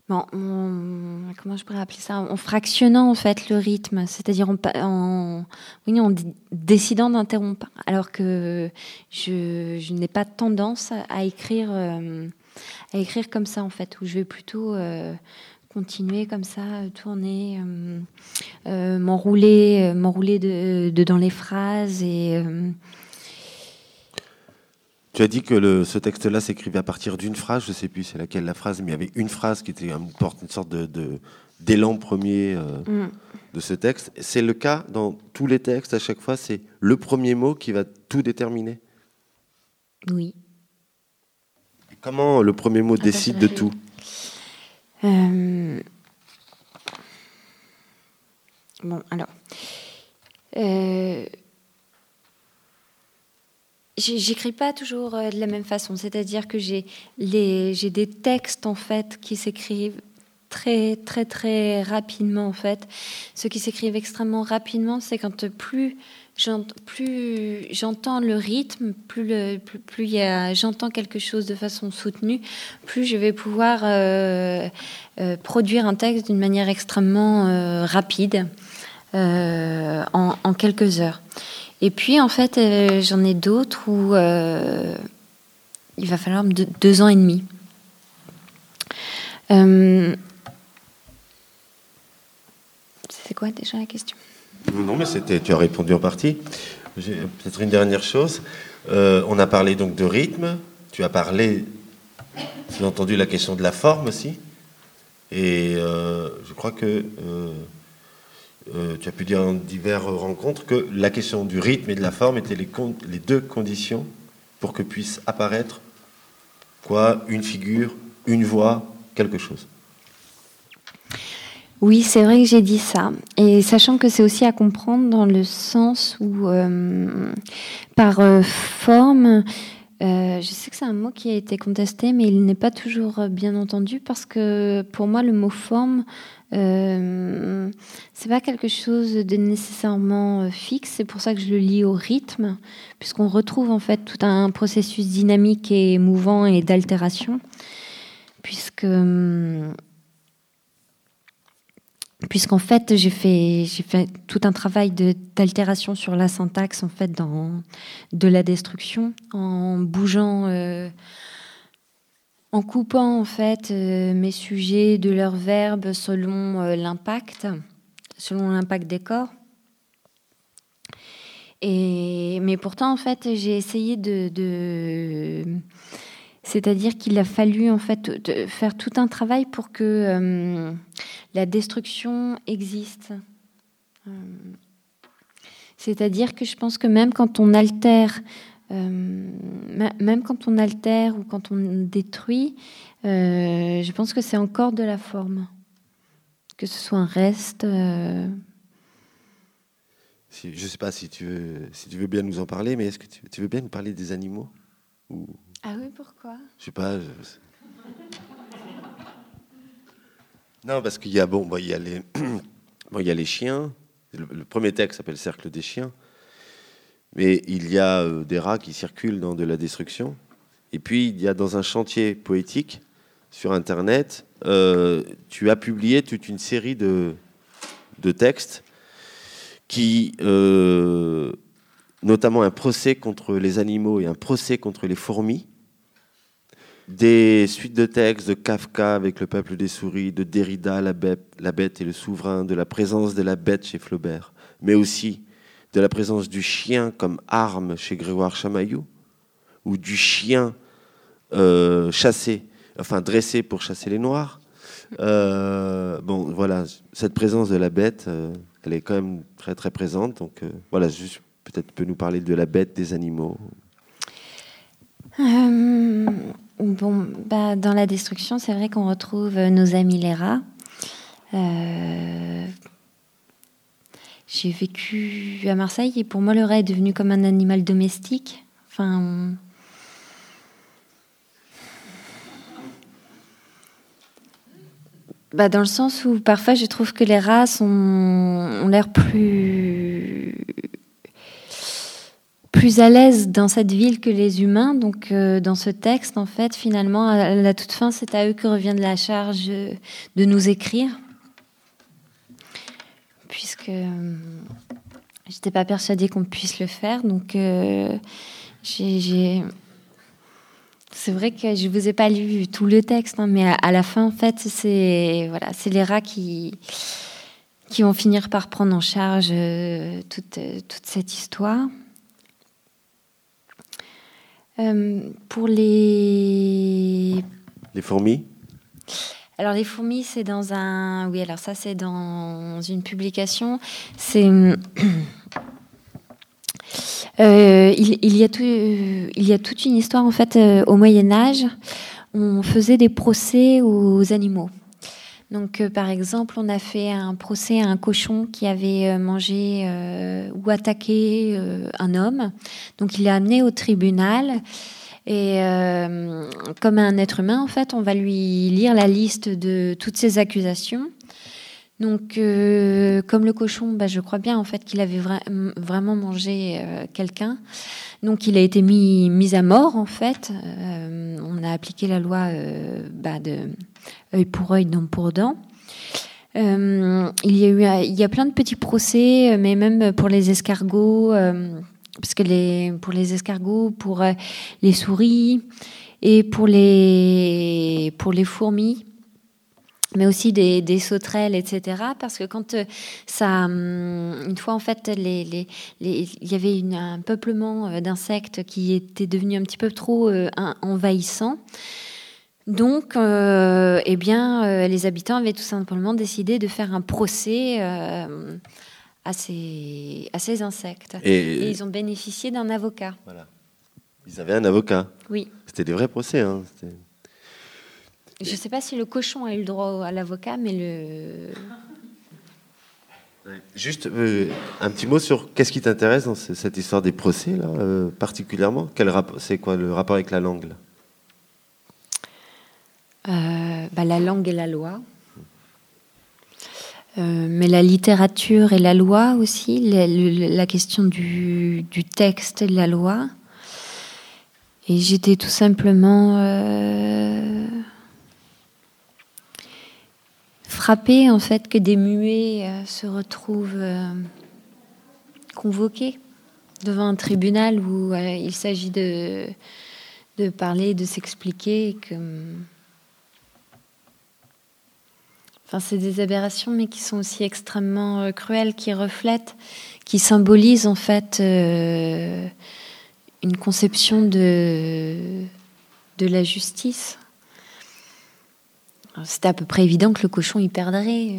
comment 0.08 1.56
je 1.56 1.64
pourrais 1.64 1.80
appeler 1.80 2.00
ça 2.00 2.18
En 2.18 2.36
fractionnant 2.36 3.10
en 3.10 3.14
fait 3.14 3.48
le 3.48 3.56
rythme, 3.56 4.04
c'est-à-dire 4.06 4.50
en, 4.50 5.46
oui, 5.86 5.98
en 5.98 6.12
décidant 6.52 7.08
d'interrompre, 7.08 7.70
alors 7.86 8.12
que 8.12 8.70
je, 9.08 9.78
je 9.80 9.94
n'ai 9.94 10.08
pas 10.08 10.26
tendance 10.26 10.92
à 11.08 11.24
écrire, 11.24 11.70
euh, 11.70 12.28
à 12.92 12.98
écrire 12.98 13.30
comme 13.30 13.46
ça 13.46 13.64
en 13.64 13.70
fait, 13.70 13.98
où 14.02 14.04
je 14.04 14.18
vais 14.18 14.26
plutôt 14.26 14.74
continuer 15.76 16.26
comme 16.26 16.42
ça, 16.42 16.62
tourner, 16.94 17.60
euh, 18.66 18.98
m'enrouler, 18.98 19.92
m'enrouler 19.94 20.38
de, 20.38 21.04
dans 21.04 21.18
les 21.18 21.28
phrases 21.28 22.02
et 22.02 22.42
tu 25.12 25.22
as 25.22 25.28
dit 25.28 25.42
que 25.42 25.84
ce 25.84 25.98
texte-là 25.98 26.40
s'écrivait 26.40 26.78
à 26.78 26.82
partir 26.82 27.18
d'une 27.18 27.34
phrase, 27.34 27.64
je 27.64 27.68
ne 27.68 27.74
sais 27.74 27.88
plus 27.88 28.04
c'est 28.04 28.16
laquelle 28.16 28.44
la 28.44 28.54
phrase, 28.54 28.80
mais 28.80 28.88
il 28.88 28.90
y 28.90 28.94
avait 28.94 29.10
une 29.14 29.28
phrase 29.28 29.62
qui 29.62 29.70
était 29.70 29.86
une, 29.86 30.10
une 30.42 30.48
sorte 30.48 30.68
de, 30.70 31.20
d'élan 31.60 31.96
premier 31.96 32.54
euh, 32.54 32.80
mm. 32.86 33.10
de 33.52 33.60
ce 33.60 33.74
texte. 33.74 34.12
C'est 34.18 34.42
le 34.42 34.54
cas 34.54 34.84
dans 34.88 35.16
tous 35.34 35.46
les 35.46 35.58
textes, 35.58 35.92
à 35.92 35.98
chaque 35.98 36.20
fois, 36.20 36.38
c'est 36.38 36.62
le 36.80 36.96
premier 36.96 37.34
mot 37.34 37.54
qui 37.54 37.72
va 37.72 37.84
tout 37.84 38.22
déterminer? 38.22 38.78
Oui. 40.10 40.34
comment 42.00 42.42
le 42.42 42.52
premier 42.54 42.80
mot 42.82 42.96
décide 42.96 43.38
de 43.38 43.46
tout? 43.46 43.72
Euh, 45.06 45.82
Bon, 48.82 49.02
alors. 49.10 49.28
Euh, 50.56 51.26
J'écris 53.98 54.52
pas 54.52 54.74
toujours 54.74 55.14
euh, 55.14 55.30
de 55.30 55.40
la 55.40 55.46
même 55.46 55.64
façon, 55.64 55.96
c'est-à-dire 55.96 56.46
que 56.46 56.58
j'ai 56.58 56.84
des 57.18 58.06
textes 58.06 58.66
en 58.66 58.74
fait 58.74 59.18
qui 59.20 59.36
s'écrivent 59.36 60.02
très 60.50 60.96
très 60.96 61.24
très 61.24 61.82
rapidement 61.82 62.46
en 62.46 62.52
fait. 62.52 62.86
Ceux 63.34 63.48
qui 63.48 63.58
s'écrivent 63.58 63.96
extrêmement 63.96 64.42
rapidement, 64.42 65.00
c'est 65.00 65.16
quand 65.16 65.48
plus 65.48 65.96
j'entends 66.36 68.20
le 68.20 68.36
rythme, 68.36 68.92
plus, 69.08 69.58
plus, 69.86 70.10
j'entends 70.54 70.90
quelque 70.90 71.18
chose 71.18 71.46
de 71.46 71.54
façon 71.54 71.90
soutenue, 71.90 72.40
plus 72.84 73.04
je 73.04 73.16
vais 73.16 73.32
pouvoir 73.32 73.80
euh, 73.82 74.68
euh, 75.20 75.36
produire 75.36 75.86
un 75.86 75.94
texte 75.94 76.26
d'une 76.26 76.38
manière 76.38 76.68
extrêmement 76.68 77.86
rapide 77.86 78.46
en, 79.14 80.54
quelques 80.58 81.00
heures. 81.00 81.20
Et 81.80 81.90
puis, 81.90 82.20
en 82.20 82.28
fait, 82.28 82.58
euh, 82.58 83.00
j'en 83.02 83.22
ai 83.22 83.34
d'autres 83.34 83.88
où 83.88 84.14
euh, 84.14 84.96
il 85.98 86.08
va 86.08 86.16
falloir 86.16 86.44
deux, 86.44 87.02
ans 87.02 87.08
et 87.08 87.14
demi. 87.14 87.44
Euh, 89.50 90.16
c'est 93.08 93.34
quoi 93.34 93.50
déjà 93.50 93.78
la 93.78 93.86
question? 93.86 94.16
Non, 94.74 94.96
mais 94.96 95.06
c'était, 95.06 95.40
tu 95.40 95.52
as 95.52 95.56
répondu 95.56 95.92
en 95.94 95.98
partie. 95.98 96.38
Peut-être 96.94 97.60
une 97.60 97.70
dernière 97.70 98.02
chose. 98.02 98.42
on 98.90 99.38
a 99.38 99.46
parlé 99.46 99.74
donc 99.74 99.94
de 99.94 100.04
rythme. 100.04 100.58
Tu 100.92 101.02
as 101.04 101.08
parlé, 101.08 101.64
j'ai 102.78 102.84
entendu 102.84 103.16
la 103.16 103.26
question 103.26 103.54
de 103.54 103.62
la 103.62 103.72
forme 103.72 104.08
aussi. 104.08 104.38
Et 105.30 105.74
je 105.76 106.52
crois 106.54 106.72
que 106.72 107.04
euh, 108.74 108.96
tu 109.00 109.08
as 109.08 109.12
pu 109.12 109.24
dire 109.24 109.40
en 109.40 109.52
diverses 109.52 110.04
rencontres 110.04 110.66
que 110.66 110.88
la 110.92 111.10
question 111.10 111.44
du 111.44 111.60
rythme 111.60 111.90
et 111.90 111.94
de 111.94 112.02
la 112.02 112.10
forme 112.10 112.38
étaient 112.38 112.56
les, 112.56 112.68
les 113.08 113.18
deux 113.18 113.40
conditions 113.40 114.04
pour 114.58 114.72
que 114.72 114.82
puisse 114.82 115.20
apparaître 115.26 115.80
quoi 116.82 117.22
Une 117.28 117.44
figure, 117.44 117.94
une 118.26 118.44
voix, 118.44 118.84
quelque 119.14 119.38
chose. 119.38 119.68
Oui, 121.80 122.02
c'est 122.02 122.24
vrai 122.24 122.38
que 122.42 122.48
j'ai 122.48 122.62
dit 122.62 122.78
ça. 122.78 123.12
Et 123.36 123.62
sachant 123.62 123.98
que 123.98 124.08
c'est 124.08 124.22
aussi 124.22 124.44
à 124.44 124.52
comprendre 124.52 125.10
dans 125.10 125.26
le 125.26 125.44
sens 125.44 126.16
où, 126.20 126.48
euh, 126.48 127.32
par 127.96 128.20
euh, 128.20 128.42
forme, 128.42 129.44
je 130.00 130.40
sais 130.42 130.70
que 130.70 130.76
c'est 130.76 130.84
un 130.84 130.92
mot 130.92 131.10
qui 131.10 131.30
a 131.30 131.34
été 131.34 131.56
contesté, 131.56 132.12
mais 132.12 132.24
il 132.24 132.44
n'est 132.44 132.54
pas 132.54 132.70
toujours 132.70 133.28
bien 133.30 133.56
entendu 133.56 134.00
parce 134.00 134.26
que 134.26 134.82
pour 134.92 135.06
moi, 135.06 135.22
le 135.22 135.32
mot 135.32 135.50
forme 135.50 136.04
euh, 136.52 137.70
c'est 138.14 138.28
pas 138.28 138.40
quelque 138.40 138.68
chose 138.68 139.14
de 139.14 139.36
nécessairement 139.36 140.42
euh, 140.42 140.50
fixe, 140.50 140.90
c'est 140.90 141.04
pour 141.04 141.20
ça 141.20 141.34
que 141.34 141.40
je 141.40 141.48
le 141.48 141.58
lis 141.58 141.82
au 141.82 141.92
rythme, 141.92 142.56
puisqu'on 143.00 143.26
retrouve 143.26 143.70
en 143.70 143.80
fait 143.80 144.04
tout 144.04 144.24
un 144.24 144.50
processus 144.50 145.08
dynamique 145.08 145.72
et 145.72 145.98
mouvant 145.98 146.46
et 146.46 146.62
d'altération, 146.62 147.40
puisque 148.42 148.84
euh, 148.84 149.72
puisqu'en 152.30 152.58
fait 152.58 152.96
j'ai 152.96 153.10
fait 153.10 153.64
j'ai 153.66 153.82
fait 153.82 154.08
tout 154.26 154.40
un 154.44 154.52
travail 154.52 154.90
d'altération 154.90 155.94
sur 155.94 156.16
la 156.16 156.28
syntaxe 156.28 156.82
en 156.82 156.88
fait 156.88 157.12
de 158.12 158.28
la 158.28 158.42
destruction 158.42 159.12
en 159.32 159.78
bougeant 159.78 160.46
euh, 160.46 160.88
en 162.52 162.62
coupant 162.62 163.20
en 163.20 163.24
fait 163.24 163.70
euh, 163.70 164.14
mes 164.14 164.30
sujets 164.30 164.96
de 164.96 165.10
leurs 165.10 165.36
verbes 165.36 165.92
selon 165.92 166.60
euh, 166.62 166.74
l'impact, 166.74 167.46
selon 168.16 168.50
l'impact 168.50 168.86
des 168.86 169.00
corps. 169.00 169.28
Et, 171.62 172.38
mais 172.40 172.56
pourtant, 172.56 172.92
en 172.92 172.96
fait, 172.96 173.28
j'ai 173.34 173.56
essayé 173.56 173.96
de, 173.96 175.42
c'est-à-dire 176.46 176.96
qu'il 176.96 177.18
a 177.18 177.24
fallu 177.24 177.70
en 177.70 177.78
fait 177.78 178.46
faire 178.48 178.76
tout 178.76 178.92
un 178.96 179.08
travail 179.08 179.46
pour 179.46 179.72
que 179.72 179.82
euh, 179.84 180.72
la 181.34 181.44
destruction 181.44 182.38
existe. 182.46 183.12
C'est-à-dire 185.76 186.36
que 186.36 186.44
je 186.44 186.54
pense 186.54 186.78
que 186.78 186.86
même 186.86 187.12
quand 187.12 187.40
on 187.40 187.52
altère 187.52 188.20
euh, 188.70 189.30
même 190.00 190.22
quand 190.22 190.48
on 190.48 190.58
altère 190.58 191.18
ou 191.18 191.24
quand 191.24 191.52
on 191.52 191.84
détruit, 191.84 192.56
euh, 193.04 193.82
je 193.82 193.92
pense 193.92 194.12
que 194.12 194.20
c'est 194.20 194.36
encore 194.36 194.72
de 194.72 194.82
la 194.82 194.98
forme. 194.98 195.48
Que 196.56 196.66
ce 196.66 196.78
soit 196.78 196.98
un 196.98 197.06
reste. 197.06 197.64
Euh. 197.64 198.28
je 200.42 200.48
ne 200.48 200.68
sais 200.68 200.78
pas 200.78 200.90
si 200.90 201.08
tu, 201.08 201.26
veux, 201.26 201.68
si 201.72 201.88
tu 201.88 201.96
veux 201.96 202.06
bien 202.06 202.22
nous 202.22 202.38
en 202.38 202.46
parler, 202.46 202.76
mais 202.76 202.86
est-ce 202.86 202.98
que 202.98 203.06
tu, 203.06 203.40
veux 203.40 203.48
bien 203.48 203.60
nous 203.60 203.68
parler 203.68 203.92
des 203.92 204.12
animaux. 204.12 204.48
Ah 205.68 205.74
oui, 205.76 205.90
pourquoi? 205.92 206.36
Je 206.60 206.66
sais 206.66 206.70
pas. 206.70 206.96
Non, 210.64 210.80
parce 210.80 210.96
qu'il 210.96 211.10
y 211.10 211.18
a 211.18 211.26
bon, 211.26 211.44
il 211.58 211.66
y 211.66 211.74
a 211.74 211.78
les, 211.78 213.24
chiens. 213.24 213.72
le 214.12 214.44
premier 214.44 214.70
texte 214.70 214.98
s'appelle 214.98 215.16
Cercle 215.16 215.50
des 215.50 215.62
chiens. 215.62 215.90
Mais 217.16 217.42
il 217.48 217.68
y 217.68 217.80
a 217.80 218.02
euh, 218.02 218.22
des 218.22 218.38
rats 218.38 218.58
qui 218.58 218.72
circulent 218.72 219.18
dans 219.18 219.34
de 219.34 219.42
la 219.42 219.56
destruction. 219.56 220.14
Et 220.70 220.78
puis, 220.78 221.08
il 221.08 221.20
y 221.20 221.26
a 221.26 221.34
dans 221.34 221.56
un 221.56 221.62
chantier 221.62 222.14
poétique 222.14 222.80
sur 223.32 223.50
Internet, 223.52 224.24
euh, 224.44 225.02
tu 225.28 225.50
as 225.50 225.56
publié 225.56 226.02
toute 226.02 226.28
une 226.28 226.38
série 226.38 226.76
de, 226.76 227.16
de 227.98 228.12
textes 228.12 228.62
qui, 229.66 230.12
euh, 230.20 231.32
notamment 232.04 232.42
un 232.42 232.52
procès 232.52 232.94
contre 232.94 233.34
les 233.34 233.58
animaux 233.58 233.98
et 233.98 234.06
un 234.06 234.14
procès 234.14 234.58
contre 234.58 234.86
les 234.86 234.94
fourmis, 234.94 235.48
des 236.88 237.46
suites 237.46 237.74
de 237.74 237.86
textes 237.86 238.28
de 238.28 238.34
Kafka 238.34 238.94
avec 238.94 239.20
le 239.20 239.26
peuple 239.26 239.56
des 239.56 239.68
souris, 239.68 240.12
de 240.12 240.22
Derrida, 240.22 240.80
la 240.80 240.92
bête, 240.92 241.80
et 241.80 241.84
le 241.84 241.92
souverain, 241.92 242.44
de 242.44 242.54
la 242.54 242.64
présence 242.64 243.14
de 243.14 243.22
la 243.22 243.36
bête 243.36 243.66
chez 243.66 243.78
Flaubert, 243.78 244.32
mais 244.62 244.74
aussi 244.74 245.22
de 245.72 245.80
la 245.80 245.88
présence 245.88 246.28
du 246.28 246.42
chien 246.42 246.90
comme 246.90 247.20
arme 247.28 247.76
chez 247.76 247.96
Grégoire 247.96 248.36
Chamaillou, 248.36 248.84
ou 249.64 249.76
du 249.76 249.96
chien 249.96 250.54
euh, 251.32 251.90
chassé, 251.90 252.44
enfin 252.78 253.00
dressé 253.00 253.42
pour 253.42 253.62
chasser 253.62 253.90
les 253.90 253.98
noirs. 253.98 254.40
Euh, 255.00 256.00
bon, 256.00 256.32
voilà, 256.32 256.64
cette 256.92 257.14
présence 257.14 257.48
de 257.48 257.56
la 257.56 257.68
bête, 257.68 258.04
euh, 258.06 258.32
elle 258.62 258.74
est 258.74 258.80
quand 258.80 258.94
même 258.94 259.24
très 259.36 259.56
très 259.56 259.72
présente. 259.72 260.18
Donc 260.18 260.40
voilà, 260.70 260.88
juste 260.88 261.20
peut-être 261.42 261.72
peut 261.72 261.84
nous 261.84 261.96
parler 261.96 262.20
de 262.20 262.34
la 262.34 262.46
bête 262.46 262.74
des 262.76 262.92
animaux. 262.92 263.36
Bon, 265.18 267.06
bah, 267.26 267.56
dans 267.56 267.72
la 267.72 267.86
destruction, 267.86 268.38
c'est 268.38 268.54
vrai 268.54 268.68
qu'on 268.68 268.88
retrouve 268.88 269.38
nos 269.38 269.74
amis 269.74 269.98
les 269.98 270.14
rats. 270.14 270.40
J'ai 274.28 274.50
vécu 274.50 275.46
à 275.48 275.54
Marseille 275.54 275.92
et 275.96 276.04
pour 276.04 276.20
moi 276.20 276.34
le 276.34 276.44
rat 276.44 276.58
est 276.58 276.62
devenu 276.62 276.92
comme 276.92 277.12
un 277.12 277.24
animal 277.24 277.64
domestique. 277.64 278.44
Enfin, 278.68 279.34
bah 285.32 285.48
dans 285.48 285.60
le 285.60 285.66
sens 285.66 286.04
où 286.04 286.18
parfois 286.20 286.54
je 286.54 286.66
trouve 286.66 286.92
que 286.92 287.04
les 287.04 287.18
rats 287.18 287.44
ont 287.60 288.68
l'air 288.68 288.88
plus 288.88 289.85
plus 292.56 292.80
à 292.80 292.88
l'aise 292.88 293.28
dans 293.28 293.48
cette 293.48 293.70
ville 293.70 294.00
que 294.00 294.08
les 294.08 294.42
humains. 294.42 294.74
Donc, 294.74 295.12
euh, 295.12 295.40
dans 295.40 295.54
ce 295.54 295.68
texte, 295.68 296.16
en 296.16 296.24
fait, 296.24 296.56
finalement, 296.56 297.06
à 297.06 297.34
la 297.34 297.54
toute 297.54 297.72
fin, 297.72 297.90
c'est 297.90 298.14
à 298.14 298.26
eux 298.26 298.32
que 298.32 298.46
revient 298.48 298.74
de 298.74 298.80
la 298.80 298.96
charge 298.96 299.46
de 299.46 300.24
nous 300.24 300.48
écrire. 300.48 300.88
Puisque 303.28 303.68
euh, 303.68 304.14
j'étais 305.28 305.50
pas 305.50 305.66
persuadée 305.66 306.08
qu'on 306.08 306.24
puisse 306.24 306.58
le 306.58 306.66
faire. 306.66 307.02
Donc, 307.02 307.36
euh. 307.36 307.94
C'est 308.62 309.42
vrai 311.12 311.30
que 311.30 311.54
je 311.54 311.68
vous 311.68 311.88
ai 311.88 311.92
pas 311.92 312.08
lu 312.08 312.48
tout 312.48 312.64
le 312.64 312.82
texte, 312.82 313.20
hein, 313.20 313.26
mais 313.26 313.54
à, 313.62 313.70
la 313.70 313.82
fin, 313.82 314.04
en 314.04 314.10
fait, 314.10 314.38
c'est 314.38 315.26
voilà, 315.28 315.52
c'est 315.52 315.70
les 315.70 315.84
rats 315.84 316.00
qui 316.00 316.54
qui 317.68 317.82
vont 317.82 317.92
finir 317.92 318.28
par 318.28 318.48
prendre 318.48 318.74
en 318.74 318.80
charge 318.80 319.32
toute, 320.08 320.38
toute 320.68 320.86
cette 320.86 321.12
histoire. 321.12 321.66
Euh, 324.58 325.10
pour 325.28 325.48
les... 325.48 327.22
Les 327.74 327.82
fourmis 327.82 328.24
alors 329.38 329.52
les 329.52 329.64
fourmis, 329.64 330.02
c'est 330.02 330.24
dans 330.24 330.54
un... 330.54 331.10
Oui, 331.10 331.20
alors 331.20 331.38
ça, 331.38 331.54
c'est 331.54 331.74
dans 331.74 332.62
une 332.62 332.82
publication. 332.82 333.60
C'est... 333.98 334.24
Euh, 337.18 337.72
il, 337.78 338.16
y 338.16 338.24
a 338.24 338.28
tout, 338.28 338.42
il 338.42 339.26
y 339.26 339.32
a 339.32 339.38
toute 339.38 339.64
une 339.64 339.76
histoire, 339.76 340.04
en 340.04 340.10
fait, 340.10 340.36
euh, 340.36 340.64
au 340.66 340.76
Moyen 340.76 341.10
Âge. 341.10 341.46
On 342.12 342.42
faisait 342.42 342.76
des 342.76 342.90
procès 342.90 343.62
aux 343.62 344.12
animaux. 344.12 344.50
Donc, 345.30 345.60
euh, 345.60 345.68
par 345.68 345.90
exemple, 345.90 346.36
on 346.38 346.48
a 346.48 346.58
fait 346.58 346.90
un 346.90 347.14
procès 347.14 347.60
à 347.60 347.66
un 347.66 347.76
cochon 347.76 348.28
qui 348.30 348.46
avait 348.46 348.88
euh, 348.88 348.98
mangé 348.98 349.64
euh, 349.66 350.30
ou 350.34 350.50
attaqué 350.50 351.38
un 351.78 351.94
homme. 351.94 352.32
Donc, 352.78 352.98
il 352.98 353.06
est 353.06 353.10
amené 353.10 353.42
au 353.42 353.50
tribunal. 353.50 354.40
Et 355.08 355.38
comme 356.60 356.78
un 356.78 356.96
être 356.96 357.20
humain, 357.20 357.40
en 357.40 357.46
fait, 357.46 357.74
on 357.74 357.80
va 357.80 357.94
lui 357.94 358.50
lire 358.50 358.74
la 358.74 358.88
liste 358.88 359.28
de 359.28 359.76
toutes 359.78 359.96
ses 359.96 360.18
accusations. 360.18 360.90
Donc, 361.78 362.14
comme 362.14 363.24
le 363.24 363.32
cochon, 363.32 363.72
bah, 363.72 363.86
je 363.86 364.00
crois 364.00 364.18
bien 364.18 364.38
en 364.38 364.44
fait 364.44 364.64
qu'il 364.64 364.80
avait 364.80 365.00
vraiment 365.56 365.94
mangé 365.94 366.60
quelqu'un. 366.94 367.36
Donc, 368.02 368.26
il 368.26 368.38
a 368.38 368.40
été 368.40 368.62
mis, 368.62 369.34
à 369.34 369.42
mort 369.42 369.76
en 369.76 369.84
fait. 369.86 370.32
on 370.32 371.44
a 371.44 371.52
appliqué 371.52 371.86
la 371.86 372.00
loi 372.00 372.28
bah, 372.92 373.18
œil 374.14 374.24
pour 374.24 374.52
œil, 374.52 374.64
dent 374.64 374.86
pour 374.86 375.12
dent. 375.12 375.36
Euh, 376.36 377.10
il 377.24 377.36
y 377.36 377.44
a 377.44 377.48
eu, 377.48 377.86
il 377.86 377.94
y 377.94 378.04
a 378.04 378.08
plein 378.08 378.26
de 378.26 378.32
petits 378.32 378.56
procès, 378.56 379.36
mais 379.38 379.56
même 379.56 379.92
pour 379.92 380.08
les 380.08 380.30
escargots, 380.30 381.12
euh, 381.12 381.60
parce 381.94 382.14
que 382.14 382.72
pour 382.76 382.92
les 382.92 383.14
escargots, 383.14 383.70
pour 383.70 384.02
euh, 384.02 384.12
les 384.62 384.72
souris 384.72 385.42
et 386.02 386.22
pour 386.22 386.46
les 386.46 387.92
fourmis, 388.24 388.84
mais 389.96 390.06
aussi 390.06 390.32
des, 390.32 390.62
des 390.62 390.78
sauterelles, 390.78 391.34
etc. 391.34 391.82
Parce 391.98 392.18
que 392.18 392.24
quand 392.24 392.54
ça, 393.06 393.44
hum, 393.44 394.14
une 394.28 394.36
fois 394.36 394.54
en 394.54 394.58
fait, 394.58 394.88
les, 394.88 395.24
les, 395.24 395.46
il 395.80 396.30
y 396.30 396.34
avait 396.34 396.58
une, 396.58 396.74
un 396.74 397.00
peuplement 397.00 397.80
d'insectes 397.80 398.44
qui 398.44 398.74
était 398.74 399.06
devenu 399.06 399.36
un 399.36 399.42
petit 399.42 399.58
peu 399.58 399.70
trop 399.70 400.10
envahissant. 400.62 401.38
Donc, 402.46 402.94
euh, 402.94 403.80
eh 403.84 403.96
bien, 403.96 404.44
euh, 404.46 404.68
les 404.68 404.86
habitants 404.86 405.16
avaient 405.16 405.32
tout 405.32 405.40
simplement 405.40 405.94
décidé 405.94 406.38
de 406.38 406.46
faire 406.46 406.74
un 406.74 406.80
procès 406.80 407.60
euh, 407.60 408.36
à, 409.04 409.12
ces, 409.12 410.08
à, 410.12 410.20
ces, 410.20 410.42
insectes. 410.42 410.96
Et, 411.02 411.50
ils 411.50 411.64
ont 411.64 411.68
bénéficié 411.68 412.30
d'un 412.30 412.48
avocat. 412.48 412.94
Voilà. 413.04 413.26
Ils 414.06 414.20
avaient 414.20 414.34
un 414.34 414.44
avocat. 414.44 414.88
Oui. 415.10 415.28
C'était 415.46 415.64
des 415.64 415.72
vrais 415.72 415.88
procès. 415.88 416.20
Hein. 416.20 416.44
Je 418.22 418.30
ne 418.30 418.36
sais 418.36 418.48
pas 418.48 418.60
si 418.60 418.76
le 418.76 418.84
cochon 418.84 419.24
a 419.24 419.34
eu 419.34 419.38
le 419.38 419.44
droit 419.44 419.84
à 419.84 419.92
l'avocat, 419.92 420.36
mais 420.36 420.52
le. 420.52 421.32
Juste 423.56 423.88
un 424.60 424.70
petit 424.70 424.86
mot 424.86 425.00
sur 425.00 425.34
qu'est-ce 425.34 425.50
qui 425.50 425.60
t'intéresse 425.60 426.04
dans 426.04 426.14
cette 426.14 426.56
histoire 426.56 426.80
des 426.80 426.92
procès 426.92 427.32
là, 427.32 427.48
particulièrement? 427.98 428.70
Quel 428.74 428.92
c'est 429.18 429.38
quoi 429.38 429.56
le 429.56 429.72
rapport 429.72 429.94
avec 429.94 430.12
la 430.12 430.20
langue 430.20 430.44
là? 430.44 430.54
Euh, 433.08 433.66
bah, 433.72 433.84
la 433.84 434.00
langue 434.00 434.28
et 434.28 434.32
la 434.32 434.46
loi. 434.46 434.80
Euh, 436.98 437.26
mais 437.28 437.46
la 437.46 437.62
littérature 437.62 438.52
et 438.52 438.58
la 438.58 438.74
loi 438.74 439.14
aussi, 439.18 439.60
la, 439.60 440.46
question 440.46 440.84
du, 440.84 441.66
texte 441.94 442.42
et 442.42 442.46
de 442.46 442.54
la 442.54 442.66
loi. 442.66 443.08
Et 444.68 444.78
j'étais 444.78 445.16
tout 445.16 445.28
simplement 445.28 446.16
euh, 446.18 447.46
frappée 450.56 451.10
en 451.10 451.18
fait 451.18 451.48
que 451.48 451.58
des 451.58 451.76
muets 451.76 452.48
se 452.66 452.86
retrouvent 452.86 453.64
convoqués 455.34 455.98
devant 456.64 456.88
un 456.88 456.94
tribunal 456.96 457.60
où 457.60 457.94
il 457.94 458.34
s'agit 458.34 458.70
de, 458.70 459.28
parler, 460.36 460.74
de 460.74 460.84
s'expliquer. 460.84 461.76
que 461.80 461.94
Enfin, 465.46 465.60
c'est 465.60 465.78
des 465.78 466.00
aberrations, 466.00 466.50
mais 466.50 466.66
qui 466.66 466.80
sont 466.80 466.96
aussi 466.96 467.22
extrêmement 467.22 468.00
euh, 468.00 468.10
cruelles, 468.10 468.54
qui 468.54 468.74
reflètent, 468.74 469.36
qui 469.84 470.00
symbolisent 470.00 470.66
en 470.66 470.74
fait 470.74 471.18
euh, 471.20 472.26
une 473.22 473.36
conception 473.36 474.02
de 474.02 475.28
la 476.00 476.24
justice. 476.24 476.98
C'était 479.04 479.28
à 479.28 479.34
peu 479.34 479.44
près 479.44 479.64
évident 479.64 479.92
que 479.92 480.02
le 480.02 480.08
cochon 480.08 480.38
y 480.38 480.48
perdrait. 480.48 481.18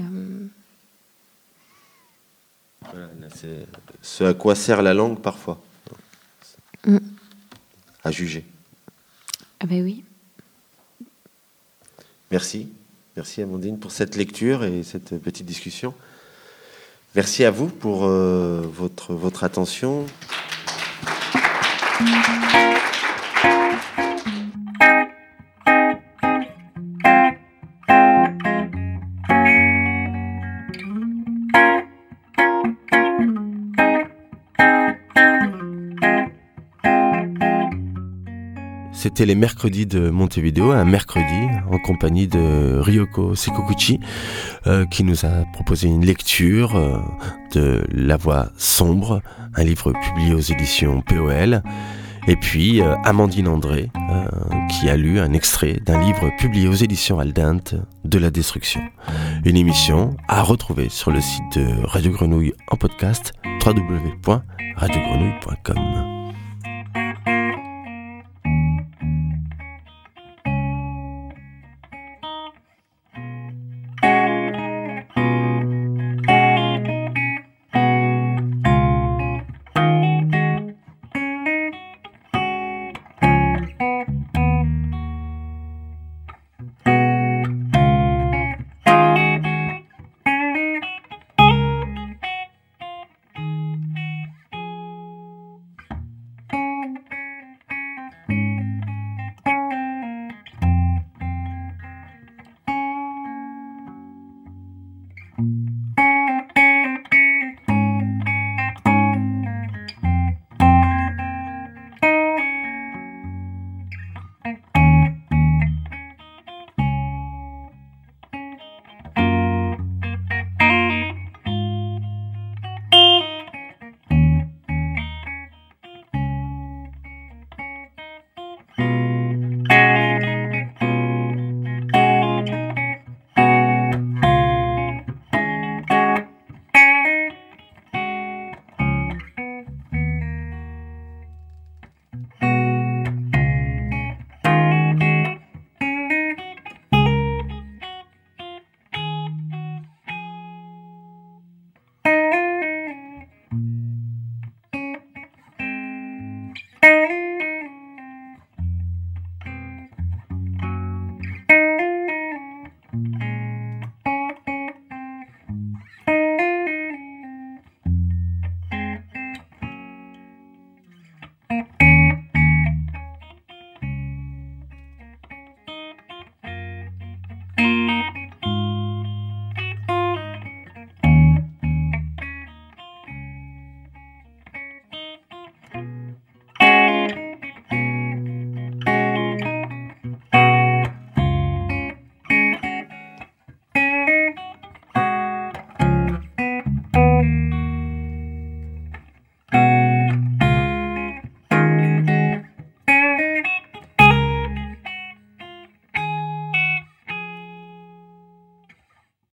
c'est 3.35 3.67
ce 4.01 4.23
à 4.23 4.33
quoi 4.33 4.55
sert 4.55 4.81
la 4.81 4.93
langue 4.93 5.21
parfois. 5.21 5.61
Mm. 6.85 6.97
À 8.03 8.11
juger. 8.11 8.45
Ah 9.59 9.65
ben 9.65 9.83
oui. 9.83 10.03
Merci. 12.31 12.69
Merci 13.15 13.41
Amandine 13.41 13.79
pour 13.79 13.91
cette 13.91 14.15
lecture 14.15 14.63
et 14.63 14.83
cette 14.83 15.17
petite 15.21 15.45
discussion. 15.45 15.93
Merci 17.15 17.43
à 17.45 17.51
vous 17.51 17.67
pour 17.67 18.05
euh, 18.05 18.61
votre, 18.61 19.15
votre 19.15 19.43
attention. 19.43 20.05
C'était 39.07 39.25
les 39.25 39.35
mercredis 39.35 39.85
de 39.85 40.09
Montevideo, 40.09 40.71
un 40.71 40.84
mercredi 40.84 41.47
en 41.71 41.77
compagnie 41.77 42.27
de 42.27 42.77
Ryoko 42.77 43.35
Sekoguchi 43.35 44.01
euh, 44.67 44.85
qui 44.85 45.05
nous 45.05 45.25
a 45.25 45.45
proposé 45.53 45.88
une 45.88 46.03
lecture 46.03 46.75
euh, 46.75 46.97
de 47.53 47.85
La 47.89 48.17
Voix 48.17 48.49
sombre, 48.57 49.21
un 49.55 49.63
livre 49.63 49.93
publié 49.93 50.34
aux 50.34 50.41
éditions 50.41 50.99
POL. 50.99 51.63
Et 52.27 52.35
puis 52.35 52.81
euh, 52.81 52.97
Amandine 53.05 53.47
André 53.47 53.89
qui 54.69 54.89
a 54.89 54.97
lu 54.97 55.21
un 55.21 55.31
extrait 55.31 55.79
d'un 55.85 56.01
livre 56.01 56.29
publié 56.38 56.67
aux 56.67 56.73
éditions 56.73 57.17
Aldente 57.17 57.75
de 58.03 58.19
la 58.19 58.29
destruction. 58.29 58.81
Une 59.45 59.55
émission 59.55 60.17
à 60.27 60.43
retrouver 60.43 60.89
sur 60.89 61.11
le 61.11 61.21
site 61.21 61.57
de 61.57 61.65
Radio 61.85 62.11
Grenouille 62.11 62.51
en 62.69 62.75
podcast 62.75 63.31
www.radiogrenouille.com. 63.65 66.16